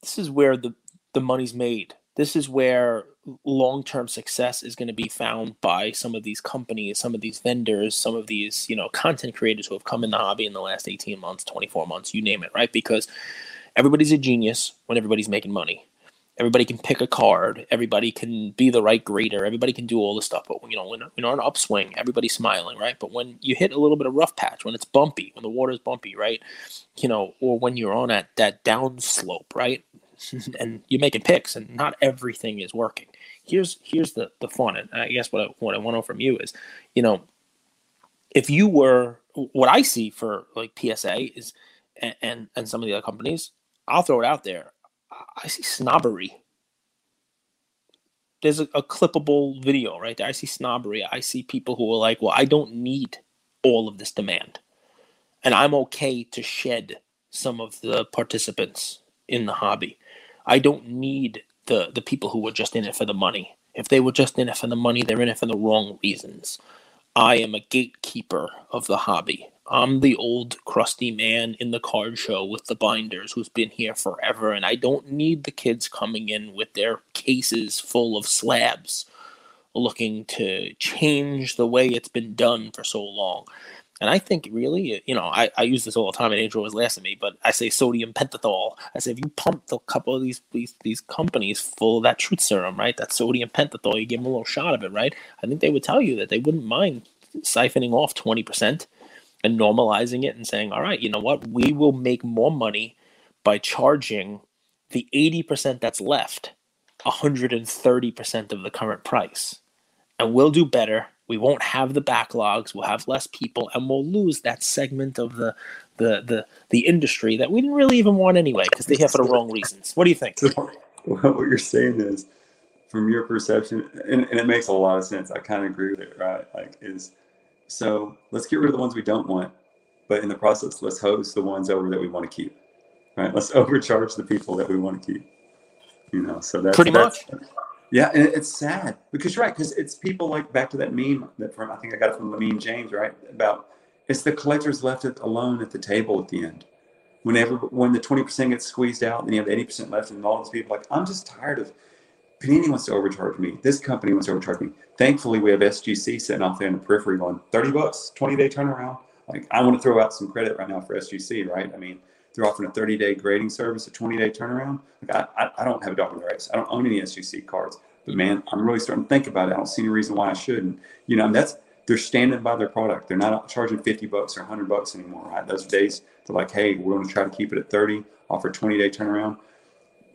this 0.00 0.18
is 0.18 0.30
where 0.30 0.56
the 0.56 0.74
the 1.12 1.20
money's 1.20 1.54
made 1.54 1.94
this 2.16 2.36
is 2.36 2.48
where 2.48 3.04
long-term 3.44 4.08
success 4.08 4.62
is 4.62 4.74
going 4.74 4.88
to 4.88 4.92
be 4.94 5.08
found 5.08 5.58
by 5.60 5.92
some 5.92 6.14
of 6.14 6.22
these 6.22 6.40
companies 6.40 6.98
some 6.98 7.14
of 7.14 7.20
these 7.20 7.38
vendors 7.38 7.94
some 7.94 8.16
of 8.16 8.26
these 8.26 8.68
you 8.68 8.76
know 8.76 8.88
content 8.90 9.34
creators 9.34 9.66
who 9.66 9.74
have 9.74 9.84
come 9.84 10.02
in 10.02 10.10
the 10.10 10.18
hobby 10.18 10.46
in 10.46 10.52
the 10.52 10.60
last 10.60 10.88
18 10.88 11.18
months 11.20 11.44
24 11.44 11.86
months 11.86 12.14
you 12.14 12.22
name 12.22 12.42
it 12.42 12.50
right 12.54 12.72
because 12.72 13.06
everybody's 13.76 14.12
a 14.12 14.18
genius 14.18 14.72
when 14.86 14.98
everybody's 14.98 15.28
making 15.28 15.52
money 15.52 15.86
everybody 16.38 16.64
can 16.64 16.78
pick 16.78 17.00
a 17.00 17.06
card 17.06 17.66
everybody 17.70 18.10
can 18.10 18.50
be 18.52 18.70
the 18.70 18.82
right 18.82 19.04
grader 19.04 19.44
everybody 19.44 19.72
can 19.72 19.86
do 19.86 19.98
all 19.98 20.14
this 20.14 20.26
stuff 20.26 20.44
but 20.48 20.58
you 20.68 20.76
know 20.76 20.88
when 20.88 21.00
you're 21.16 21.26
on 21.26 21.38
an 21.38 21.44
upswing 21.44 21.92
everybody's 21.96 22.32
smiling 22.32 22.78
right 22.78 22.96
but 22.98 23.12
when 23.12 23.38
you 23.40 23.54
hit 23.54 23.72
a 23.72 23.78
little 23.78 23.96
bit 23.96 24.06
of 24.06 24.14
rough 24.14 24.34
patch 24.36 24.64
when 24.64 24.74
it's 24.74 24.84
bumpy 24.84 25.30
when 25.34 25.42
the 25.42 25.48
water's 25.48 25.78
bumpy 25.78 26.16
right 26.16 26.42
you 26.96 27.08
know 27.08 27.34
or 27.40 27.58
when 27.58 27.76
you're 27.76 27.94
on 27.94 28.08
that 28.08 28.28
that 28.36 28.64
down 28.64 28.98
slope 28.98 29.52
right 29.54 29.84
and 30.60 30.82
you're 30.88 31.00
making 31.00 31.22
picks, 31.22 31.56
and 31.56 31.74
not 31.74 31.96
everything 32.00 32.60
is 32.60 32.74
working. 32.74 33.06
Here's 33.44 33.78
here's 33.82 34.12
the 34.12 34.30
the 34.40 34.48
fun, 34.48 34.76
and 34.76 34.88
I 34.92 35.08
guess 35.08 35.32
what 35.32 35.42
I, 35.42 35.46
what 35.58 35.74
I 35.74 35.78
want 35.78 35.94
to 35.94 35.98
know 35.98 36.02
from 36.02 36.20
you 36.20 36.38
is, 36.38 36.52
you 36.94 37.02
know, 37.02 37.22
if 38.30 38.50
you 38.50 38.68
were 38.68 39.18
what 39.34 39.68
I 39.68 39.82
see 39.82 40.10
for 40.10 40.44
like 40.54 40.78
PSA 40.78 41.36
is, 41.36 41.52
and 41.96 42.14
and, 42.22 42.48
and 42.54 42.68
some 42.68 42.82
of 42.82 42.86
the 42.86 42.94
other 42.94 43.02
companies, 43.02 43.50
I'll 43.88 44.02
throw 44.02 44.20
it 44.20 44.26
out 44.26 44.44
there. 44.44 44.72
I 45.42 45.48
see 45.48 45.62
snobbery. 45.62 46.36
There's 48.42 48.60
a, 48.60 48.68
a 48.74 48.82
clippable 48.82 49.62
video 49.62 49.98
right 49.98 50.16
there. 50.16 50.26
I 50.28 50.32
see 50.32 50.46
snobbery. 50.46 51.06
I 51.10 51.20
see 51.20 51.42
people 51.42 51.76
who 51.76 51.92
are 51.92 51.98
like, 51.98 52.22
well, 52.22 52.34
I 52.36 52.44
don't 52.44 52.74
need 52.74 53.18
all 53.64 53.88
of 53.88 53.98
this 53.98 54.12
demand. 54.12 54.60
And 55.44 55.54
I'm 55.54 55.74
okay 55.74 56.24
to 56.24 56.42
shed 56.42 56.98
some 57.30 57.60
of 57.60 57.80
the 57.82 58.04
participants 58.06 59.00
in 59.28 59.46
the 59.46 59.54
hobby. 59.54 59.98
I 60.46 60.58
don't 60.60 60.88
need 60.88 61.42
the 61.66 61.90
the 61.94 62.02
people 62.02 62.30
who 62.30 62.40
were 62.40 62.52
just 62.52 62.76
in 62.76 62.84
it 62.84 62.96
for 62.96 63.06
the 63.06 63.14
money. 63.14 63.56
If 63.74 63.88
they 63.88 64.00
were 64.00 64.12
just 64.12 64.38
in 64.38 64.48
it 64.48 64.56
for 64.58 64.68
the 64.68 64.76
money, 64.76 65.02
they're 65.02 65.22
in 65.22 65.28
it 65.30 65.38
for 65.38 65.46
the 65.46 65.56
wrong 65.56 65.98
reasons. 66.02 66.58
I 67.16 67.36
am 67.36 67.54
a 67.54 67.60
gatekeeper 67.70 68.50
of 68.72 68.86
the 68.88 68.98
hobby. 68.98 69.50
I'm 69.72 70.00
the 70.00 70.16
old 70.16 70.64
crusty 70.66 71.12
man 71.12 71.56
in 71.60 71.72
the 71.72 71.80
card 71.80 72.18
show 72.18 72.44
with 72.44 72.66
the 72.66 72.76
binders 72.76 73.32
who's 73.32 73.50
been 73.50 73.70
here 73.70 73.96
forever, 73.96 74.52
and 74.52 74.66
I 74.66 74.76
don't 74.76 75.12
need 75.12 75.44
the 75.44 75.52
kids 75.52 75.88
coming 75.88 76.30
in 76.30 76.54
with 76.54 76.74
their 76.74 77.00
cases 77.14 77.80
full 77.80 78.16
of 78.18 78.26
slabs 78.28 79.06
looking 79.74 80.26
to 80.26 80.74
change 80.76 81.56
the 81.56 81.66
way 81.66 81.88
it's 81.88 82.08
been 82.08 82.34
done 82.34 82.72
for 82.72 82.84
so 82.84 83.02
long. 83.02 83.46
And 84.00 84.10
I 84.10 84.18
think 84.18 84.48
really, 84.52 85.02
you 85.06 85.14
know, 85.14 85.26
I, 85.26 85.50
I 85.58 85.64
use 85.64 85.84
this 85.84 85.96
all 85.96 86.12
the 86.12 86.18
time, 86.18 86.32
and 86.32 86.40
Andrew 86.42 86.60
always 86.60 86.74
laughs 86.74 86.98
at 86.98 87.04
me, 87.04 87.16
but 87.20 87.34
I 87.44 87.52
say 87.52 87.70
sodium 87.70 88.14
pentothal. 88.14 88.76
I 88.96 89.00
say 89.00 89.12
if 89.12 89.18
you 89.20 89.30
pump 89.36 89.64
a 89.72 89.78
couple 89.80 90.16
of 90.16 90.22
these 90.22 90.42
these 90.52 90.74
these 90.84 91.02
companies 91.02 91.60
full 91.60 91.98
of 91.98 92.04
that 92.04 92.18
truth 92.18 92.40
serum, 92.40 92.78
right? 92.78 92.96
That 92.98 93.12
sodium 93.12 93.50
pentothal, 93.50 94.00
you 94.00 94.06
give 94.06 94.20
them 94.20 94.26
a 94.26 94.30
little 94.30 94.44
shot 94.44 94.74
of 94.74 94.84
it, 94.84 94.92
right? 94.92 95.14
I 95.42 95.48
think 95.48 95.60
they 95.60 95.70
would 95.70 95.84
tell 95.84 96.02
you 96.02 96.16
that 96.16 96.30
they 96.30 96.40
wouldn't 96.40 96.64
mind 96.66 97.08
siphoning 97.42 97.92
off 97.92 98.14
twenty 98.14 98.42
percent 98.42 98.88
and 99.44 99.58
normalizing 99.58 100.24
it 100.24 100.36
and 100.36 100.46
saying, 100.46 100.72
all 100.72 100.82
right, 100.82 101.00
you 101.00 101.10
know 101.10 101.18
what, 101.18 101.46
we 101.48 101.72
will 101.72 101.92
make 101.92 102.24
more 102.24 102.50
money 102.50 102.96
by 103.44 103.58
charging 103.58 104.40
the 104.90 105.08
eighty 105.12 105.42
percent 105.42 105.80
that's 105.80 106.00
left 106.00 106.52
130% 107.04 108.52
of 108.52 108.62
the 108.62 108.70
current 108.70 109.02
price 109.02 109.58
and 110.22 110.34
we'll 110.34 110.50
do 110.50 110.64
better. 110.64 111.06
We 111.28 111.36
won't 111.38 111.62
have 111.62 111.94
the 111.94 112.02
backlogs. 112.02 112.74
We'll 112.74 112.86
have 112.86 113.08
less 113.08 113.26
people, 113.26 113.70
and 113.74 113.88
we'll 113.88 114.04
lose 114.04 114.42
that 114.42 114.62
segment 114.62 115.18
of 115.18 115.36
the 115.36 115.54
the 115.96 116.22
the, 116.22 116.46
the 116.70 116.80
industry 116.80 117.36
that 117.36 117.50
we 117.50 117.60
didn't 117.60 117.76
really 117.76 117.98
even 117.98 118.16
want 118.16 118.36
anyway 118.36 118.64
because 118.70 118.86
they 118.86 118.96
have 118.96 119.12
for 119.12 119.24
the 119.24 119.30
wrong 119.30 119.50
reasons. 119.50 119.92
What 119.94 120.04
do 120.04 120.10
you 120.10 120.16
think? 120.16 120.38
what 121.04 121.22
you're 121.22 121.58
saying 121.58 122.00
is, 122.00 122.26
from 122.88 123.08
your 123.08 123.24
perception, 123.24 123.88
and, 124.06 124.24
and 124.24 124.40
it 124.40 124.46
makes 124.46 124.68
a 124.68 124.72
lot 124.72 124.98
of 124.98 125.04
sense. 125.04 125.30
I 125.30 125.38
kind 125.38 125.64
of 125.64 125.70
agree 125.70 125.90
with 125.90 126.00
it, 126.00 126.16
right? 126.18 126.46
Like, 126.54 126.76
is 126.80 127.12
so 127.72 128.16
let's 128.30 128.46
get 128.46 128.58
rid 128.58 128.66
of 128.66 128.72
the 128.72 128.78
ones 128.78 128.94
we 128.94 129.02
don't 129.02 129.26
want, 129.26 129.52
but 130.08 130.22
in 130.22 130.28
the 130.28 130.34
process, 130.34 130.82
let's 130.82 130.98
hose 130.98 131.32
the 131.32 131.42
ones 131.42 131.70
over 131.70 131.88
that 131.88 132.00
we 132.00 132.08
want 132.08 132.30
to 132.30 132.34
keep, 132.34 132.56
right? 133.16 133.34
Let's 133.34 133.50
overcharge 133.54 134.14
the 134.14 134.22
people 134.22 134.54
that 134.56 134.68
we 134.68 134.76
want 134.76 135.02
to 135.02 135.12
keep. 135.12 135.28
You 136.12 136.20
know, 136.20 136.40
so 136.40 136.60
that's 136.60 136.76
pretty 136.76 136.90
that's, 136.90 137.24
much. 137.32 137.42
Yeah, 137.90 138.10
and 138.12 138.26
it's 138.26 138.54
sad 138.54 138.98
because 139.10 139.34
you're 139.34 139.44
right, 139.44 139.54
because 139.54 139.72
it's 139.72 139.94
people 139.94 140.28
like 140.28 140.52
back 140.52 140.68
to 140.70 140.76
that 140.78 140.92
meme 140.92 141.30
that 141.38 141.54
from 141.54 141.70
I 141.70 141.76
think 141.76 141.94
I 141.94 141.96
got 141.96 142.10
it 142.10 142.16
from 142.16 142.30
Lamine 142.30 142.60
James, 142.60 142.92
right? 142.92 143.14
About 143.30 143.68
it's 144.08 144.22
the 144.22 144.32
collectors 144.32 144.84
left 144.84 145.06
it 145.06 145.18
alone 145.20 145.62
at 145.62 145.70
the 145.70 145.78
table 145.78 146.20
at 146.20 146.28
the 146.28 146.44
end. 146.44 146.66
Whenever 147.22 147.56
when 147.56 147.92
the 147.92 148.00
20% 148.00 148.50
gets 148.50 148.66
squeezed 148.66 149.02
out 149.02 149.24
then 149.24 149.32
you 149.32 149.40
have 149.40 149.48
the 149.48 149.56
80% 149.56 149.90
left, 149.90 150.10
and 150.10 150.24
all 150.26 150.42
these 150.42 150.50
people 150.50 150.76
like, 150.76 150.84
I'm 150.90 151.06
just 151.06 151.26
tired 151.26 151.58
of 151.58 151.72
Panini 152.42 152.68
wants 152.68 152.86
to 152.86 152.92
overcharge 152.92 153.38
me. 153.38 153.58
This 153.62 153.78
company 153.78 154.12
wants 154.12 154.26
to 154.26 154.32
overcharge 154.32 154.60
me. 154.60 154.70
Thankfully, 154.98 155.38
we 155.38 155.52
have 155.52 155.60
SGC 155.60 156.20
sitting 156.20 156.42
off 156.42 156.58
there 156.58 156.68
in 156.68 156.74
the 156.74 156.80
periphery 156.80 157.16
going 157.16 157.40
30 157.52 157.70
bucks, 157.70 158.10
20 158.16 158.36
day 158.36 158.48
turnaround. 158.48 158.98
Like 159.28 159.46
I 159.52 159.62
want 159.62 159.76
to 159.76 159.82
throw 159.82 160.02
out 160.02 160.12
some 160.12 160.32
credit 160.32 160.58
right 160.58 160.68
now 160.68 160.80
for 160.80 160.96
SGC, 160.96 161.48
right? 161.48 161.72
I 161.72 161.76
mean, 161.76 162.00
they're 162.34 162.44
offering 162.44 162.68
a 162.68 162.72
30 162.72 162.96
day 162.96 163.14
grading 163.14 163.50
service, 163.50 163.86
a 163.86 163.90
20 163.90 164.16
day 164.16 164.30
turnaround. 164.30 164.80
Like 165.06 165.28
I, 165.36 165.50
I, 165.58 165.64
don't 165.64 165.82
have 165.84 165.92
a 165.92 165.96
dog 165.96 166.14
in 166.14 166.18
the 166.18 166.26
race. 166.26 166.50
I 166.52 166.56
don't 166.56 166.68
own 166.68 166.84
any 166.86 167.00
SGC 167.00 167.46
cards, 167.46 167.78
but 168.06 168.16
man, 168.16 168.42
I'm 168.50 168.66
really 168.66 168.80
starting 168.80 169.04
to 169.04 169.08
think 169.08 169.28
about 169.28 169.48
it. 169.48 169.52
I 169.52 169.56
don't 169.56 169.66
see 169.66 169.82
any 169.82 169.90
reason 169.90 170.16
why 170.16 170.30
I 170.30 170.34
shouldn't. 170.34 170.80
You 171.06 171.16
know, 171.16 171.30
that's 171.30 171.56
they're 171.86 171.98
standing 171.98 172.40
by 172.40 172.56
their 172.56 172.68
product. 172.68 173.08
They're 173.08 173.16
not 173.16 173.48
charging 173.48 173.78
50 173.78 174.06
bucks 174.06 174.36
or 174.36 174.40
100 174.40 174.68
bucks 174.68 174.94
anymore, 174.94 175.28
right? 175.28 175.46
Those 175.46 175.66
days 175.66 176.02
they're 176.26 176.34
like, 176.34 176.50
hey, 176.50 176.74
we're 176.74 176.94
going 176.94 177.06
to 177.06 177.12
try 177.12 177.24
to 177.24 177.30
keep 177.30 177.52
it 177.52 177.58
at 177.58 177.70
30, 177.70 178.04
offer 178.30 178.50
20 178.50 178.78
day 178.78 178.90
turnaround. 178.90 179.38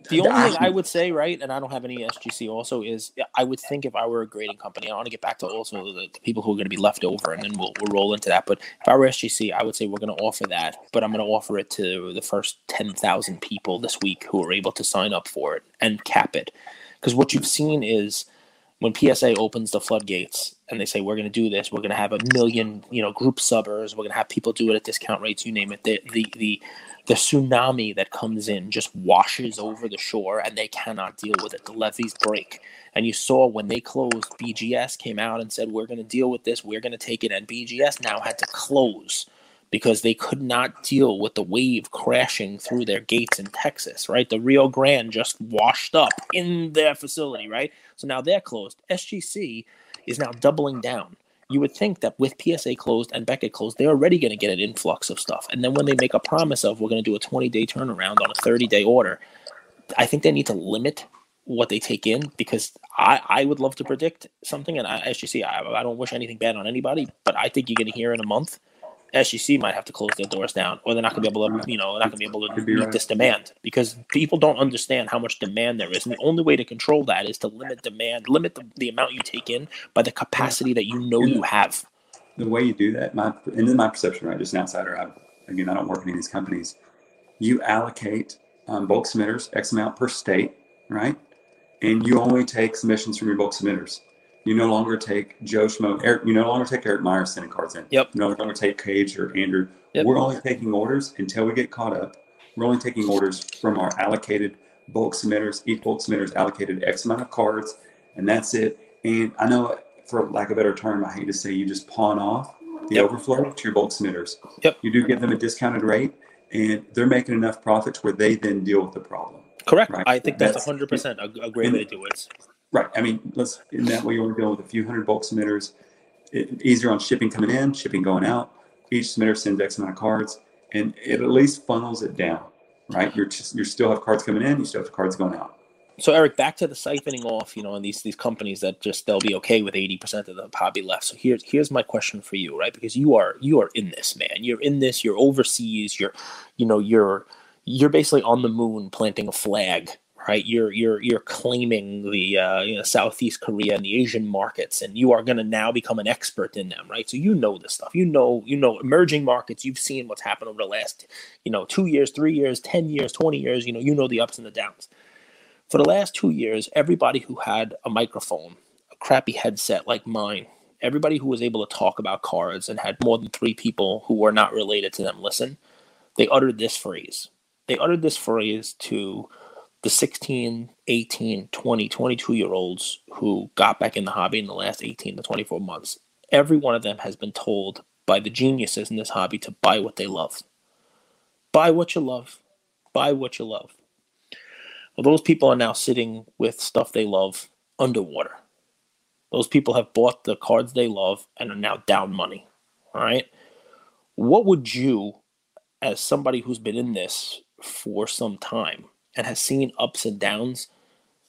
The 0.10 0.22
only 0.22 0.52
thing 0.52 0.58
I 0.60 0.70
would 0.70 0.88
say, 0.98 1.12
right, 1.12 1.40
and 1.42 1.52
I 1.52 1.60
don't 1.60 1.72
have 1.72 1.86
any 1.86 1.98
SGC 2.00 2.50
also, 2.50 2.82
is 2.84 3.12
I 3.36 3.44
would 3.44 3.60
think 3.60 3.86
if 3.86 3.96
I 3.96 4.06
were 4.06 4.22
a 4.22 4.28
grading 4.28 4.58
company, 4.58 4.90
I 4.90 4.96
want 4.96 5.06
to 5.06 5.12
get 5.12 5.22
back 5.22 5.40
to 5.40 5.48
also 5.48 5.84
the, 5.94 6.10
the 6.14 6.20
people 6.22 6.44
who 6.44 6.52
are 6.52 6.56
going 6.56 6.66
to 6.66 6.70
be 6.70 6.78
left 6.78 7.04
over, 7.04 7.32
and 7.34 7.44
then 7.44 7.54
we'll, 7.58 7.74
we'll 7.80 7.94
roll 7.94 8.14
into 8.14 8.30
that. 8.30 8.46
But 8.46 8.60
if 8.60 8.88
I 8.88 8.96
were 8.96 9.08
SGC, 9.08 9.54
I 9.54 9.64
would 9.64 9.76
say 9.76 9.88
we're 9.88 10.00
going 10.00 10.16
to 10.16 10.24
offer 10.24 10.46
that, 10.48 10.78
but 10.92 11.04
I'm 11.04 11.12
going 11.12 11.26
to 11.26 11.32
offer 11.32 11.58
it 11.58 11.70
to 11.72 12.14
the 12.14 12.22
first 12.22 12.58
10,000 12.68 13.42
people 13.42 13.80
this 13.80 13.98
week 14.02 14.26
who 14.30 14.44
are 14.44 14.54
able 14.54 14.72
to 14.74 14.84
sign 14.84 15.14
up 15.14 15.28
for 15.28 15.56
it 15.56 15.64
and 15.82 16.04
cap 16.04 16.36
it. 16.36 16.52
Because 17.00 17.16
what 17.16 17.34
you've 17.34 17.48
seen 17.48 17.84
is 17.84 18.26
when 18.80 18.94
PSA 18.94 19.34
opens 19.36 19.72
the 19.72 19.82
floodgates 19.82 20.56
and 20.70 20.80
they 20.80 20.86
say 20.86 21.02
we're 21.02 21.16
going 21.16 21.26
to 21.26 21.30
do 21.30 21.50
this, 21.50 21.72
we're 21.72 21.82
going 21.82 21.90
to 21.90 21.96
have 21.96 22.14
a 22.14 22.20
million, 22.34 22.84
you 22.92 23.02
know, 23.02 23.12
group 23.12 23.38
subbers, 23.38 23.94
we're 23.94 24.04
going 24.04 24.12
to 24.12 24.18
have 24.18 24.30
people 24.30 24.54
do 24.54 24.70
it 24.72 24.76
at 24.76 24.84
discount 24.84 25.22
rates, 25.22 25.46
you 25.46 25.52
name 25.52 25.72
it. 25.72 25.84
The 25.84 26.00
the 26.12 26.26
the 26.38 26.62
the 27.08 27.14
tsunami 27.16 27.96
that 27.96 28.12
comes 28.12 28.48
in 28.48 28.70
just 28.70 28.96
washes 28.96 29.58
over 29.58 29.88
the 29.88 29.98
shore 29.98 30.40
and 30.40 30.58
they 30.58 30.68
cannot 30.68 31.18
deal 31.18 31.36
with 31.42 31.54
it. 31.54 31.66
The 31.66 31.72
levees 31.72 32.14
break. 32.22 32.62
And 32.94 33.06
you 33.06 33.14
saw 33.14 33.48
when 33.48 33.68
they 33.68 33.80
closed, 33.80 34.32
BGS 34.42 34.98
came 34.98 35.18
out 35.18 35.40
and 35.42 35.52
said, 35.52 35.72
We're 35.72 35.88
going 35.88 35.98
to 35.98 36.04
deal 36.04 36.30
with 36.30 36.44
this, 36.44 36.64
we're 36.64 36.82
going 36.82 36.92
to 36.92 36.98
take 36.98 37.24
it. 37.24 37.32
And 37.32 37.48
BGS 37.48 38.04
now 38.04 38.20
had 38.20 38.38
to 38.40 38.46
close 38.48 39.26
because 39.72 40.02
they 40.02 40.14
could 40.14 40.42
not 40.42 40.84
deal 40.84 41.20
with 41.20 41.36
the 41.36 41.44
wave 41.44 41.92
crashing 41.92 42.58
through 42.58 42.86
their 42.86 43.02
gates 43.02 43.40
in 43.40 43.48
Texas, 43.48 44.08
right? 44.08 44.30
The 44.30 44.40
Rio 44.40 44.68
Grande 44.68 45.12
just 45.12 45.40
washed 45.42 45.96
up 45.96 46.12
in 46.34 46.74
their 46.74 46.96
facility, 46.96 47.48
right? 47.48 47.72
So 47.96 48.08
now 48.08 48.22
they're 48.22 48.42
closed. 48.42 48.82
SGC 48.90 49.66
is 50.06 50.20
now 50.20 50.32
doubling 50.32 50.82
down 50.82 51.18
you 51.50 51.60
would 51.60 51.74
think 51.74 52.02
that 52.02 52.20
with 52.20 52.36
PSA 52.42 52.76
closed 52.76 53.12
and 53.14 53.26
Beckett 53.26 53.54
closed, 53.54 53.78
they're 53.78 53.90
already 53.90 54.20
going 54.20 54.32
to 54.32 54.38
get 54.38 54.52
an 54.52 54.60
influx 54.60 55.10
of 55.10 55.20
stuff. 55.20 55.48
And 55.52 55.64
then 55.64 55.74
when 55.74 55.86
they 55.86 55.96
make 56.00 56.14
a 56.14 56.20
promise 56.20 56.66
of 56.66 56.82
we're 56.82 56.90
going 56.90 57.04
to 57.04 57.10
do 57.10 57.16
a 57.16 57.20
20 57.20 57.48
day 57.50 57.66
turnaround 57.66 58.18
on 58.22 58.32
a 58.32 58.42
30 58.42 58.68
day 58.68 58.84
order, 58.84 59.20
I 59.98 60.06
think 60.06 60.24
they 60.24 60.32
need 60.32 60.48
to 60.48 60.54
limit 60.54 61.06
what 61.46 61.70
they 61.70 61.80
take 61.80 62.06
in 62.06 62.32
because 62.36 62.74
I, 62.98 63.22
I 63.28 63.46
would 63.46 63.62
love 63.62 63.76
to 63.78 63.86
predict 63.86 64.28
something. 64.44 64.78
And 64.78 64.86
I, 64.86 65.00
as 65.00 65.22
you 65.22 65.30
see, 65.30 65.44
I, 65.44 65.62
I 65.62 65.84
don't 65.84 65.98
wish 65.98 66.12
anything 66.12 66.38
bad 66.38 66.58
on 66.58 66.68
anybody, 66.68 67.08
but 67.24 67.38
I 67.38 67.48
think 67.48 67.70
you're 67.70 67.76
going 67.76 67.92
to 67.92 67.98
hear 67.98 68.14
in 68.14 68.20
a 68.20 68.28
month 68.28 68.60
SGC 69.14 69.60
might 69.60 69.74
have 69.74 69.86
to 69.86 69.94
close 69.94 70.12
their 70.18 70.26
doors 70.28 70.54
down, 70.54 70.80
or 70.84 70.94
they're 70.94 71.04
not 71.04 71.14
going 71.14 71.24
to 71.24 71.32
be 71.32 71.40
able 71.40 71.60
to, 71.60 71.72
you 71.72 71.78
know, 71.78 71.98
not 71.98 72.12
going 72.12 72.12
to 72.12 72.18
be 72.18 72.26
able 72.26 72.48
to 72.48 72.62
meet 72.62 72.92
this 72.92 73.06
demand 73.06 73.54
because 73.62 73.96
people 74.10 74.38
don't 74.38 74.58
understand 74.58 75.10
how 75.10 75.20
much 75.20 75.40
demand 75.40 75.80
there 75.80 75.92
is, 75.92 76.06
and 76.06 76.14
the 76.14 76.24
only 76.24 76.44
way 76.44 76.56
to 76.56 76.66
control 76.66 77.04
that 77.06 77.30
is 77.30 77.38
to 77.40 77.48
limit 77.48 77.82
demand, 77.82 78.28
limit 78.28 78.56
the, 78.56 78.66
the 78.76 78.90
amount 78.90 79.14
you 79.14 79.20
take 79.20 79.50
in 79.50 79.68
by 79.94 80.02
the 80.02 80.12
capacity 80.12 80.74
that 80.74 80.86
you 80.86 81.00
know 81.00 81.24
you 81.24 81.42
have. 81.42 81.86
The 82.38 82.48
way 82.48 82.62
you 82.62 82.74
do 82.74 82.92
that, 82.94 83.16
my 83.16 83.34
and 83.46 83.68
in 83.68 83.76
my 83.76 83.90
perception, 83.90 84.28
right, 84.28 84.38
just 84.38 84.54
an 84.54 84.60
outsider, 84.60 85.00
I, 85.00 85.08
again, 85.52 85.70
I 85.70 85.74
don't 85.74 85.88
work 85.88 86.00
in 86.00 86.04
any 86.04 86.12
of 86.14 86.18
these 86.18 86.28
companies. 86.28 86.76
You 87.40 87.62
allocate 87.64 88.38
um, 88.68 88.88
bulk 88.88 89.08
submitters 89.08 89.50
X 89.54 89.72
amount 89.72 89.96
per 89.96 90.08
state, 90.08 90.56
right, 90.90 91.16
and 91.82 92.06
you 92.06 92.20
only 92.20 92.46
take 92.46 92.76
submissions 92.76 93.18
from 93.18 93.28
your 93.28 93.38
bulk 93.38 93.54
submitters. 93.54 94.02
You 94.48 94.56
no 94.56 94.72
longer 94.72 94.96
take 94.96 95.44
Joe 95.44 95.66
Schmo. 95.66 96.02
Eric, 96.06 96.22
you 96.26 96.34
no 96.34 96.48
longer 96.48 96.66
take 96.66 96.86
Eric 96.86 97.02
Myers 97.02 97.34
sending 97.34 97.52
cards 97.52 97.76
in. 97.76 97.86
Yep. 97.90 98.12
You 98.14 98.20
no 98.22 98.30
longer 98.30 98.54
take 98.54 98.82
Cage 98.82 99.20
or 99.20 99.36
Andrew. 99.36 99.68
Yep. 99.94 100.06
We're 100.06 100.18
only 100.18 100.40
taking 100.40 100.74
orders 100.74 101.14
until 101.18 101.44
we 101.46 101.54
get 101.54 101.70
caught 101.70 101.94
up. 101.94 102.16
We're 102.56 102.66
only 102.66 102.80
taking 102.80 103.10
orders 103.10 103.44
from 103.60 103.78
our 103.78 103.90
allocated 104.00 104.58
bulk 104.88 105.16
submitters. 105.16 105.64
Each 105.66 105.82
bulk 105.82 106.00
submitters 106.00 106.34
allocated 106.34 106.82
X 106.86 107.04
amount 107.04 107.24
of 107.24 107.30
cards, 107.30 107.76
and 108.16 108.28
that's 108.28 108.54
it. 108.54 108.80
And 109.04 109.34
I 109.38 109.50
know, 109.50 109.80
for 110.06 110.30
lack 110.30 110.50
of 110.50 110.54
a 110.54 110.56
better 110.56 110.74
term, 110.74 111.04
I 111.04 111.12
hate 111.12 111.28
to 111.28 111.34
say, 111.34 111.52
you 111.52 111.66
just 111.66 111.86
pawn 111.90 112.18
off 112.18 112.56
the 112.88 112.96
yep. 112.96 113.06
overflow 113.06 113.52
to 113.52 113.64
your 113.66 113.74
bulk 113.74 113.92
submitters. 113.92 114.38
Yep. 114.64 114.78
You 114.82 114.94
do 114.94 115.06
give 115.06 115.20
them 115.20 115.34
a 115.34 115.38
discounted 115.38 115.84
rate, 115.84 116.14
and 116.54 116.86
they're 116.94 117.06
making 117.06 117.36
enough 117.36 117.62
profits 117.62 118.02
where 118.02 118.14
they 118.14 118.36
then 118.36 118.64
deal 118.64 118.82
with 118.86 118.94
the 118.94 119.02
problem. 119.02 119.42
Correct. 119.66 119.92
Right? 119.92 120.08
I 120.08 120.20
think 120.20 120.38
that's, 120.38 120.66
that's 120.66 120.82
100% 120.82 121.18
a, 121.18 121.46
a 121.48 121.52
great 121.52 121.74
way 121.74 121.84
to 121.84 121.86
do 121.86 122.06
it. 122.06 122.30
Right. 122.72 122.88
I 122.96 123.02
mean, 123.02 123.20
let's 123.36 123.62
in 123.72 123.86
that 123.86 124.04
way 124.04 124.16
you 124.16 124.24
want 124.24 124.36
to 124.36 124.42
deal 124.42 124.52
with 124.52 124.60
a 124.60 124.70
few 124.70 124.86
hundred 124.86 125.06
bulk 125.06 125.24
submitters. 125.24 125.74
It, 126.34 126.62
easier 126.62 126.92
on 126.92 127.00
shipping 127.00 127.30
coming 127.30 127.50
in, 127.50 127.74
shipping 127.74 128.02
going 128.02 128.26
out. 128.26 128.54
Each 128.92 129.06
submitter 129.06 129.38
sends 129.38 129.62
X 129.62 129.78
amount 129.78 129.94
of 129.94 130.00
cards, 130.00 130.40
and 130.74 130.94
it 131.04 131.22
at 131.22 131.30
least 131.30 131.66
funnels 131.66 132.04
it 132.04 132.18
down. 132.18 132.44
Right. 132.90 133.14
You're 133.16 133.26
just, 133.26 133.56
you 133.56 133.64
still 133.64 133.90
have 133.90 134.02
cards 134.02 134.24
coming 134.24 134.44
in. 134.44 134.60
You 134.60 134.66
still 134.66 134.82
have 134.82 134.92
cards 134.92 135.16
going 135.16 135.36
out. 135.36 135.58
So 136.00 136.14
Eric, 136.14 136.38
back 136.38 136.56
to 136.58 136.68
the 136.68 136.76
siphoning 136.76 137.26
off, 137.26 137.58
you 137.58 137.64
know, 137.64 137.74
and 137.74 137.84
these 137.84 138.04
these 138.04 138.16
companies 138.16 138.60
that 138.60 138.82
just 138.82 139.08
they'll 139.08 139.20
be 139.20 139.34
okay 139.36 139.64
with 139.64 139.76
eighty 139.76 139.98
percent 139.98 140.28
of 140.28 140.36
the 140.36 140.48
hobby 140.54 140.84
left. 140.84 141.06
So 141.06 141.16
here's 141.18 141.44
here's 141.44 141.72
my 141.72 141.82
question 141.82 142.22
for 142.22 142.36
you, 142.36 142.58
right? 142.58 142.74
Because 142.74 142.96
you 142.96 143.16
are 143.16 143.36
you 143.42 143.60
are 143.62 143.72
in 143.74 143.90
this, 143.90 144.16
man. 144.16 144.30
You're 144.44 144.62
in 144.62 144.80
this. 144.80 145.04
You're 145.04 145.18
overseas. 145.18 146.00
You're, 146.00 146.14
you 146.58 146.66
know, 146.68 146.78
you're 146.78 147.26
you're 147.66 147.90
basically 147.90 148.22
on 148.22 148.44
the 148.44 148.50
moon 148.50 148.92
planting 148.92 149.28
a 149.28 149.32
flag 149.32 149.90
right? 150.28 150.46
You're 150.46 150.72
you're 150.74 151.02
you're 151.02 151.20
claiming 151.22 152.12
the 152.12 152.40
uh, 152.40 152.62
you 152.62 152.78
know, 152.78 152.84
Southeast 152.84 153.42
Korea 153.42 153.76
and 153.76 153.86
the 153.86 154.02
Asian 154.02 154.28
markets, 154.28 154.82
and 154.82 154.98
you 154.98 155.14
are 155.14 155.24
going 155.24 155.38
to 155.38 155.44
now 155.46 155.72
become 155.72 156.00
an 156.00 156.08
expert 156.08 156.58
in 156.58 156.70
them, 156.70 156.88
right? 156.90 157.10
So 157.10 157.18
you 157.18 157.36
know 157.36 157.58
this 157.58 157.74
stuff. 157.76 157.96
You 157.96 158.06
know 158.06 158.44
you 158.46 158.58
know 158.58 158.80
emerging 158.80 159.26
markets. 159.26 159.66
You've 159.66 159.80
seen 159.80 160.08
what's 160.08 160.22
happened 160.22 160.50
over 160.50 160.60
the 160.64 160.66
last 160.70 161.08
you 161.46 161.52
know 161.52 161.66
two 161.66 161.88
years, 161.88 162.12
three 162.12 162.34
years, 162.34 162.60
ten 162.60 162.90
years, 162.90 163.14
twenty 163.14 163.40
years. 163.40 163.68
You 163.68 163.74
know 163.74 163.82
you 163.82 163.96
know 163.96 164.08
the 164.08 164.22
ups 164.22 164.38
and 164.38 164.48
the 164.48 164.52
downs. 164.52 164.90
For 165.70 165.80
the 165.80 165.86
last 165.90 166.16
two 166.16 166.32
years, 166.32 166.70
everybody 166.74 167.20
who 167.20 167.36
had 167.38 167.76
a 167.86 167.90
microphone, 167.90 168.58
a 168.92 168.96
crappy 168.98 169.34
headset 169.34 169.88
like 169.88 170.08
mine, 170.08 170.48
everybody 170.82 171.18
who 171.18 171.28
was 171.28 171.42
able 171.42 171.66
to 171.66 171.76
talk 171.76 172.00
about 172.00 172.22
cards 172.24 172.70
and 172.70 172.80
had 172.80 173.04
more 173.04 173.18
than 173.18 173.30
three 173.30 173.54
people 173.56 174.04
who 174.08 174.16
were 174.16 174.32
not 174.32 174.54
related 174.54 174.94
to 174.94 175.04
them 175.04 175.22
listen, 175.22 175.58
they 176.18 176.28
uttered 176.30 176.60
this 176.60 176.78
phrase. 176.78 177.30
They 177.68 177.78
uttered 177.78 178.02
this 178.04 178.18
phrase 178.18 178.74
to 178.80 179.30
the 179.84 179.90
16, 179.90 180.70
18, 180.88 181.48
20, 181.52 181.90
22 181.90 182.34
year 182.34 182.52
olds 182.52 183.00
who 183.14 183.50
got 183.56 183.80
back 183.80 183.96
in 183.96 184.06
the 184.06 184.12
hobby 184.12 184.40
in 184.40 184.48
the 184.48 184.54
last 184.54 184.84
18 184.84 185.18
to 185.18 185.24
24 185.24 185.60
months, 185.62 186.00
every 186.32 186.58
one 186.58 186.76
of 186.76 186.82
them 186.82 186.98
has 187.00 187.16
been 187.16 187.32
told 187.32 187.84
by 188.06 188.20
the 188.20 188.30
geniuses 188.30 188.90
in 188.90 188.98
this 188.98 189.10
hobby 189.10 189.38
to 189.40 189.52
buy 189.62 189.80
what 189.80 189.98
they 189.98 190.08
love. 190.08 190.42
Buy 191.52 191.72
what 191.72 191.96
you 191.96 192.02
love. 192.02 192.40
Buy 192.94 193.12
what 193.12 193.38
you 193.38 193.46
love. 193.46 193.72
Well, 194.96 195.04
those 195.04 195.22
people 195.22 195.50
are 195.50 195.56
now 195.56 195.74
sitting 195.74 196.26
with 196.38 196.60
stuff 196.60 196.92
they 196.92 197.06
love 197.06 197.50
underwater. 197.78 198.32
Those 199.32 199.48
people 199.48 199.76
have 199.76 199.94
bought 199.94 200.24
the 200.24 200.36
cards 200.36 200.74
they 200.74 200.88
love 200.88 201.28
and 201.38 201.52
are 201.52 201.56
now 201.56 201.84
down 201.86 202.14
money. 202.14 202.48
All 202.94 203.04
right. 203.04 203.28
What 204.16 204.46
would 204.46 204.74
you, 204.74 205.18
as 205.82 206.00
somebody 206.00 206.40
who's 206.42 206.60
been 206.60 206.78
in 206.78 206.94
this 206.94 207.42
for 207.62 208.08
some 208.08 208.38
time, 208.38 208.86
and 209.18 209.28
has 209.28 209.40
seen 209.40 209.72
ups 209.80 210.06
and 210.06 210.20
downs, 210.20 210.70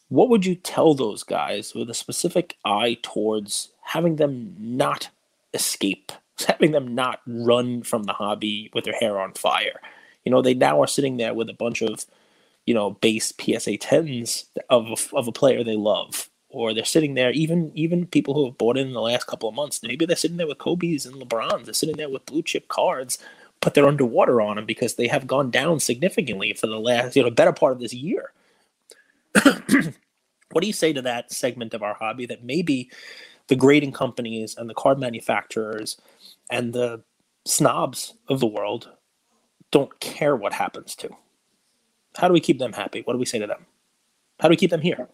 what 0.08 0.28
would 0.30 0.46
you 0.46 0.54
tell 0.54 0.94
those 0.94 1.22
guys 1.24 1.74
with 1.74 1.90
a 1.90 1.94
specific 1.94 2.56
eye 2.64 2.98
towards 3.02 3.70
having 3.82 4.16
them 4.16 4.54
not 4.58 5.10
escape, 5.54 6.12
having 6.48 6.72
them 6.72 6.94
not 6.94 7.20
run 7.26 7.82
from 7.82 8.04
the 8.04 8.12
hobby 8.14 8.70
with 8.74 8.84
their 8.84 8.94
hair 9.00 9.20
on 9.20 9.34
fire? 9.34 9.80
You 10.24 10.32
know, 10.32 10.42
they 10.42 10.54
now 10.54 10.80
are 10.82 10.86
sitting 10.86 11.16
there 11.18 11.34
with 11.34 11.48
a 11.50 11.54
bunch 11.54 11.82
of, 11.82 12.06
you 12.66 12.74
know, 12.74 12.90
base 12.92 13.28
PSA 13.40 13.78
10s 13.78 14.46
of 14.70 15.08
of 15.14 15.28
a 15.28 15.32
player 15.32 15.64
they 15.64 15.76
love. 15.76 16.28
or 16.50 16.72
they're 16.74 16.84
sitting 16.84 17.14
there. 17.14 17.30
Even 17.32 17.72
even 17.74 18.06
people 18.06 18.34
who 18.34 18.46
have 18.46 18.58
bought 18.58 18.78
in 18.78 18.92
the 18.92 19.00
last 19.00 19.26
couple 19.26 19.48
of 19.48 19.54
months, 19.54 19.82
maybe 19.82 20.06
they're 20.06 20.16
sitting 20.16 20.36
there 20.38 20.46
with 20.46 20.58
Kobe's 20.58 21.06
and 21.06 21.16
LeBrons. 21.16 21.64
They're 21.66 21.74
sitting 21.74 21.96
there 21.96 22.08
with 22.10 22.26
blue 22.26 22.42
chip 22.42 22.68
cards, 22.68 23.18
but 23.60 23.74
they're 23.74 23.88
underwater 23.88 24.40
on 24.40 24.56
them 24.56 24.66
because 24.66 24.94
they 24.94 25.08
have 25.08 25.26
gone 25.26 25.50
down 25.50 25.80
significantly 25.80 26.52
for 26.52 26.66
the 26.66 26.78
last 26.78 27.16
you 27.16 27.22
know 27.22 27.30
better 27.30 27.52
part 27.52 27.72
of 27.72 27.80
this 27.80 27.94
year. 27.94 28.32
what 29.42 30.60
do 30.60 30.66
you 30.66 30.72
say 30.72 30.92
to 30.92 31.02
that 31.02 31.32
segment 31.32 31.74
of 31.74 31.82
our 31.82 31.94
hobby 31.94 32.26
that 32.26 32.44
maybe 32.44 32.90
the 33.48 33.56
grading 33.56 33.92
companies 33.92 34.56
and 34.56 34.68
the 34.68 34.74
card 34.74 34.98
manufacturers 34.98 35.96
and 36.50 36.72
the 36.72 37.02
snobs 37.44 38.14
of 38.28 38.40
the 38.40 38.46
world 38.46 38.90
don't 39.70 40.00
care 40.00 40.36
what 40.36 40.52
happens 40.52 40.94
to? 40.96 41.10
How 42.16 42.28
do 42.28 42.34
we 42.34 42.40
keep 42.40 42.58
them 42.58 42.72
happy? 42.72 43.02
What 43.02 43.12
do 43.12 43.18
we 43.18 43.26
say 43.26 43.38
to 43.38 43.46
them? 43.46 43.66
How 44.40 44.48
do 44.48 44.52
we 44.52 44.56
keep 44.56 44.70
them 44.70 44.80
here? 44.80 45.08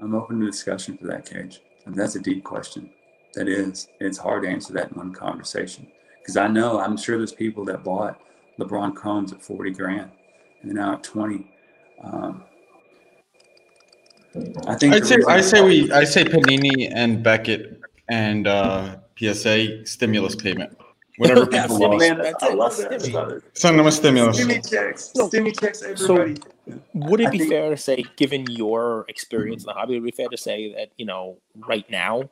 I'm 0.00 0.14
open 0.14 0.40
to 0.40 0.46
discussion 0.46 0.96
for 0.96 1.06
that, 1.08 1.28
Cage. 1.28 1.60
And 1.84 1.94
that's 1.94 2.14
a 2.14 2.20
deep 2.20 2.44
question. 2.44 2.90
That 3.34 3.48
is. 3.48 3.88
It's 4.00 4.18
hard 4.18 4.44
to 4.44 4.48
answer 4.48 4.72
that 4.74 4.92
in 4.92 4.96
one 4.96 5.12
conversation. 5.12 5.88
Because 6.28 6.36
I 6.36 6.46
know, 6.46 6.78
I'm 6.78 6.98
sure 6.98 7.16
there's 7.16 7.32
people 7.32 7.64
that 7.64 7.82
bought 7.82 8.20
LeBron 8.60 8.94
Chromes 8.94 9.32
at 9.32 9.40
40 9.40 9.70
grand 9.70 10.10
and 10.60 10.74
now 10.74 10.92
at 10.92 11.02
20. 11.02 11.50
Um, 12.04 12.44
I 14.66 14.74
think 14.74 14.92
I'd 14.92 15.06
say 15.06 15.16
I 15.26 15.40
say 15.40 15.62
we 15.62 15.90
I 15.90 16.04
say 16.04 16.24
Panini 16.24 16.92
and 16.94 17.22
Beckett 17.22 17.80
and 18.10 18.46
uh, 18.46 18.96
PSA 19.18 19.86
stimulus 19.86 20.34
payment. 20.36 20.76
Whatever 21.16 21.46
people 21.46 21.78
lost. 21.78 21.98
Man, 21.98 22.20
I 22.42 22.52
love 22.52 22.76
that. 22.76 23.42
Send 23.54 23.78
them 23.78 23.86
a 23.86 23.90
stimulus. 23.90 24.38
Stimmy 24.38 24.70
checks. 24.70 25.12
Stimmy 25.16 25.58
checks 25.58 25.82
everybody. 25.82 26.36
So, 26.66 26.78
would 26.92 27.22
it 27.22 27.32
be 27.32 27.38
think, 27.38 27.50
fair 27.50 27.70
to 27.70 27.76
say, 27.78 28.04
given 28.16 28.44
your 28.50 29.06
experience 29.08 29.62
in 29.62 29.68
the 29.68 29.72
hobby, 29.72 29.94
would 29.94 30.06
it 30.06 30.14
be 30.14 30.22
fair 30.22 30.28
to 30.28 30.36
say 30.36 30.74
that, 30.74 30.90
you 30.98 31.06
know, 31.06 31.38
right 31.66 31.88
now 31.88 32.28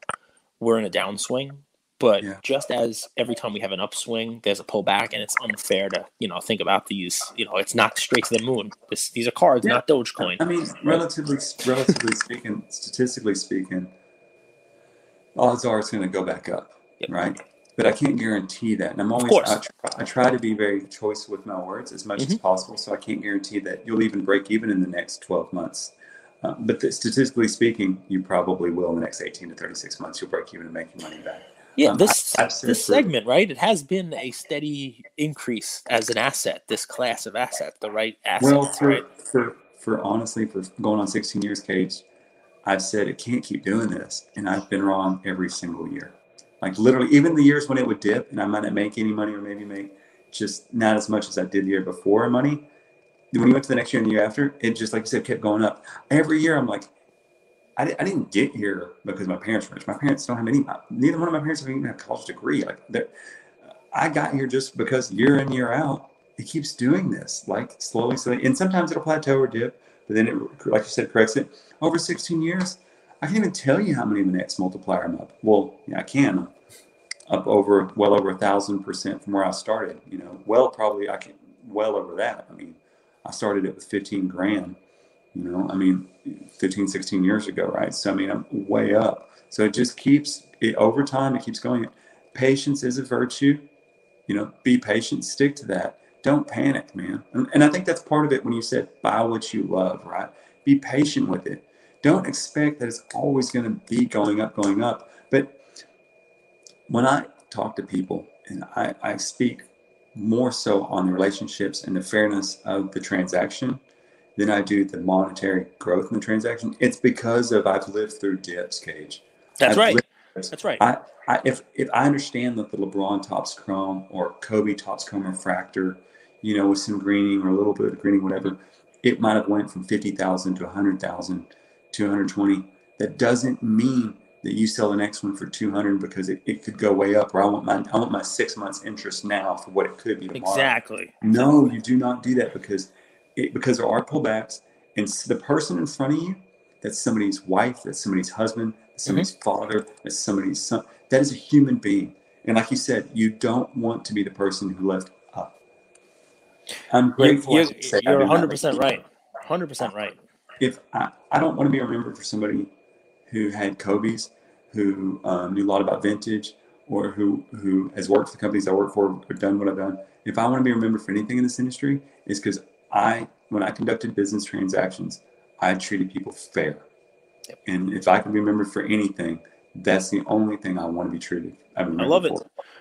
we're 0.61 0.79
in 0.79 0.85
a 0.85 0.91
downswing? 0.91 1.53
But 1.99 2.23
yeah. 2.23 2.37
just 2.43 2.71
as 2.71 3.09
every 3.17 3.35
time 3.35 3.55
we 3.55 3.61
have 3.61 3.73
an 3.73 3.81
upswing, 3.81 4.41
there's 4.43 4.61
a 4.61 4.65
pullback, 4.65 5.13
and 5.13 5.23
it's 5.23 5.35
unfair 5.43 5.89
to 5.91 6.05
you 6.19 6.29
know 6.29 6.41
think 6.41 6.61
about 6.61 6.87
these. 6.87 7.23
You 7.37 7.47
know, 7.47 7.57
it's 7.57 7.75
not 7.75 7.99
straight 7.99 8.25
to 8.27 8.37
the 8.37 8.45
moon. 8.45 8.71
This, 8.91 9.11
these 9.11 9.27
are 9.27 9.33
cards, 9.33 9.67
yeah. 9.67 9.75
not 9.75 9.89
Dogecoin. 9.89 10.37
I 10.41 10.45
mean, 10.45 10.67
relatively 10.85 11.39
relatively 11.67 12.15
speaking, 12.17 12.65
statistically 12.69 13.35
speaking, 13.35 13.91
odds 15.37 15.65
are 15.65 15.79
it's 15.79 15.91
going 15.91 16.03
to 16.03 16.09
go 16.09 16.23
back 16.23 16.49
up, 16.49 16.71
yep. 17.01 17.11
right? 17.11 17.41
But 17.77 17.87
I 17.87 17.93
can't 17.93 18.19
guarantee 18.19 18.75
that. 18.77 18.93
And 18.93 19.01
I'm 19.01 19.13
always 19.13 19.33
I 19.33 19.59
try, 19.59 19.91
I 19.99 20.05
try, 20.05 20.31
to 20.31 20.39
be 20.39 20.55
very 20.55 20.87
choice 20.87 21.29
with 21.29 21.45
my 21.45 21.59
words 21.59 21.93
as 21.93 22.07
much 22.07 22.21
mm-hmm. 22.21 22.33
as 22.33 22.39
possible. 22.39 22.79
So 22.79 22.95
I 22.95 22.97
can't 22.97 23.23
guarantee 23.23 23.59
that 23.61 23.87
you'll 23.87 24.03
even 24.03 24.25
break 24.25 24.51
even 24.51 24.71
in 24.71 24.81
the 24.81 24.87
next 24.87 25.23
12 25.23 25.53
months. 25.53 25.93
Uh, 26.43 26.55
but 26.59 26.81
the, 26.81 26.91
statistically 26.91 27.49
speaking, 27.49 28.03
you 28.09 28.23
probably 28.23 28.71
will 28.71 28.91
in 28.91 28.95
the 28.95 29.01
next 29.03 29.21
18 29.21 29.51
to 29.51 29.55
36 29.55 30.01
months. 30.01 30.21
You'll 30.21 30.31
break 30.31 30.53
even 30.55 30.67
and 30.67 30.75
make 30.75 30.89
your 30.95 31.09
money 31.09 31.23
back. 31.23 31.43
Yeah, 31.77 31.91
um, 31.91 31.99
this 31.99 32.35
this 32.62 32.85
segment, 32.85 33.27
right? 33.27 33.51
It 33.51 33.59
has 33.59 33.83
been 33.83 34.14
a 34.14 34.31
steady 34.31 35.05
increase 35.18 35.83
as 35.89 36.09
an 36.09 36.18
asset. 36.18 36.62
This 36.68 36.87
class 36.87 37.27
of 37.27 37.37
asset, 37.37 37.74
the 37.81 37.91
right 37.91 38.18
asset. 38.24 38.43
well, 38.43 38.72
for, 38.72 38.89
right? 38.89 39.05
For 39.31 39.57
for 39.79 40.03
honestly, 40.03 40.47
for 40.47 40.62
going 40.81 40.99
on 41.01 41.07
16 41.07 41.43
years, 41.43 41.61
Cage, 41.61 42.03
I've 42.64 42.83
said 42.83 43.09
it 43.09 43.18
can't 43.18 43.45
keep 43.45 43.64
doing 43.64 43.89
this, 43.89 44.27
and 44.37 44.49
I've 44.49 44.68
been 44.70 44.83
wrong 44.83 45.20
every 45.24 45.51
single 45.51 45.87
year. 45.89 46.12
Like 46.62 46.79
literally, 46.79 47.14
even 47.14 47.35
the 47.35 47.43
years 47.43 47.68
when 47.68 47.79
it 47.79 47.87
would 47.87 48.01
dip, 48.01 48.31
and 48.31 48.41
I 48.41 48.47
might 48.47 48.62
not 48.62 48.72
make 48.72 48.97
any 48.97 49.12
money, 49.12 49.33
or 49.33 49.43
maybe 49.43 49.64
make 49.64 49.93
just 50.33 50.72
not 50.72 50.97
as 50.97 51.09
much 51.09 51.29
as 51.29 51.39
I 51.39 51.45
did 51.45 51.66
the 51.66 51.70
year 51.70 51.83
before 51.83 52.29
money. 52.31 52.68
When 53.33 53.49
you 53.49 53.53
went 53.53 53.64
to 53.64 53.68
the 53.68 53.74
next 53.74 53.93
year 53.93 54.03
and 54.03 54.11
the 54.11 54.14
year 54.14 54.24
after, 54.24 54.55
it 54.61 54.77
just 54.77 54.93
like 54.93 55.03
you 55.03 55.07
said 55.07 55.24
kept 55.24 55.43
going 55.43 55.62
up. 55.62 55.85
Every 56.11 56.41
year, 56.41 56.57
I'm 56.57 56.66
like, 56.66 56.85
I, 57.77 57.95
I 57.99 58.05
didn't 58.05 58.33
get 58.33 58.55
here 58.55 58.93
because 59.05 59.27
my 59.29 59.37
parents 59.37 59.68
were 59.68 59.74
rich. 59.74 59.87
My 59.87 59.99
parents 59.99 60.24
don't 60.27 60.37
have 60.39 60.49
any. 60.49 60.64
Neither 60.91 61.18
one 61.18 61.29
of 61.29 61.35
my 61.35 61.41
parents 61.41 61.61
have 61.61 61.70
even 61.70 61.87
a 61.87 61.95
college 61.95 62.27
degree. 62.27 62.64
Like 62.64 62.81
I 63.93 64.09
got 64.09 64.35
here 64.35 64.47
just 64.47 64.77
because 64.77 65.11
year 65.12 65.39
in 65.39 65.53
year 65.53 65.72
out, 65.72 66.11
it 66.39 66.45
keeps 66.45 66.74
doing 66.74 67.11
this, 67.11 67.45
like 67.47 67.74
slowly, 67.79 68.16
slowly, 68.16 68.45
and 68.45 68.57
sometimes 68.57 68.91
it'll 68.91 69.03
plateau 69.03 69.39
or 69.39 69.47
dip, 69.47 69.81
but 70.07 70.16
then 70.16 70.29
it, 70.29 70.35
like 70.66 70.83
you 70.83 70.89
said, 70.89 71.11
corrects 71.11 71.37
it. 71.37 71.49
Over 71.81 71.99
16 71.99 72.43
years, 72.43 72.79
I 73.22 73.27
can't 73.27 73.39
even 73.39 73.53
tell 73.53 73.81
you 73.81 73.95
how 73.95 74.05
many 74.05 74.20
of 74.20 74.27
the 74.27 74.33
next 74.33 74.59
multiplier 74.59 75.05
I'm 75.05 75.16
up. 75.16 75.33
Well, 75.43 75.74
yeah, 75.87 76.01
I 76.01 76.03
can. 76.03 76.49
Up 77.29 77.47
over 77.47 77.91
well 77.97 78.14
over 78.14 78.31
a 78.31 78.39
thousand 78.39 78.85
percent 78.85 79.24
from 79.24 79.33
where 79.33 79.45
I 79.45 79.51
started. 79.51 80.01
You 80.09 80.18
know, 80.18 80.39
well 80.47 80.68
probably 80.68 81.09
I 81.09 81.16
can 81.16 81.33
well 81.66 81.97
over 81.97 82.14
that. 82.16 82.47
I 82.49 82.55
mean, 82.55 82.77
I 83.24 83.33
started 83.33 83.64
it 83.64 83.74
with 83.74 83.85
15 83.85 84.29
grand 84.29 84.77
you 85.37 85.51
know, 85.51 85.68
I 85.68 85.74
mean, 85.74 86.09
15, 86.59 86.89
16 86.89 87.24
years 87.24 87.47
ago, 87.47 87.66
right? 87.66 87.95
So, 87.95 88.11
I 88.11 88.14
mean, 88.14 88.30
I'm 88.30 88.47
way 88.51 88.95
up. 88.95 89.30
So 89.51 89.64
it 89.64 89.74
just 89.74 89.97
keeps, 89.97 90.47
it, 90.61 90.74
over 90.76 91.05
time, 91.05 91.37
it 91.37 91.45
keeps 91.45 91.59
going. 91.59 91.87
Patience 92.32 92.82
is 92.82 92.99
a 92.99 93.03
virtue. 93.03 93.61
You 94.26 94.34
know, 94.34 94.53
be 94.62 94.78
patient, 94.78 95.24
stick 95.24 95.55
to 95.57 95.66
that. 95.66 95.99
Don't 96.22 96.47
panic, 96.47 96.95
man. 96.97 97.22
And, 97.32 97.49
and 97.55 97.62
I 97.62 97.68
think 97.68 97.84
that's 97.84 98.03
part 98.03 98.26
of 98.26 98.32
it 98.32 98.45
when 98.45 98.55
you 98.55 98.62
said 98.62 98.89
buy 99.03 99.22
what 99.22 99.53
you 99.53 99.64
love, 99.64 100.05
right? 100.05 100.28
Be 100.64 100.76
patient 100.76 101.28
with 101.28 101.47
it. 101.47 101.64
Don't 102.03 102.26
expect 102.26 102.80
that 102.80 102.89
it's 102.89 103.05
always 103.14 103.51
going 103.51 103.64
to 103.64 103.80
be 103.89 104.07
going 104.07 104.41
up, 104.41 104.57
going 104.57 104.82
up. 104.82 105.11
But 105.30 105.84
when 106.89 107.07
I 107.07 107.26
talk 107.51 107.76
to 107.76 107.82
people 107.82 108.26
and 108.49 108.64
I, 108.74 108.95
I 109.03 109.16
speak 109.16 109.62
more 110.14 110.51
so 110.51 110.84
on 110.84 111.07
the 111.07 111.12
relationships 111.12 111.84
and 111.84 111.95
the 111.95 112.03
fairness 112.03 112.59
of 112.64 112.91
the 112.91 113.01
transaction, 113.01 113.78
than 114.37 114.51
I 114.51 114.61
do 114.61 114.84
the 114.84 115.01
monetary 115.01 115.66
growth 115.78 116.11
in 116.11 116.18
the 116.18 116.24
transaction. 116.24 116.76
It's 116.78 116.99
because 116.99 117.53
of 117.53 117.66
I've 117.66 117.89
lived 117.89 118.20
through 118.20 118.39
dips, 118.39 118.78
Cage. 118.78 119.22
That's 119.59 119.72
I've 119.72 119.78
right. 119.78 120.07
That's 120.34 120.64
right. 120.64 120.78
I, 120.80 120.99
I, 121.28 121.41
if 121.45 121.62
if 121.74 121.89
I 121.93 122.05
understand 122.05 122.59
that 122.59 122.70
the 122.70 122.76
LeBron 122.76 123.26
Topps 123.26 123.55
Chrome 123.55 124.07
or 124.11 124.34
Kobe 124.41 124.74
Topps 124.74 125.05
Chrome 125.05 125.26
refractor, 125.26 125.99
you 126.43 126.57
know, 126.57 126.68
with 126.68 126.78
some 126.78 126.99
greening 126.99 127.43
or 127.43 127.49
a 127.49 127.55
little 127.55 127.72
bit 127.72 127.87
of 127.87 128.01
greening, 128.01 128.22
whatever, 128.22 128.59
it 129.03 129.20
might 129.20 129.37
have 129.37 129.49
went 129.49 129.70
from 129.70 129.84
fifty 129.84 130.11
thousand 130.11 130.57
to 130.57 130.66
a 130.66 130.70
hundred 130.70 131.01
thousand 131.01 131.47
to 131.93 132.05
one 132.05 132.11
hundred 132.11 132.28
twenty. 132.28 132.72
That 132.99 133.18
doesn't 133.18 133.62
mean 133.62 134.16
that 134.43 134.55
you 134.55 134.66
sell 134.66 134.91
the 134.91 134.97
next 134.97 135.22
one 135.22 135.37
for 135.37 135.47
200 135.47 136.01
because 136.01 136.28
it, 136.28 136.41
it 136.47 136.62
could 136.62 136.78
go 136.78 136.93
way 136.93 137.16
up 137.16 137.34
or 137.34 137.43
I 137.43 137.47
want 137.47 137.64
my 137.64 137.84
I 137.93 137.99
want 137.99 138.12
my 138.12 138.22
six 138.22 138.57
months 138.57 138.84
interest 138.84 139.24
now 139.24 139.57
for 139.57 139.72
what 139.72 139.87
it 139.87 139.99
could 139.99 140.20
be 140.20 140.28
tomorrow. 140.28 140.53
Exactly. 140.53 141.12
No, 141.20 141.66
you 141.66 141.80
do 141.80 141.97
not 141.97 142.22
do 142.22 142.34
that 142.37 142.53
because 142.53 142.93
it, 143.37 143.55
because 143.55 143.78
there 143.78 143.87
are 143.87 144.05
pullbacks, 144.05 144.62
and 144.97 145.07
the 145.09 145.37
person 145.37 145.78
in 145.78 145.87
front 145.87 146.14
of 146.14 146.18
you, 146.20 146.37
that's 146.82 146.99
somebody's 146.99 147.43
wife, 147.43 147.82
that's 147.84 148.01
somebody's 148.01 148.30
husband, 148.30 148.72
that's 148.91 149.05
mm-hmm. 149.05 149.09
somebody's 149.09 149.32
mm-hmm. 149.32 149.43
father, 149.43 149.87
that's 150.03 150.18
somebody's 150.18 150.61
son. 150.61 150.82
That 151.11 151.20
is 151.20 151.32
a 151.32 151.37
human 151.37 151.76
being. 151.76 152.14
And 152.45 152.57
like 152.57 152.70
you 152.70 152.76
said, 152.76 153.11
you 153.12 153.30
don't 153.30 153.74
want 153.76 154.05
to 154.07 154.14
be 154.14 154.22
the 154.22 154.30
person 154.30 154.70
who 154.70 154.89
left 154.89 155.11
up. 155.34 155.55
I'm 156.93 157.11
grateful. 157.11 157.55
You're, 157.55 157.64
you're, 157.64 158.20
you're 158.20 158.26
100% 158.26 158.78
right. 158.78 159.05
100% 159.47 159.95
right. 159.95 160.16
If 160.61 160.78
I, 160.93 161.11
I 161.30 161.39
don't 161.39 161.57
want 161.57 161.66
to 161.66 161.72
be 161.72 161.80
remembered 161.80 162.16
for 162.16 162.24
somebody 162.24 162.66
who 163.30 163.51
had 163.51 163.78
Kobe's, 163.78 164.30
who 164.72 165.20
um, 165.24 165.55
knew 165.55 165.64
a 165.64 165.68
lot 165.68 165.80
about 165.80 166.03
vintage, 166.03 166.55
or 166.89 167.11
who 167.11 167.45
who 167.51 167.91
has 167.97 168.09
worked 168.09 168.30
for 168.30 168.37
the 168.37 168.41
companies 168.41 168.68
I 168.68 168.72
work 168.72 168.95
for, 168.95 169.20
or 169.28 169.34
done 169.34 169.59
what 169.59 169.68
I've 169.68 169.76
done. 169.76 169.99
If 170.24 170.39
I 170.39 170.47
want 170.47 170.59
to 170.59 170.64
be 170.64 170.72
remembered 170.72 171.03
for 171.03 171.11
anything 171.11 171.39
in 171.39 171.45
this 171.45 171.59
industry, 171.59 172.01
it's 172.26 172.39
because 172.39 172.61
I, 172.93 173.28
when 173.51 173.62
I 173.62 173.70
conducted 173.70 174.14
business 174.14 174.45
transactions, 174.45 175.22
I 175.61 175.74
treated 175.74 176.12
people 176.12 176.32
fair. 176.32 176.78
And 177.66 177.93
if 177.93 178.09
I 178.09 178.18
can 178.20 178.32
be 178.32 178.41
remembered 178.41 178.72
for 178.72 178.82
anything, 178.82 179.41
that's 179.76 180.11
the 180.11 180.22
only 180.26 180.57
thing 180.57 180.78
I 180.78 180.87
want 180.87 181.09
to 181.09 181.12
be 181.12 181.18
treated. 181.18 181.57
I, 181.76 181.82
I 181.82 181.84
love 181.84 182.24
it. 182.24 182.32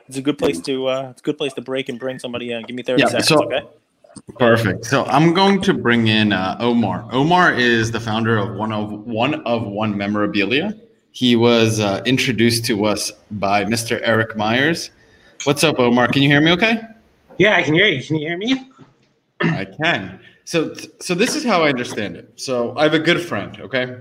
It's 0.07 0.17
a 0.17 0.21
good 0.21 0.37
place 0.37 0.59
to 0.61 0.87
uh, 0.87 1.09
it's 1.09 1.21
a 1.21 1.23
good 1.23 1.37
place 1.37 1.53
to 1.53 1.61
break 1.61 1.89
and 1.89 1.99
bring 1.99 2.19
somebody 2.19 2.51
in. 2.51 2.63
Give 2.63 2.75
me 2.75 2.83
thirty 2.83 3.01
yeah, 3.01 3.07
seconds, 3.07 3.27
so, 3.27 3.43
okay? 3.43 3.63
Perfect. 4.37 4.85
So 4.85 5.03
I'm 5.05 5.33
going 5.33 5.61
to 5.61 5.73
bring 5.73 6.07
in 6.07 6.31
uh, 6.31 6.55
Omar. 6.59 7.07
Omar 7.11 7.53
is 7.53 7.91
the 7.91 7.99
founder 7.99 8.37
of 8.37 8.55
one 8.55 8.71
of 8.71 8.91
one 8.91 9.35
of 9.45 9.67
one 9.67 9.97
memorabilia. 9.97 10.73
He 11.11 11.35
was 11.35 11.79
uh, 11.79 12.01
introduced 12.05 12.65
to 12.65 12.85
us 12.85 13.11
by 13.31 13.65
Mr. 13.65 13.99
Eric 14.03 14.35
Myers. 14.35 14.91
What's 15.43 15.63
up, 15.63 15.79
Omar? 15.79 16.07
Can 16.09 16.21
you 16.21 16.29
hear 16.29 16.41
me? 16.41 16.51
Okay. 16.51 16.81
Yeah, 17.37 17.55
I 17.55 17.63
can 17.63 17.73
hear 17.73 17.87
you. 17.87 18.03
Can 18.03 18.17
you 18.17 18.27
hear 18.27 18.37
me? 18.37 18.69
I 19.41 19.65
can. 19.65 20.19
So, 20.45 20.73
so 20.99 21.15
this 21.15 21.35
is 21.35 21.43
how 21.43 21.63
I 21.63 21.69
understand 21.69 22.15
it. 22.15 22.31
So 22.35 22.75
I 22.77 22.83
have 22.83 22.93
a 22.93 22.99
good 22.99 23.21
friend. 23.21 23.59
Okay, 23.61 23.97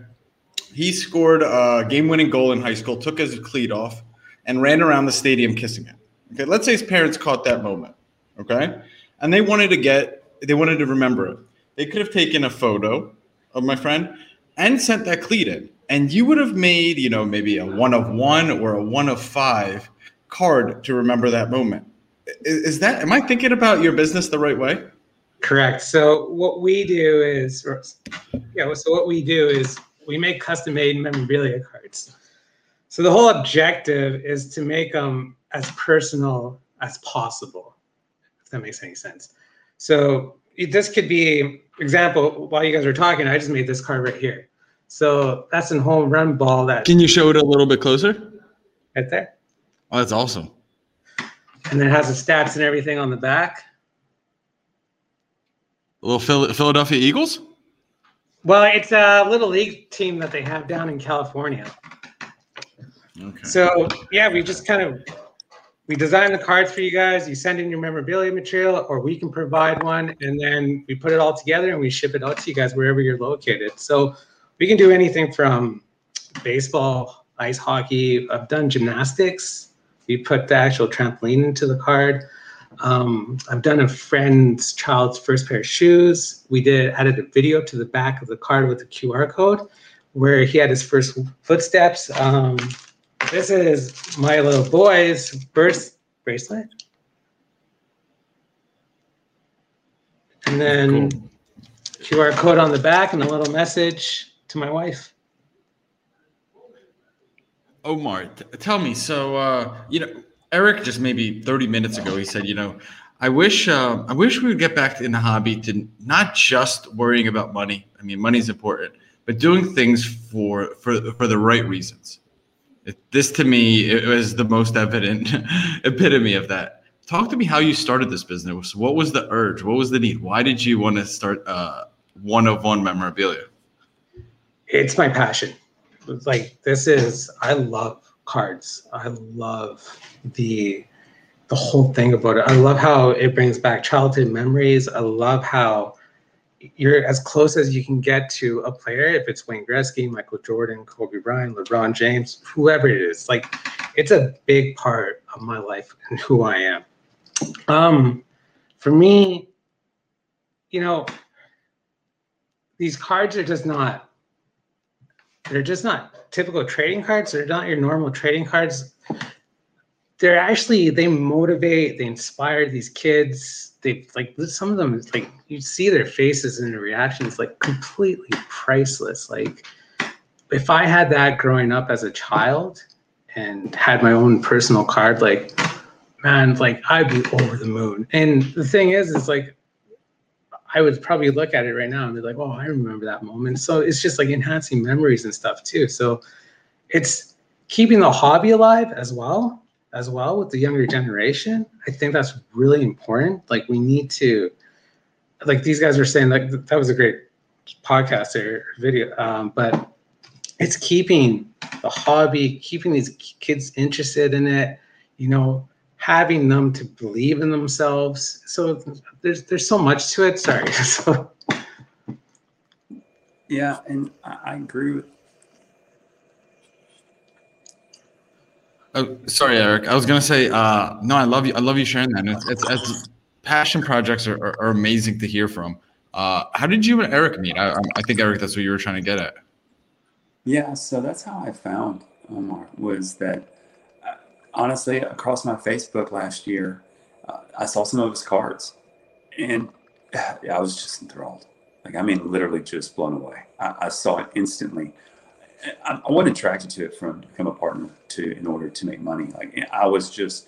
he 0.73 0.93
scored 0.93 1.43
a 1.43 1.87
game-winning 1.89 2.31
goal 2.31 2.53
in 2.53 2.61
high 2.61 2.75
school, 2.75 2.97
took 2.97 3.19
his 3.19 3.39
cleat 3.39 3.73
off, 3.73 4.03
and 4.47 4.61
ran 4.61 4.83
around 4.83 5.07
the 5.07 5.13
stadium 5.13 5.55
kissing 5.55 5.87
it. 5.87 5.97
Okay, 6.33 6.45
let's 6.45 6.65
say 6.65 6.73
his 6.73 6.83
parents 6.83 7.17
caught 7.17 7.45
that 7.45 7.63
moment. 7.63 7.95
Okay, 8.39 8.81
and 9.21 9.33
they 9.33 9.41
wanted 9.41 9.69
to 9.69 9.77
get, 9.77 10.23
they 10.47 10.55
wanted 10.55 10.79
to 10.79 10.87
remember 10.87 11.27
it. 11.29 11.39
They 11.77 11.87
could 11.87 12.01
have 12.01 12.11
taken 12.11 12.45
a 12.45 12.51
photo 12.51 13.13
of 13.55 13.65
my 13.65 13.77
friend 13.77 14.17
and 14.57 14.81
sent 14.81 15.05
that 15.07 15.23
cleat 15.23 15.49
in, 15.49 15.69
and 15.89 16.13
you 16.13 16.25
would 16.27 16.39
have 16.39 16.55
made, 16.55 16.99
you 16.99 17.11
know, 17.11 17.25
maybe 17.25 17.59
a 17.59 17.67
one 17.67 17.95
of 17.95 18.11
one 18.11 18.51
or 18.51 18.75
a 18.75 18.83
one 18.83 19.09
of 19.09 19.21
five 19.21 19.91
card 20.29 20.85
to 20.85 20.95
remember 20.95 21.31
that 21.31 21.51
moment. 21.51 21.87
Is, 22.43 22.63
is 22.63 22.79
that? 22.81 23.03
Am 23.03 23.13
I 23.13 23.21
thinking 23.21 23.53
about 23.53 23.83
your 23.83 23.93
business 23.93 24.29
the 24.29 24.39
right 24.39 24.59
way? 24.59 24.85
Correct. 25.45 25.83
So 25.83 26.31
what 26.31 26.63
we 26.63 26.87
do 26.87 27.23
is, 27.23 27.67
yeah. 28.55 28.73
So 28.73 28.91
what 28.91 29.07
we 29.07 29.23
do 29.23 29.47
is 29.47 29.79
we 30.09 30.17
make 30.17 30.41
custom 30.41 30.73
made 30.73 30.97
memorabilia 30.97 31.61
cards. 31.61 32.17
So 32.89 33.03
the 33.03 33.11
whole 33.11 33.29
objective 33.29 34.25
is 34.25 34.49
to 34.55 34.63
make 34.63 34.93
them 34.93 35.37
as 35.53 35.71
personal 35.73 36.63
as 36.81 36.97
possible, 36.99 37.77
if 38.43 38.51
that 38.53 38.61
makes 38.61 38.83
any 38.83 38.95
sense. 38.95 39.35
So 39.77 40.37
this 40.57 40.91
could 40.91 41.11
be 41.11 41.61
example 41.79 42.49
while 42.49 42.65
you 42.65 42.75
guys 42.75 42.87
are 42.87 42.95
talking, 42.95 43.29
I 43.29 43.37
just 43.37 43.51
made 43.51 43.67
this 43.67 43.85
card 43.85 44.03
right 44.03 44.17
here. 44.17 44.49
So 44.89 45.47
that's 45.53 45.71
a 45.73 45.79
home 45.79 46.09
run 46.09 46.39
ball 46.39 46.65
that 46.67 46.87
Can 46.87 46.99
you 46.99 47.09
show 47.09 47.29
it 47.29 47.37
a 47.37 47.45
little 47.45 47.67
bit 47.67 47.83
closer? 47.83 48.33
right 48.97 49.11
there. 49.11 49.35
Oh, 49.93 49.99
that's 49.99 50.13
awesome. 50.13 50.51
And 51.71 51.79
then 51.79 51.89
it 51.89 51.91
has 51.91 52.09
the 52.09 52.33
stats 52.33 52.55
and 52.55 52.65
everything 52.65 52.99
on 52.99 53.11
the 53.11 53.17
back. 53.17 53.63
Little 56.05 56.21
Phil- 56.21 56.53
Philadelphia 56.53 56.99
Eagles? 56.99 57.41
Well, 58.45 58.65
it's 58.65 58.93
a 58.93 59.25
little 59.27 59.49
league 59.49 59.89
team 59.89 60.19
that 60.19 60.31
they 60.31 60.43
have 60.43 60.69
down 60.69 60.91
in 60.91 60.99
California. 60.99 61.65
Okay. 63.19 63.43
So 63.43 63.89
yeah, 64.13 64.29
we 64.29 64.43
just 64.43 64.67
kind 64.67 64.83
of 64.83 65.03
we 65.87 65.97
design 65.97 66.33
the 66.33 66.39
cards 66.39 66.73
for 66.73 66.83
you 66.83 66.91
guys. 66.91 67.27
You 67.27 67.35
send 67.35 67.59
in 67.59 67.71
your 67.71 67.81
memorabilia 67.81 68.31
material, 68.33 68.85
or 68.91 69.01
we 69.01 69.19
can 69.19 69.31
provide 69.31 69.83
one, 69.83 70.15
and 70.21 70.39
then 70.39 70.85
we 70.87 70.95
put 70.95 71.11
it 71.11 71.21
all 71.21 71.35
together 71.35 71.71
and 71.71 71.81
we 71.81 71.89
ship 71.89 72.15
it 72.15 72.23
out 72.23 72.37
to 72.37 72.51
you 72.51 72.55
guys 72.55 72.75
wherever 72.75 73.01
you're 73.01 73.19
located. 73.19 73.79
So 73.81 74.15
we 74.59 74.67
can 74.67 74.77
do 74.77 74.91
anything 74.91 75.33
from 75.33 75.83
baseball, 76.43 77.25
ice 77.39 77.57
hockey. 77.57 78.29
I've 78.29 78.49
done 78.49 78.69
gymnastics. 78.69 79.71
We 80.07 80.19
put 80.19 80.49
the 80.49 80.55
actual 80.55 80.87
trampoline 80.87 81.45
into 81.45 81.67
the 81.67 81.79
card. 81.79 82.25
Um, 82.81 83.39
I've 83.51 83.63
done 83.63 83.81
a 83.81 83.89
friend's 83.89 84.73
child's 84.73 85.19
first 85.19 85.49
pair 85.49 85.61
of 85.61 85.67
shoes. 85.67 86.45
We 86.49 86.63
did 86.63 86.91
added 86.91 87.19
a 87.19 87.23
video 87.23 87.63
to 87.63 87.77
the 87.77 87.85
back 87.85 88.23
of 88.23 88.29
the 88.29 88.37
card 88.37 88.69
with 88.69 88.81
a 88.83 88.87
QR 88.87 89.31
code 89.31 89.61
where 90.13 90.45
he 90.45 90.59
had 90.59 90.71
his 90.71 90.83
first 90.83 91.19
footsteps. 91.43 92.11
Um, 92.21 92.57
this 93.31 93.51
is 93.51 94.17
my 94.17 94.41
little 94.41 94.69
boy's 94.69 95.35
birth 95.47 95.97
bracelet. 96.25 96.69
And 100.47 100.61
then 100.61 101.11
Cool. 101.11 101.31
QR 102.01 102.33
code 102.33 102.59
on 102.59 102.71
the 102.71 102.79
back 102.79 103.13
and 103.13 103.23
a 103.23 103.29
little 103.29 103.53
message 103.53 104.35
to 104.49 104.59
my 104.59 104.71
wife. 104.71 105.15
Omar, 107.85 108.27
tell 108.59 108.79
me. 108.79 108.95
So, 108.95 109.37
uh, 109.37 109.77
you 109.91 110.01
know, 110.01 110.23
Eric 110.55 110.85
just 110.85 111.01
maybe 111.01 111.43
30 111.43 111.67
minutes 111.67 111.99
ago, 111.99 112.17
he 112.17 112.25
said, 112.25 112.47
you 112.47 112.55
know, 112.55 112.79
I 113.21 113.29
wish, 113.29 113.67
uh, 113.67 114.05
I 114.07 114.13
wish 114.13 114.41
we 114.41 114.49
would 114.49 114.61
get 114.61 114.77
back 114.77 115.01
in 115.01 115.11
the 115.11 115.19
hobby 115.19 115.57
to 115.63 115.89
not 115.99 116.37
just 116.37 116.95
worrying 116.95 117.27
about 117.27 117.53
money. 117.53 117.89
I 117.99 118.05
mean, 118.05 118.21
money's 118.21 118.49
important, 118.49 118.95
but 119.27 119.39
doing 119.39 119.75
things 119.75 120.05
for 120.05 120.75
for 120.77 121.01
for 121.13 121.27
the 121.27 121.39
right 121.39 121.65
reasons. 121.65 122.21
It, 122.85 122.99
this 123.11 123.33
to 123.33 123.45
me, 123.45 123.91
it 123.91 124.07
was 124.07 124.37
the 124.37 124.45
most 124.45 124.77
evident 124.77 125.29
epitome 125.85 126.35
of 126.35 126.47
that. 126.49 126.85
Talk 127.07 127.31
to 127.31 127.37
me 127.37 127.45
how 127.45 127.59
you 127.59 127.75
started 127.75 128.11
this 128.11 128.25
business. 128.25 128.77
What 128.77 128.95
was 128.95 129.11
the 129.11 129.27
urge? 129.31 129.63
What 129.63 129.77
was 129.77 129.91
the 129.91 129.99
need? 129.99 130.23
Why 130.23 130.43
did 130.43 130.65
you 130.65 130.79
want 130.79 130.97
to 130.97 131.05
start 131.05 131.43
uh, 131.47 131.85
one 132.23 132.47
of 132.47 132.63
one 132.63 132.83
memorabilia? 132.85 133.47
It's 134.69 134.97
my 134.99 135.09
passion. 135.09 135.55
Like 136.07 136.59
this 136.63 136.87
is 136.87 137.31
I 137.41 137.55
love 137.55 138.04
cards. 138.25 138.89
I 138.93 139.09
love 139.09 139.99
the 140.35 140.85
the 141.49 141.55
whole 141.55 141.93
thing 141.93 142.15
about 142.15 142.39
it. 142.39 142.45
I 142.47 142.55
love 142.55 142.79
how 142.79 143.11
it 143.11 143.35
brings 143.35 143.59
back 143.59 143.83
childhood 143.83 144.29
memories. 144.29 144.89
I 144.89 145.01
love 145.01 145.45
how 145.45 145.95
you're 146.77 147.05
as 147.05 147.21
close 147.21 147.57
as 147.57 147.75
you 147.77 147.85
can 147.85 148.01
get 148.01 148.31
to 148.31 148.61
a 148.61 148.73
player, 148.73 149.07
if 149.07 149.29
it's 149.29 149.47
Wayne 149.47 149.67
Gretzky, 149.67 150.11
Michael 150.11 150.39
Jordan, 150.39 150.85
Kobe 150.87 151.19
Bryant, 151.19 151.57
LeBron 151.57 151.95
James, 151.95 152.41
whoever 152.47 152.89
it 152.89 153.03
is. 153.03 153.29
Like 153.29 153.55
it's 153.97 154.11
a 154.11 154.35
big 154.47 154.77
part 154.77 155.23
of 155.35 155.43
my 155.43 155.59
life 155.59 155.95
and 156.11 156.19
who 156.21 156.43
I 156.43 156.57
am. 156.57 156.85
Um, 157.69 158.25
for 158.79 158.91
me, 158.91 159.49
you 160.71 160.81
know, 160.81 161.07
these 162.79 162.97
cards 162.97 163.37
are 163.37 163.45
just 163.45 163.67
not 163.67 164.11
they're 165.51 165.63
just 165.63 165.85
not 165.85 166.31
typical 166.31 166.65
trading 166.65 167.03
cards. 167.03 167.33
They're 167.33 167.47
not 167.47 167.69
your 167.69 167.77
normal 167.77 168.11
trading 168.11 168.45
cards. 168.45 168.95
They're 170.19 170.39
actually 170.39 170.91
they 170.91 171.07
motivate, 171.07 171.99
they 171.99 172.07
inspire 172.07 172.69
these 172.69 172.89
kids. 172.89 173.73
They 173.83 174.07
like 174.17 174.35
some 174.47 174.71
of 174.71 174.77
them 174.77 175.01
like 175.13 175.31
you 175.49 175.61
see 175.61 175.91
their 175.91 176.07
faces 176.07 176.61
and 176.61 176.73
their 176.73 176.81
reactions 176.81 177.39
like 177.39 177.59
completely 177.59 178.29
priceless. 178.49 179.29
Like 179.29 179.67
if 180.51 180.71
I 180.71 180.87
had 180.87 181.11
that 181.11 181.39
growing 181.39 181.73
up 181.73 181.91
as 181.91 182.03
a 182.03 182.11
child 182.11 182.83
and 183.37 183.75
had 183.75 184.03
my 184.03 184.13
own 184.13 184.43
personal 184.43 184.85
card, 184.85 185.21
like 185.21 185.59
man, 186.23 186.55
like 186.55 186.83
I'd 186.89 187.09
be 187.09 187.23
over 187.33 187.57
the 187.57 187.67
moon. 187.67 188.09
And 188.13 188.43
the 188.55 188.65
thing 188.65 188.91
is, 188.91 189.11
is 189.11 189.29
like 189.29 189.55
I 190.75 190.81
would 190.81 191.01
probably 191.01 191.31
look 191.31 191.55
at 191.55 191.67
it 191.67 191.75
right 191.75 191.89
now 191.89 192.07
and 192.07 192.15
be 192.15 192.21
like, 192.21 192.37
oh, 192.37 192.51
I 192.51 192.67
remember 192.67 193.07
that 193.07 193.23
moment. 193.23 193.61
So 193.61 193.81
it's 193.81 194.03
just 194.03 194.19
like 194.19 194.29
enhancing 194.29 194.83
memories 194.83 195.25
and 195.25 195.33
stuff 195.33 195.63
too. 195.63 195.87
So 195.89 196.21
it's 196.91 197.37
keeping 197.69 198.01
the 198.01 198.11
hobby 198.11 198.51
alive 198.51 198.93
as 198.93 199.13
well, 199.13 199.63
as 199.93 200.11
well 200.11 200.39
with 200.39 200.51
the 200.51 200.59
younger 200.59 200.87
generation. 200.87 201.65
I 201.87 201.93
think 201.93 202.13
that's 202.13 202.35
really 202.53 202.83
important. 202.83 203.49
Like 203.49 203.69
we 203.69 203.79
need 203.79 204.11
to, 204.13 204.51
like 205.47 205.63
these 205.63 205.79
guys 205.79 205.99
are 205.99 206.05
saying, 206.05 206.29
like 206.29 206.51
that 206.51 206.77
was 206.77 206.89
a 206.89 206.95
great 206.95 207.21
podcast 207.85 208.35
or 208.35 208.65
video, 208.79 209.17
um, 209.17 209.53
but 209.55 209.93
it's 210.59 210.77
keeping 210.77 211.49
the 211.83 211.89
hobby, 211.89 212.59
keeping 212.59 212.93
these 212.93 213.11
kids 213.41 213.73
interested 213.77 214.35
in 214.35 214.47
it. 214.47 214.79
You 215.19 215.29
know, 215.29 215.69
having 216.05 216.51
them 216.51 216.71
to 216.71 216.85
believe 216.85 217.41
in 217.41 217.51
themselves. 217.51 218.43
So 218.45 218.75
there's 219.23 219.45
there's 219.45 219.67
so 219.67 219.79
much 219.79 220.13
to 220.13 220.25
it. 220.25 220.39
Sorry. 220.39 220.71
So, 220.73 221.31
Yeah, 223.49 223.79
and 223.87 224.11
I, 224.23 224.39
I 224.45 224.55
agree 224.57 224.93
with 224.97 225.07
Oh, 228.97 229.17
sorry, 229.27 229.57
Eric. 229.57 229.89
I 229.89 229.95
was 229.95 230.05
gonna 230.05 230.21
say, 230.21 230.51
uh, 230.51 230.99
no, 231.03 231.17
I 231.17 231.25
love 231.25 231.47
you. 231.47 231.55
I 231.55 231.61
love 231.61 231.79
you 231.79 231.87
sharing 231.87 232.11
that. 232.11 232.21
And 232.21 232.29
It's, 232.29 232.49
it's, 232.51 232.71
it's 232.71 233.09
passion 233.43 233.81
projects 233.83 234.29
are, 234.29 234.37
are, 234.45 234.55
are 234.61 234.69
amazing 234.69 235.19
to 235.21 235.27
hear 235.27 235.49
from. 235.49 235.79
Uh, 236.13 236.45
how 236.53 236.67
did 236.67 236.85
you 236.85 237.01
and 237.01 237.13
Eric 237.15 237.41
meet? 237.41 237.57
I, 237.57 237.73
I 237.73 238.03
think 238.03 238.21
Eric, 238.21 238.41
that's 238.41 238.55
what 238.55 238.63
you 238.63 238.71
were 238.71 238.79
trying 238.79 238.97
to 238.97 239.01
get 239.01 239.19
at. 239.19 239.35
Yeah, 240.45 240.75
so 240.75 241.01
that's 241.01 241.23
how 241.23 241.43
I 241.45 241.51
found 241.51 242.05
Omar 242.31 242.69
was 242.77 243.15
that 243.15 243.54
honestly 244.55 244.99
across 244.99 245.45
my 245.45 245.55
Facebook 245.55 246.13
last 246.13 246.47
year, 246.47 246.83
uh, 247.29 247.41
I 247.59 247.67
saw 247.67 247.85
some 247.85 248.01
of 248.01 248.11
his 248.11 248.23
cards, 248.23 248.75
and 249.39 249.69
I 250.15 250.59
was 250.59 250.77
just 250.77 251.03
enthralled. 251.03 251.47
Like 251.85 251.97
I 251.97 252.03
mean, 252.03 252.31
literally 252.31 252.63
just 252.63 252.97
blown 252.97 253.15
away. 253.15 253.45
I, 253.59 253.75
I 253.83 253.89
saw 253.89 254.19
it 254.19 254.29
instantly. 254.35 254.93
I, 255.85 256.01
I 256.07 256.13
wasn't 256.13 256.37
attracted 256.37 256.71
to 256.71 256.85
it 256.85 256.97
from 256.97 257.21
become 257.21 257.47
a 257.47 257.53
partner 257.53 257.91
to 258.09 258.37
in 258.37 258.47
order 258.47 258.69
to 258.69 258.87
make 258.87 259.01
money. 259.01 259.31
Like 259.33 259.69
I 259.73 259.87
was 259.87 260.11
just, 260.11 260.47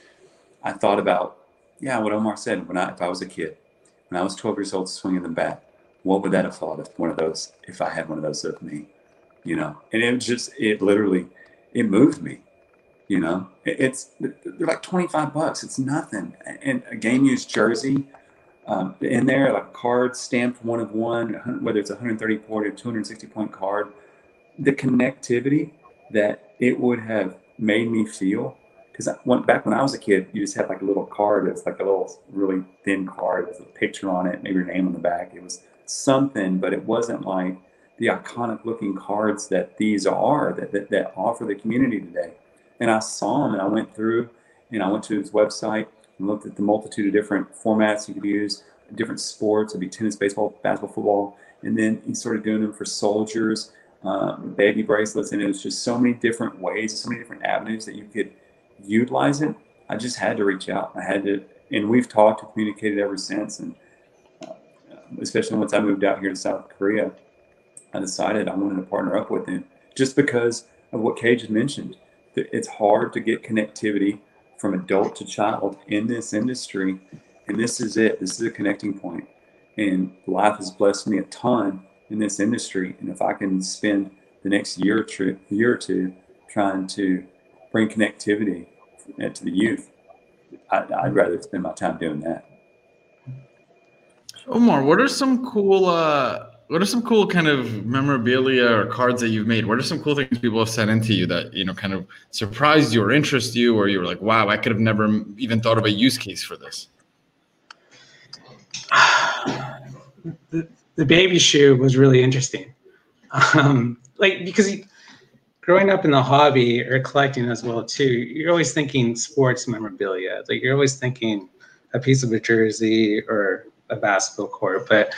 I 0.63 0.73
thought 0.73 0.99
about 0.99 1.39
yeah, 1.81 1.99
what 1.99 2.13
Omar 2.13 2.37
said. 2.37 2.67
When 2.69 2.77
I 2.77 2.93
if 2.93 3.03
I 3.03 3.09
was 3.09 3.23
a 3.23 3.27
kid, 3.27 3.57
when 4.09 4.21
I 4.21 4.25
was 4.25 4.35
12 4.35 4.59
years 4.59 4.73
old 4.73 4.89
swinging 4.89 5.23
the 5.23 5.29
bat, 5.29 5.63
what 6.03 6.23
would 6.23 6.33
that 6.33 6.45
have 6.45 6.57
thought 6.57 6.81
if 6.81 6.99
one 6.99 7.11
of 7.11 7.17
those 7.17 7.53
if 7.65 7.81
I 7.81 7.91
had 7.91 8.09
one 8.09 8.19
of 8.19 8.25
those 8.25 8.45
of 8.45 8.63
me? 8.63 8.87
you 9.47 9.57
know 9.57 9.79
and 9.93 10.03
it 10.03 10.19
just 10.19 10.51
it 10.59 10.83
literally 10.83 11.27
it 11.73 11.89
moved 11.89 12.21
me 12.21 12.41
you 13.09 13.21
know 13.21 13.49
it's 13.65 14.11
they're 14.21 14.67
like 14.67 14.83
25 14.83 15.33
bucks 15.33 15.63
it's 15.63 15.79
nothing 15.79 16.35
and 16.63 16.83
a 16.91 16.97
game 16.97 17.25
used 17.25 17.49
jersey 17.49 18.05
um, 18.67 18.95
in 19.01 19.27
there 19.27 19.53
like 19.53 19.73
card 19.73 20.17
stamped 20.17 20.65
one 20.65 20.81
of 20.81 20.93
one 20.93 21.35
whether 21.63 21.79
it's 21.79 21.91
130 21.91 22.39
point 22.39 22.67
or 22.67 22.71
260 22.71 23.27
point 23.29 23.53
card 23.53 23.93
the 24.59 24.73
connectivity 24.73 25.71
that 26.11 26.51
it 26.59 26.79
would 26.79 27.01
have 27.01 27.37
made 27.59 27.91
me 27.91 28.07
feel 28.07 28.57
because 28.97 29.15
went 29.27 29.47
back 29.47 29.67
when 29.67 29.75
I 29.75 29.83
was 29.83 29.93
a 29.93 29.99
kid, 29.99 30.29
you 30.33 30.41
just 30.41 30.57
had 30.57 30.71
like 30.71 30.81
a 30.81 30.85
little 30.85 31.05
card. 31.05 31.49
It's 31.49 31.67
like 31.67 31.81
a 31.81 31.85
little 31.85 32.19
really 32.33 32.65
thin 32.83 33.07
card 33.07 33.47
with 33.47 33.61
a 33.61 33.65
picture 33.65 34.09
on 34.09 34.27
it, 34.27 34.43
maybe 34.43 34.55
your 34.55 34.65
name 34.65 34.87
on 34.87 34.95
the 34.95 34.99
back. 34.99 35.33
It 35.35 35.43
was 35.43 35.63
something, 35.85 36.57
but 36.59 36.73
it 36.73 36.83
wasn't 36.85 37.27
like 37.27 37.59
the 37.99 38.07
iconic 38.07 38.65
looking 38.65 38.95
cards 38.95 39.49
that 39.49 39.77
these 39.77 40.07
are 40.07 40.55
that, 40.55 40.73
that, 40.73 40.89
that 40.91 41.13
offer 41.15 41.45
the 41.45 41.55
community 41.55 42.01
today. 42.01 42.33
And 42.81 42.91
I 42.91 42.99
saw 42.99 43.47
him 43.47 43.55
and 43.55 43.63
I 43.63 43.67
went 43.67 43.95
through 43.95 44.31
and 44.71 44.83
I 44.83 44.89
went 44.89 45.05
to 45.05 45.19
his 45.19 45.31
website 45.31 45.87
and 46.19 46.27
looked 46.27 46.47
at 46.47 46.57
the 46.57 46.63
multitude 46.63 47.07
of 47.07 47.13
different 47.13 47.55
formats 47.55 48.09
you 48.09 48.15
could 48.15 48.25
use, 48.25 48.65
different 48.95 49.21
sports. 49.21 49.73
It'd 49.73 49.81
be 49.81 49.89
tennis, 49.89 50.17
baseball, 50.17 50.59
basketball, 50.63 50.95
football. 50.95 51.39
And 51.63 51.79
then 51.79 52.03
he 52.07 52.15
started 52.15 52.43
doing 52.43 52.63
them 52.63 52.73
for 52.73 52.85
soldiers, 52.85 53.73
um, 54.03 54.55
baby 54.57 54.83
bracelets. 54.83 55.33
And 55.33 55.43
it 55.43 55.47
was 55.47 55.63
just 55.63 55.83
so 55.83 55.99
many 55.99 56.15
different 56.15 56.61
ways, 56.61 56.99
so 56.99 57.09
many 57.09 57.21
different 57.21 57.45
avenues 57.45 57.87
that 57.87 57.95
you 57.95 58.05
could 58.05 58.33
utilize 58.85 59.41
it. 59.43 59.55
I 59.89 59.97
just 59.97 60.17
had 60.17 60.37
to 60.37 60.45
reach 60.45 60.69
out. 60.69 60.93
I 60.95 61.03
had 61.03 61.25
to, 61.25 61.45
and 61.71 61.89
we've 61.89 62.09
talked 62.09 62.43
and 62.43 62.53
communicated 62.53 62.99
ever 62.99 63.17
since. 63.17 63.61
And 63.61 63.75
uh, 64.43 64.55
especially 65.21 65.59
once 65.59 65.73
I 65.73 65.81
moved 65.81 66.05
out 66.05 66.21
here 66.21 66.31
to 66.31 66.37
South 66.37 66.69
Korea, 66.77 67.13
I 67.95 68.01
decided 68.01 68.49
I 68.49 68.55
wanted 68.55 68.77
to 68.77 68.83
partner 68.83 69.17
up 69.17 69.31
with 69.31 69.47
him 69.47 69.65
just 69.95 70.17
because 70.17 70.65
of 70.93 71.01
what 71.01 71.17
Cage 71.17 71.43
had 71.43 71.51
mentioned. 71.51 71.97
It's 72.37 72.69
hard 72.69 73.13
to 73.15 73.21
get 73.21 73.43
connectivity 73.43 74.21
from 74.59 74.75
adult 74.75 75.17
to 75.17 75.25
child 75.25 75.79
in 75.89 76.07
this 76.07 76.33
industry. 76.33 77.01
And 77.49 77.59
this 77.59 77.81
is 77.81 77.97
it. 77.97 78.21
This 78.21 78.41
is 78.41 78.47
a 78.47 78.51
connecting 78.51 78.99
point. 78.99 79.29
And 79.79 80.15
life 80.27 80.57
has 80.59 80.71
blessed 80.71 81.07
me 81.07 81.19
a 81.19 81.23
ton 81.25 81.83
in 82.11 82.19
this 82.19 82.41
industry. 82.41 82.97
And 83.01 83.09
if 83.09 83.21
I 83.23 83.33
can 83.33 83.63
spend 83.63 84.11
the 84.43 84.49
next 84.49 84.79
year 84.79 85.01
or 85.01 85.05
two, 85.05 85.39
year 85.49 85.73
or 85.73 85.77
two 85.77 86.15
trying 86.49 86.87
to 86.89 87.25
bring 87.73 87.89
connectivity 87.89 88.67
to 89.19 89.45
the 89.45 89.51
youth, 89.51 89.91
I, 90.71 91.05
would 91.05 91.15
rather 91.15 91.41
spend 91.43 91.63
my 91.63 91.73
time 91.73 91.99
doing 91.99 92.21
that. 92.21 92.45
Omar, 94.49 94.83
what 94.83 95.01
are 95.01 95.09
some 95.09 95.45
cool 95.45 95.87
uh, 95.87 96.47
what 96.69 96.83
are 96.83 96.87
some 96.87 97.03
cool 97.03 97.27
kind 97.27 97.47
of 97.47 97.87
memorabilia 97.87 98.69
or 98.69 98.87
cards 98.87 99.21
that 99.21 99.29
you've 99.29 99.47
made? 99.47 99.67
What 99.67 99.79
are 99.79 99.83
some 99.83 100.03
cool 100.03 100.17
things 100.17 100.39
people 100.39 100.59
have 100.59 100.69
sent 100.69 100.91
into 100.91 101.15
you 101.15 101.27
that 101.27 101.55
you 101.55 101.65
know 101.65 101.75
kind 101.75 101.93
of 101.93 102.07
surprised 102.31 102.93
you 102.93 103.03
or 103.03 103.13
interest 103.13 103.55
you, 103.55 103.77
or 103.77 103.89
you 103.89 104.01
were 104.01 104.07
like, 104.07 104.21
"Wow, 104.21 104.49
I 104.49 104.57
could 104.57 104.73
have 104.73 104.81
never 104.81 105.23
even 105.37 105.61
thought 105.61 105.79
of 105.79 105.85
a 105.85 105.91
use 105.91 106.19
case 106.19 106.43
for 106.43 106.57
this." 106.57 106.89
the, 110.51 110.69
the 110.97 111.05
baby 111.05 111.39
shoe 111.39 111.77
was 111.77 111.97
really 111.97 112.23
interesting, 112.23 112.75
um, 113.55 113.99
like 114.19 114.45
because 114.45 114.75
growing 115.61 115.91
up 115.91 116.05
in 116.05 116.11
the 116.11 116.23
hobby 116.23 116.83
or 116.83 117.01
collecting 117.01 117.49
as 117.49 117.63
well 117.63 117.85
too, 117.85 118.05
you're 118.05 118.51
always 118.51 118.73
thinking 118.73 119.15
sports 119.15 119.69
memorabilia. 119.69 120.43
Like 120.49 120.63
you're 120.63 120.75
always 120.75 120.97
thinking 120.99 121.49
a 121.95 122.01
piece 122.01 122.23
of 122.23 122.33
a 122.33 122.41
jersey 122.41 123.23
or 123.29 123.67
a 123.91 123.97
basketball 123.97 124.49
court, 124.49 124.89
but 124.89 125.13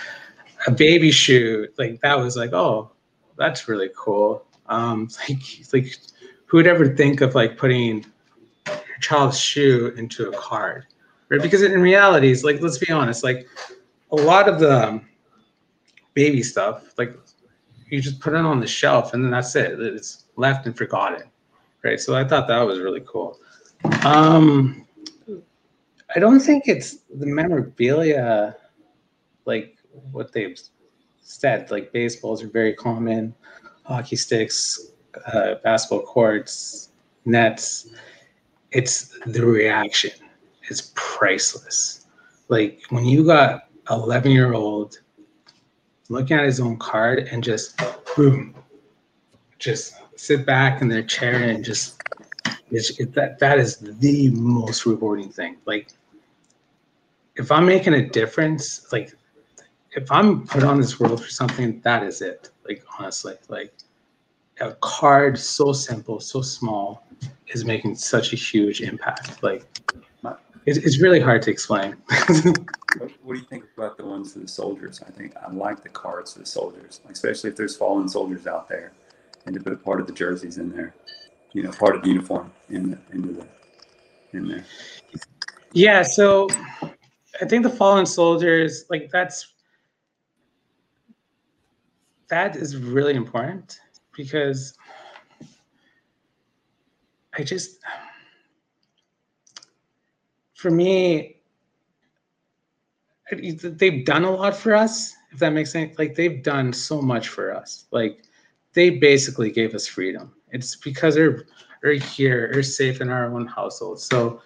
a 0.67 0.71
baby 0.71 1.11
shoe, 1.11 1.69
like 1.79 2.01
that 2.01 2.19
was 2.19 2.37
like, 2.37 2.53
oh, 2.53 2.91
that's 3.37 3.69
really 3.69 3.91
cool. 3.97 4.45
Um, 4.67 5.09
like, 5.29 5.43
like 5.73 5.97
who 6.47 6.57
would 6.59 6.67
ever 6.67 6.95
think 6.95 7.21
of 7.21 7.35
like 7.35 7.57
putting 7.57 8.05
a 8.67 8.79
child's 9.01 9.39
shoe 9.39 9.93
into 9.97 10.29
a 10.29 10.37
card, 10.37 10.87
right? 11.29 11.41
Because 11.43 11.63
in 11.63 11.81
reality, 11.81 12.31
it's 12.31 12.45
like, 12.45 12.61
let's 12.61 12.79
be 12.79 12.91
honest, 12.91 13.23
like 13.23 13.47
a 14.11 14.17
lot 14.17 14.49
of 14.49 14.59
the 14.59 14.89
um, 14.89 15.09
baby 16.15 16.43
stuff, 16.43 16.95
like 16.99 17.17
you 17.91 18.01
just 18.01 18.21
put 18.21 18.35
it 18.35 18.41
on 18.41 18.61
the 18.61 18.67
shelf 18.67 19.15
and 19.15 19.25
then 19.25 19.31
that's 19.31 19.55
it. 19.57 19.81
It's 19.81 20.25
left 20.37 20.67
and 20.67 20.77
forgotten, 20.77 21.23
right? 21.83 22.01
So 22.01 22.15
I 22.15 22.27
thought 22.27 22.49
that 22.49 22.61
was 22.61 22.81
really 22.81 23.03
cool. 23.07 23.39
Um, 24.05 24.87
I 26.15 26.19
don't 26.19 26.41
think 26.41 26.65
it's 26.67 26.99
the 27.15 27.27
memorabilia, 27.27 28.57
like 29.45 29.78
what 30.13 30.33
they've 30.33 30.59
said. 31.21 31.71
Like 31.71 31.93
baseballs 31.93 32.43
are 32.43 32.49
very 32.49 32.75
common, 32.75 33.35
hockey 33.85 34.17
sticks, 34.17 34.93
uh, 35.27 35.57
basketball 35.63 36.07
courts, 36.07 36.91
nets. 37.25 37.91
It's 38.73 39.19
the 39.27 39.45
reaction. 39.45 40.11
It's 40.69 40.93
priceless. 40.95 42.07
Like 42.49 42.83
when 42.91 43.05
you 43.05 43.25
got 43.25 43.69
11 43.91 44.31
year 44.31 44.55
old 44.55 45.01
looking 46.09 46.37
at 46.37 46.45
his 46.45 46.61
own 46.61 46.77
card 46.79 47.29
and 47.31 47.43
just 47.43 47.81
boom, 48.17 48.55
just 49.59 49.95
sit 50.17 50.45
back 50.47 50.83
in 50.83 50.89
their 50.89 51.03
chair 51.03 51.43
and 51.49 51.65
just 51.65 52.03
it, 52.71 53.15
that 53.15 53.39
that 53.39 53.59
is 53.59 53.79
the 53.79 54.31
most 54.31 54.87
rewarding 54.87 55.31
thing. 55.31 55.57
Like 55.65 55.89
if 57.37 57.53
I'm 57.53 57.67
making 57.67 57.95
a 57.95 58.07
difference, 58.07 58.93
like 58.93 59.15
if 59.99 60.13
I'm 60.13 60.47
put 60.47 60.63
on 60.63 60.81
this 60.81 61.01
world 61.01 61.23
for 61.23 61.31
something, 61.31 61.81
that 61.81 62.05
is 62.05 62.23
it. 62.23 62.51
Like 62.67 62.85
honestly, 62.99 63.35
like 63.49 63.73
a 64.61 64.73
card 64.75 65.39
so 65.39 65.73
simple, 65.73 66.21
so 66.21 66.41
small, 66.41 67.05
is 67.49 67.65
making 67.65 67.97
such 67.97 68.33
a 68.33 68.37
huge 68.37 68.81
impact. 68.81 69.43
Like 69.43 69.65
it's, 70.67 70.79
it's 70.79 71.01
really 71.01 71.19
hard 71.19 71.43
to 71.43 71.51
explain. 71.51 71.97
what, 72.99 73.11
what, 73.23 73.35
do 73.35 73.35
you 73.35 73.47
think 73.47 73.65
about 73.77 73.97
the 73.97 74.05
ones 74.05 74.35
for 74.35 74.39
the 74.39 74.49
soldiers? 74.49 75.03
I 75.07 75.11
think 75.11 75.35
I 75.37 75.51
like 75.51 75.83
the 75.83 75.89
cards 75.89 76.35
for 76.35 76.41
the 76.41 76.47
soldiers, 76.47 77.01
especially 77.11 77.51
if 77.51 77.57
there's 77.57 77.77
fallen 77.77 78.09
soldiers 78.09 78.47
out 78.47 78.69
there, 78.69 78.93
and 79.47 79.55
to 79.55 79.61
put 79.61 79.73
a 79.73 79.77
part 79.77 80.01
of 80.01 80.07
the 80.07 80.13
jerseys 80.13 80.59
in 80.59 80.71
there, 80.71 80.95
you 81.53 81.63
know, 81.63 81.71
part 81.73 81.97
of 81.97 82.03
the 82.03 82.09
uniform 82.09 82.53
in 82.71 82.91
the, 82.91 82.99
into 83.13 83.33
the 83.33 83.47
in 84.33 84.47
there. 84.47 84.65
Yeah, 85.73 86.03
so 86.03 86.49
I 87.41 87.47
think 87.47 87.63
the 87.63 87.71
fallen 87.71 88.07
soldiers, 88.07 88.85
like 88.91 89.11
that's 89.11 89.55
that 92.29 92.57
is 92.57 92.76
really 92.76 93.14
important 93.14 93.81
because 94.16 94.74
I 97.37 97.43
just, 97.43 97.79
for 100.55 100.70
me, 100.70 101.37
they've 103.31 104.05
done 104.05 104.24
a 104.24 104.31
lot 104.31 104.57
for 104.57 104.74
us, 104.74 105.14
if 105.33 105.39
that 105.39 105.53
makes 105.53 105.70
sense. 105.70 105.99
Like 105.99 106.14
they've 106.14 106.43
done 106.43 106.72
so 106.72 107.01
much 107.01 107.29
for 107.29 107.55
us. 107.55 107.87
Like 107.91 108.24
they 108.72 108.91
basically 108.91 109.51
gave 109.51 109.74
us 109.74 109.87
freedom. 109.87 110.35
It's 110.51 110.76
because 110.76 111.14
they're, 111.14 111.45
they're 111.83 111.95
here, 111.95 112.51
they're 112.53 112.62
safe 112.62 113.01
in 113.01 113.09
our 113.09 113.33
own 113.33 113.47
household. 113.47 114.01
So 114.01 114.43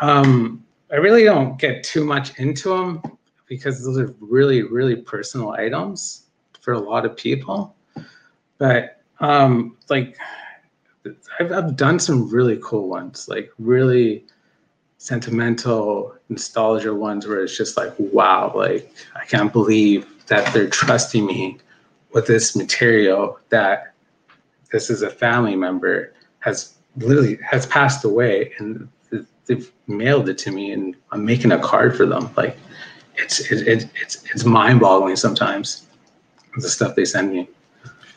um, 0.00 0.64
I 0.90 0.96
really 0.96 1.24
don't 1.24 1.58
get 1.58 1.82
too 1.84 2.04
much 2.04 2.38
into 2.38 2.70
them 2.70 3.02
because 3.46 3.84
those 3.84 3.98
are 3.98 4.14
really, 4.20 4.62
really 4.62 4.96
personal 4.96 5.50
items 5.50 6.25
for 6.66 6.72
a 6.72 6.80
lot 6.80 7.06
of 7.06 7.16
people. 7.16 7.76
But 8.58 9.00
um, 9.20 9.76
like 9.88 10.18
I've, 11.38 11.52
I've 11.52 11.76
done 11.76 12.00
some 12.00 12.28
really 12.28 12.58
cool 12.60 12.88
ones, 12.88 13.28
like 13.28 13.52
really 13.60 14.24
sentimental 14.98 16.16
nostalgia 16.28 16.92
ones 16.92 17.24
where 17.24 17.44
it's 17.44 17.56
just 17.56 17.76
like, 17.76 17.94
wow, 17.98 18.52
like 18.52 18.92
I 19.14 19.24
can't 19.26 19.52
believe 19.52 20.08
that 20.26 20.52
they're 20.52 20.68
trusting 20.68 21.24
me 21.24 21.58
with 22.12 22.26
this 22.26 22.56
material 22.56 23.38
that 23.50 23.94
this 24.72 24.90
is 24.90 25.02
a 25.02 25.10
family 25.10 25.54
member 25.54 26.12
has 26.40 26.74
literally 26.96 27.38
has 27.48 27.64
passed 27.66 28.04
away 28.04 28.52
and 28.58 28.88
they've 29.46 29.70
mailed 29.86 30.28
it 30.28 30.38
to 30.38 30.50
me 30.50 30.72
and 30.72 30.96
I'm 31.12 31.24
making 31.24 31.52
a 31.52 31.60
card 31.60 31.96
for 31.96 32.06
them. 32.06 32.28
Like 32.36 32.56
it's 33.14 33.52
it, 33.52 33.68
it 33.68 33.88
it's 34.02 34.24
it's 34.34 34.44
mind 34.44 34.80
boggling 34.80 35.14
sometimes 35.14 35.86
the 36.62 36.68
stuff 36.68 36.94
they 36.94 37.04
send 37.04 37.32
me. 37.32 37.48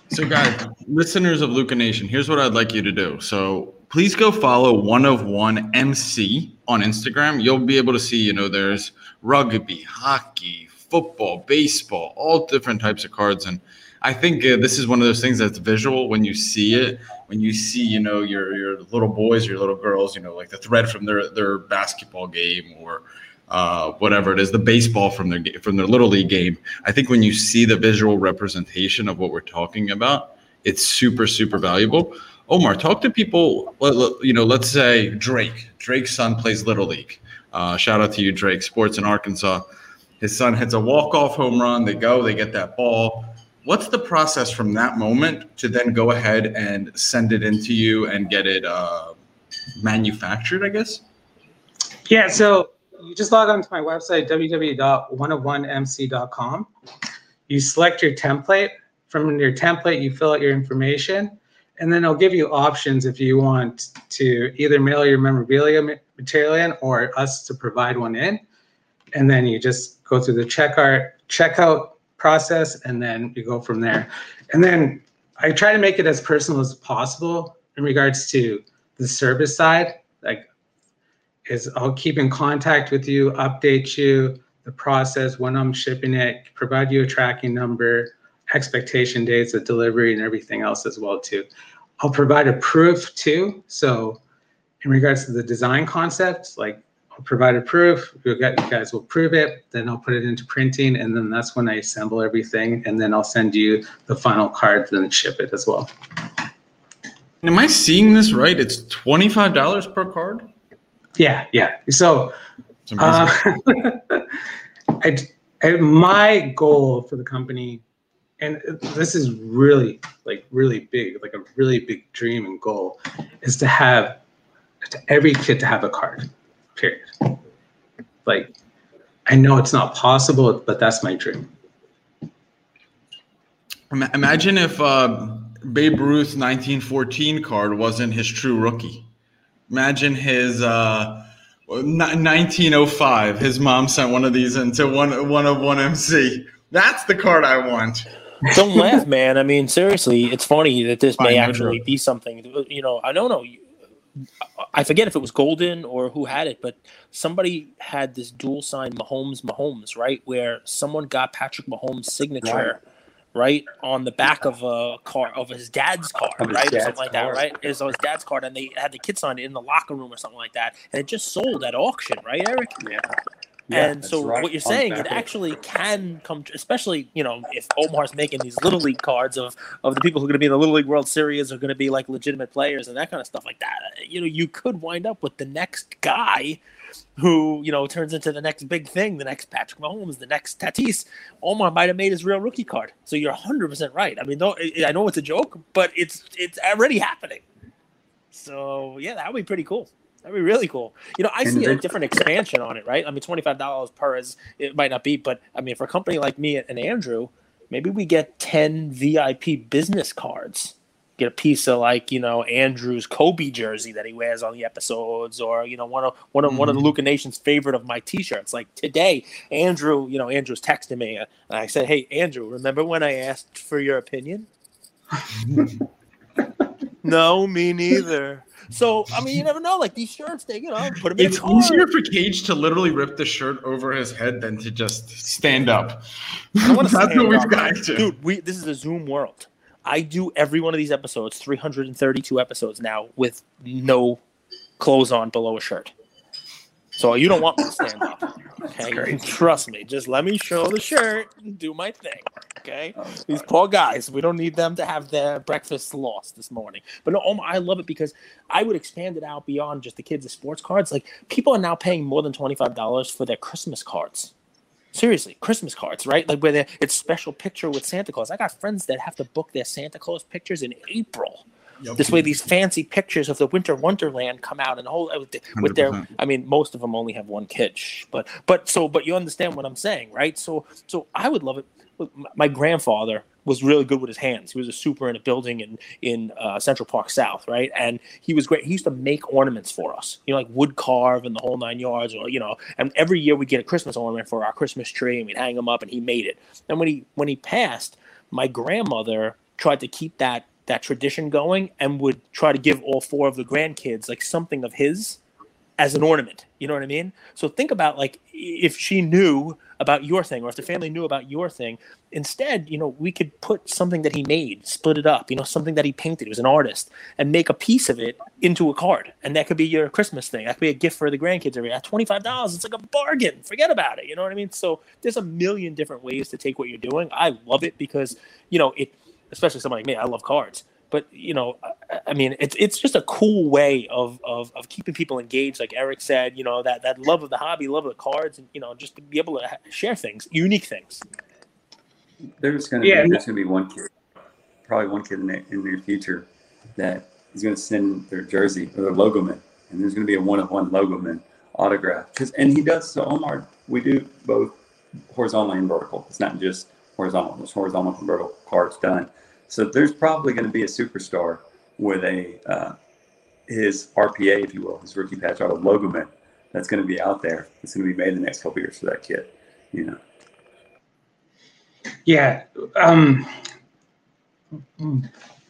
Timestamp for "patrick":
161.33-161.67, 189.49-189.81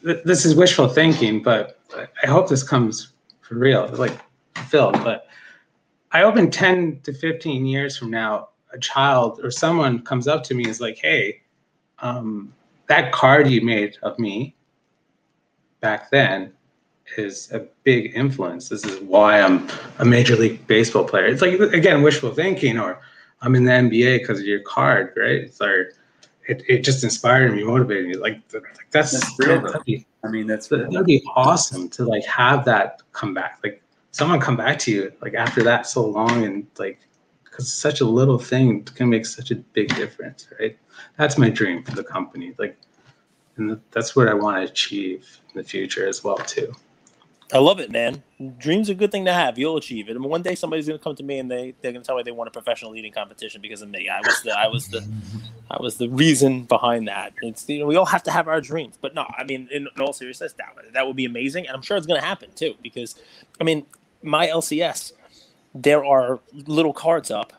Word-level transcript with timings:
th- 0.04 0.24
this 0.24 0.46
is 0.46 0.56
wishful 0.56 0.88
thinking, 0.88 1.44
but 1.44 1.80
I 2.24 2.28
hope 2.28 2.48
this 2.48 2.64
comes 2.64 3.14
for 3.42 3.56
real, 3.56 3.88
like 3.90 4.18
Phil. 4.68 4.92
But 4.92 5.28
I 6.14 6.22
hope 6.22 6.38
in 6.38 6.50
10 6.50 7.02
to 7.04 7.14
15 7.14 7.66
years 7.66 7.98
from 7.98 8.12
now, 8.12 8.50
a 8.72 8.80
child 8.80 9.42
or 9.44 9.52
someone 9.52 10.04
comes 10.04 10.28
up 10.28 10.44
to 10.46 10.54
me 10.54 10.68
is 10.68 10.80
like, 10.80 10.98
hey, 10.98 11.42
um, 12.00 12.54
that 12.90 13.12
card 13.12 13.48
you 13.48 13.62
made 13.62 13.98
of 14.04 14.20
me 14.20 14.56
back 15.80 16.12
then 16.12 16.52
is 17.18 17.52
a 17.52 17.66
big 17.84 18.12
influence. 18.16 18.70
This 18.70 18.84
is 18.84 19.00
why 19.02 19.42
I'm 19.42 19.68
a 20.00 20.06
major 20.06 20.36
league 20.36 20.66
baseball 20.68 21.06
player. 21.06 21.26
It's 21.26 21.42
like 21.42 21.54
again 21.54 22.02
wishful 22.02 22.34
thinking, 22.34 22.78
or 22.78 23.00
I'm 23.42 23.56
in 23.56 23.64
the 23.64 23.72
NBA 23.72 24.20
because 24.20 24.40
of 24.40 24.46
your 24.46 24.60
card, 24.62 25.14
right? 25.16 25.38
It's 25.38 25.62
like 25.62 25.94
it, 26.48 26.64
it 26.68 26.80
just 26.84 27.04
inspired 27.04 27.56
me, 27.56 27.64
motivated 27.64 28.08
me. 28.08 28.16
Like, 28.16 28.42
like 28.52 28.64
that's, 28.92 29.12
That's 29.12 29.38
that, 29.38 29.48
real, 29.48 29.62
would 29.62 29.84
be 29.86 30.06
I 30.24 30.28
mean, 30.28 30.48
that's 30.48 30.68
that 30.68 30.90
would 30.90 31.06
be 31.06 31.24
awesome 31.36 31.90
to 31.90 32.06
like 32.06 32.26
have 32.26 32.66
that 32.66 33.02
come 33.14 33.34
back. 33.34 33.60
Like 33.64 33.82
someone 34.12 34.40
come 34.40 34.58
back 34.58 34.80
to 34.80 34.92
you 34.92 35.14
like 35.22 35.36
after 35.36 35.62
that 35.64 35.86
so 35.86 36.06
long 36.06 36.44
and 36.44 36.66
like 36.80 37.00
because 37.60 37.74
such 37.74 38.00
a 38.00 38.06
little 38.06 38.40
thing 38.40 38.84
can 38.84 39.10
make 39.10 39.26
such 39.26 39.52
a 39.52 39.56
big 39.56 39.94
difference, 39.96 40.48
right? 40.62 40.78
That's 41.18 41.38
my 41.38 41.50
dream 41.50 41.84
for 41.84 41.92
the 41.92 42.06
company. 42.06 42.56
Like, 42.58 42.78
and 43.58 43.82
that's 43.92 44.16
what 44.16 44.30
I 44.30 44.34
want 44.34 44.66
to 44.66 44.72
achieve 44.72 45.42
in 45.54 45.62
the 45.62 45.68
future 45.68 46.08
as 46.08 46.24
well 46.24 46.38
too. 46.38 46.74
I 47.52 47.58
love 47.58 47.82
it, 47.82 47.92
man. 47.92 48.24
Dreams 48.60 48.90
are 48.90 48.94
a 48.94 48.96
good 48.96 49.12
thing 49.12 49.26
to 49.26 49.34
have. 49.34 49.60
You'll 49.60 49.76
achieve 49.76 50.08
it. 50.08 50.16
And 50.16 50.24
one 50.24 50.42
day 50.42 50.56
somebody's 50.56 50.88
gonna 50.88 51.00
come 51.00 51.18
to 51.18 51.24
me 51.24 51.40
and 51.40 51.52
they 51.52 51.74
they're 51.82 51.92
gonna 51.92 52.06
tell 52.06 52.16
me 52.16 52.24
they 52.24 52.32
won 52.32 52.48
a 52.48 52.52
professional 52.52 52.92
leading 52.92 53.12
competition 53.12 53.60
because 53.60 53.82
of 53.82 53.90
me. 53.90 54.08
I 54.08 54.22
was 54.22 54.42
the 54.44 54.58
I 54.58 54.68
was 54.68 54.88
the 54.88 55.06
I 55.70 55.82
was 55.82 55.98
the 55.98 56.08
reason 56.08 56.64
behind 56.64 57.10
that. 57.10 57.34
It's 57.42 57.68
you 57.68 57.80
know 57.80 57.88
we 57.88 57.98
all 57.98 58.06
have 58.06 58.24
to 58.24 58.32
have 58.32 58.48
our 58.48 58.62
dreams, 58.62 58.98
but 59.02 59.14
no, 59.16 59.26
I 59.38 59.44
mean 59.44 59.68
in, 59.70 59.88
all 60.00 60.14
seriousness, 60.14 60.54
that 60.54 60.76
that 60.94 61.06
would 61.06 61.18
be 61.18 61.26
amazing, 61.26 61.68
and 61.68 61.76
I'm 61.76 61.82
sure 61.82 61.98
it's 61.98 62.08
gonna 62.08 62.22
happen 62.22 62.52
too. 62.56 62.76
Because 62.82 63.16
I 63.60 63.66
mean, 63.66 63.86
my 64.22 64.48
LCS, 64.48 65.14
there 65.74 66.04
are 66.04 66.40
little 66.54 66.94
cards 66.94 67.30
up 67.32 67.54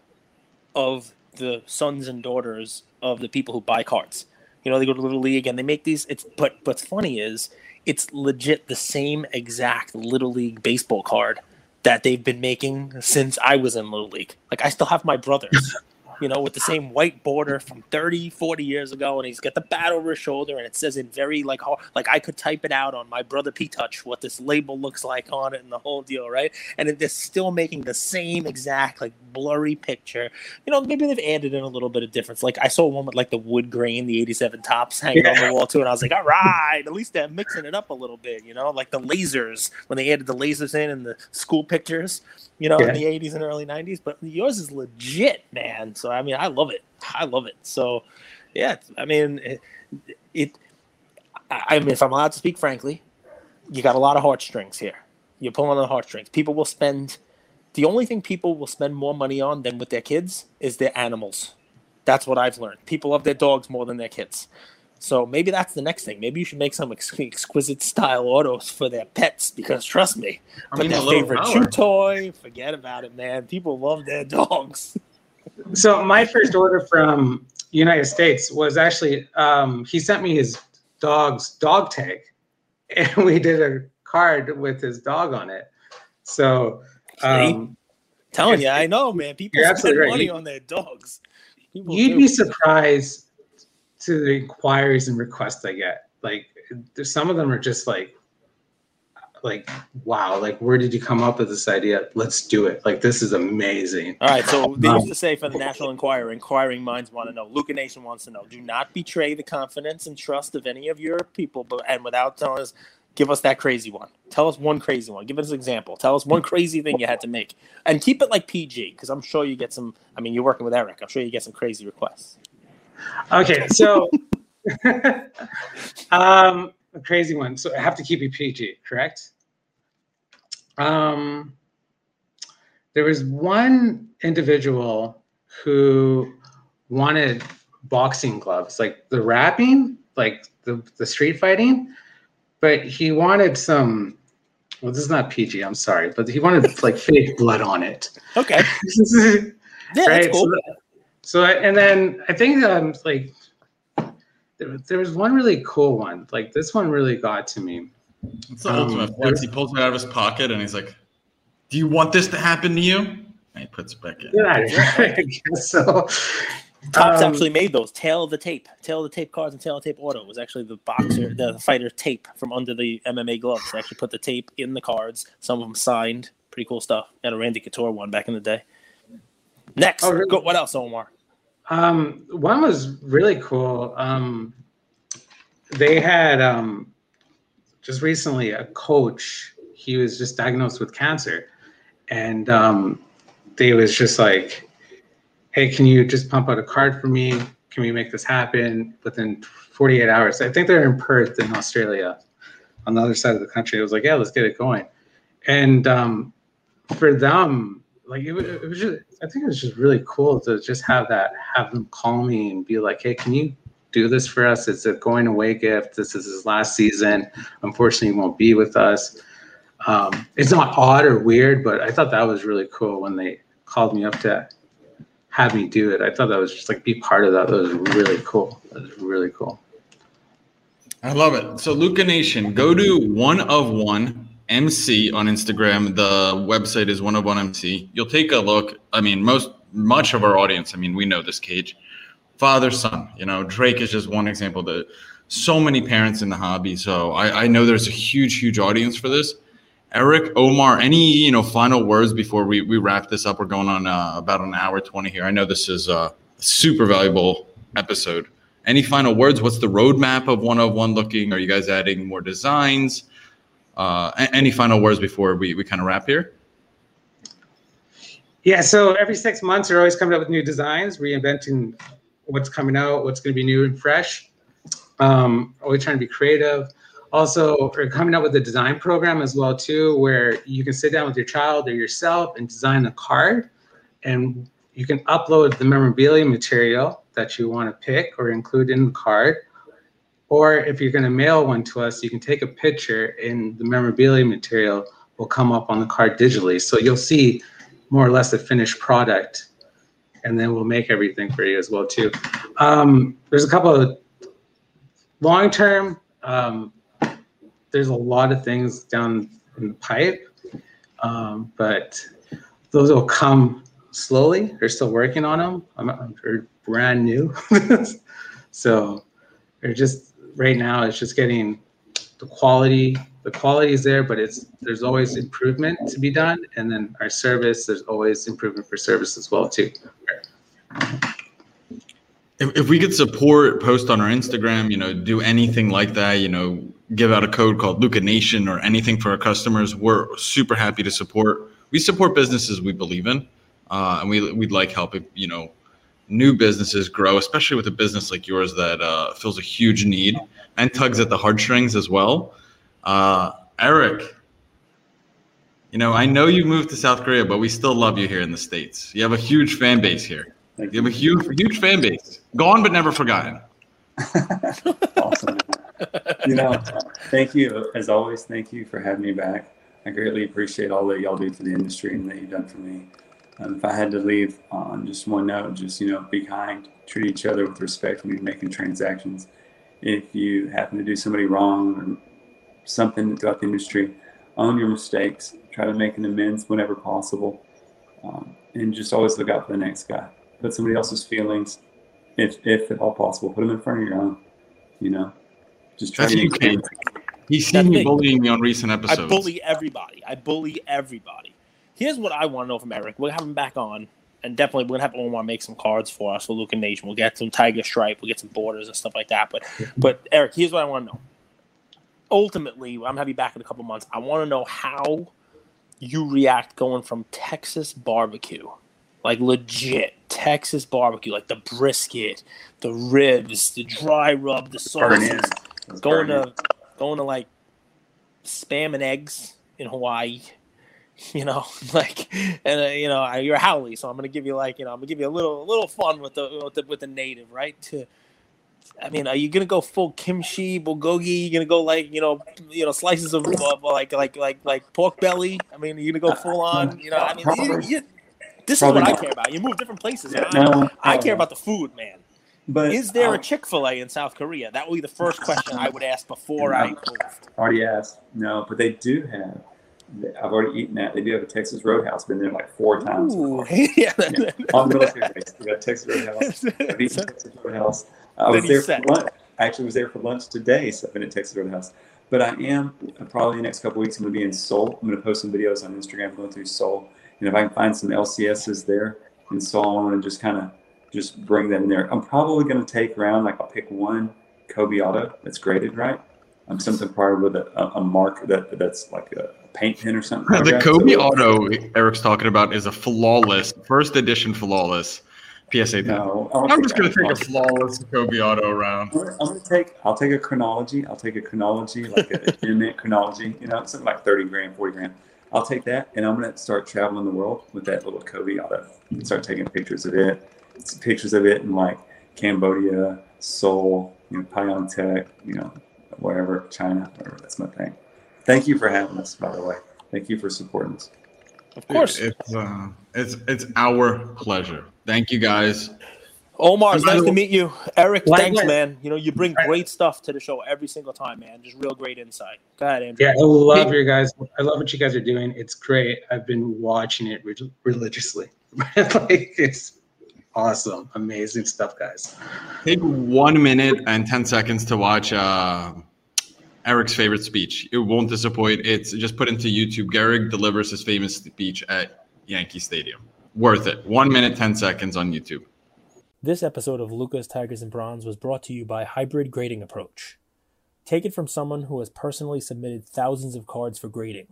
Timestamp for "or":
221.05-221.21, 281.69-281.75, 288.19-288.31, 290.31-290.57, 298.07-298.11, 338.49-338.59, 381.81-382.11, 489.95-490.03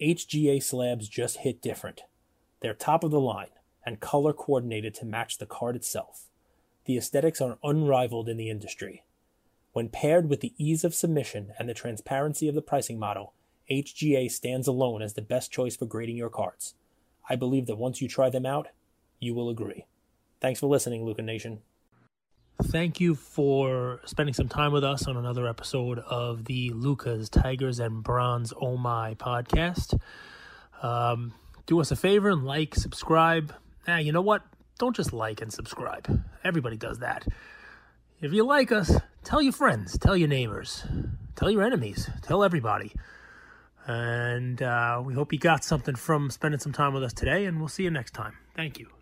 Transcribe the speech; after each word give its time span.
HGA 0.00 0.62
slabs 0.62 1.08
just 1.08 1.38
hit 1.38 1.60
different. 1.60 2.02
They're 2.60 2.74
top 2.74 3.02
of 3.02 3.10
the 3.10 3.18
line 3.18 3.48
and 3.84 3.98
color 3.98 4.32
coordinated 4.32 4.94
to 4.94 5.06
match 5.06 5.38
the 5.38 5.46
card 5.46 5.74
itself. 5.74 6.28
The 6.84 6.96
aesthetics 6.96 7.40
are 7.40 7.58
unrivaled 7.64 8.28
in 8.28 8.36
the 8.36 8.50
industry. 8.50 9.02
When 9.74 9.88
paired 9.88 10.28
with 10.28 10.38
the 10.38 10.54
ease 10.56 10.84
of 10.84 10.94
submission 10.94 11.52
and 11.58 11.68
the 11.68 11.74
transparency 11.74 12.46
of 12.46 12.54
the 12.54 12.62
pricing 12.62 12.96
model, 12.96 13.34
HGA 13.68 14.30
stands 14.30 14.68
alone 14.68 15.02
as 15.02 15.14
the 15.14 15.20
best 15.20 15.50
choice 15.50 15.74
for 15.74 15.84
grading 15.84 16.16
your 16.16 16.30
cards. 16.30 16.76
I 17.28 17.34
believe 17.34 17.66
that 17.66 17.74
once 17.74 18.00
you 18.00 18.06
try 18.06 18.30
them 18.30 18.46
out, 18.46 18.68
you 19.18 19.34
will 19.34 19.50
agree. 19.50 19.84
Thanks 20.40 20.60
for 20.60 20.68
listening, 20.68 21.04
Luca 21.04 21.22
Nation. 21.22 21.58
Thank 22.62 23.00
you 23.00 23.16
for 23.16 24.00
spending 24.04 24.32
some 24.32 24.48
time 24.48 24.72
with 24.72 24.84
us 24.84 25.08
on 25.08 25.16
another 25.16 25.48
episode 25.48 25.98
of 25.98 26.44
the 26.44 26.70
Lucas 26.70 27.28
Tigers 27.28 27.80
and 27.80 28.00
Bronze 28.00 28.52
Oh 28.60 28.76
My 28.76 29.14
podcast. 29.14 29.98
Um, 30.82 31.34
do 31.66 31.80
us 31.80 31.90
a 31.90 31.96
favor 31.96 32.28
and 32.28 32.44
like, 32.44 32.76
subscribe. 32.76 33.52
Now, 33.88 33.96
you 33.96 34.12
know 34.12 34.22
what? 34.22 34.42
Don't 34.78 34.94
just 34.94 35.12
like 35.12 35.42
and 35.42 35.52
subscribe. 35.52 36.22
Everybody 36.44 36.76
does 36.76 37.00
that. 37.00 37.26
If 38.20 38.32
you 38.32 38.44
like 38.44 38.70
us, 38.70 38.92
tell 39.24 39.42
your 39.42 39.52
friends, 39.52 39.98
tell 39.98 40.16
your 40.16 40.28
neighbors, 40.28 40.84
tell 41.34 41.50
your 41.50 41.62
enemies, 41.62 42.08
tell 42.22 42.44
everybody. 42.44 42.92
And 43.86 44.62
uh, 44.62 45.02
we 45.04 45.14
hope 45.14 45.32
you 45.32 45.38
got 45.38 45.64
something 45.64 45.94
from 45.94 46.30
spending 46.30 46.60
some 46.60 46.72
time 46.72 46.94
with 46.94 47.02
us 47.02 47.12
today, 47.12 47.44
and 47.46 47.58
we'll 47.58 47.68
see 47.68 47.82
you 47.82 47.90
next 47.90 48.12
time. 48.12 48.34
Thank 48.54 48.78
you. 48.78 48.93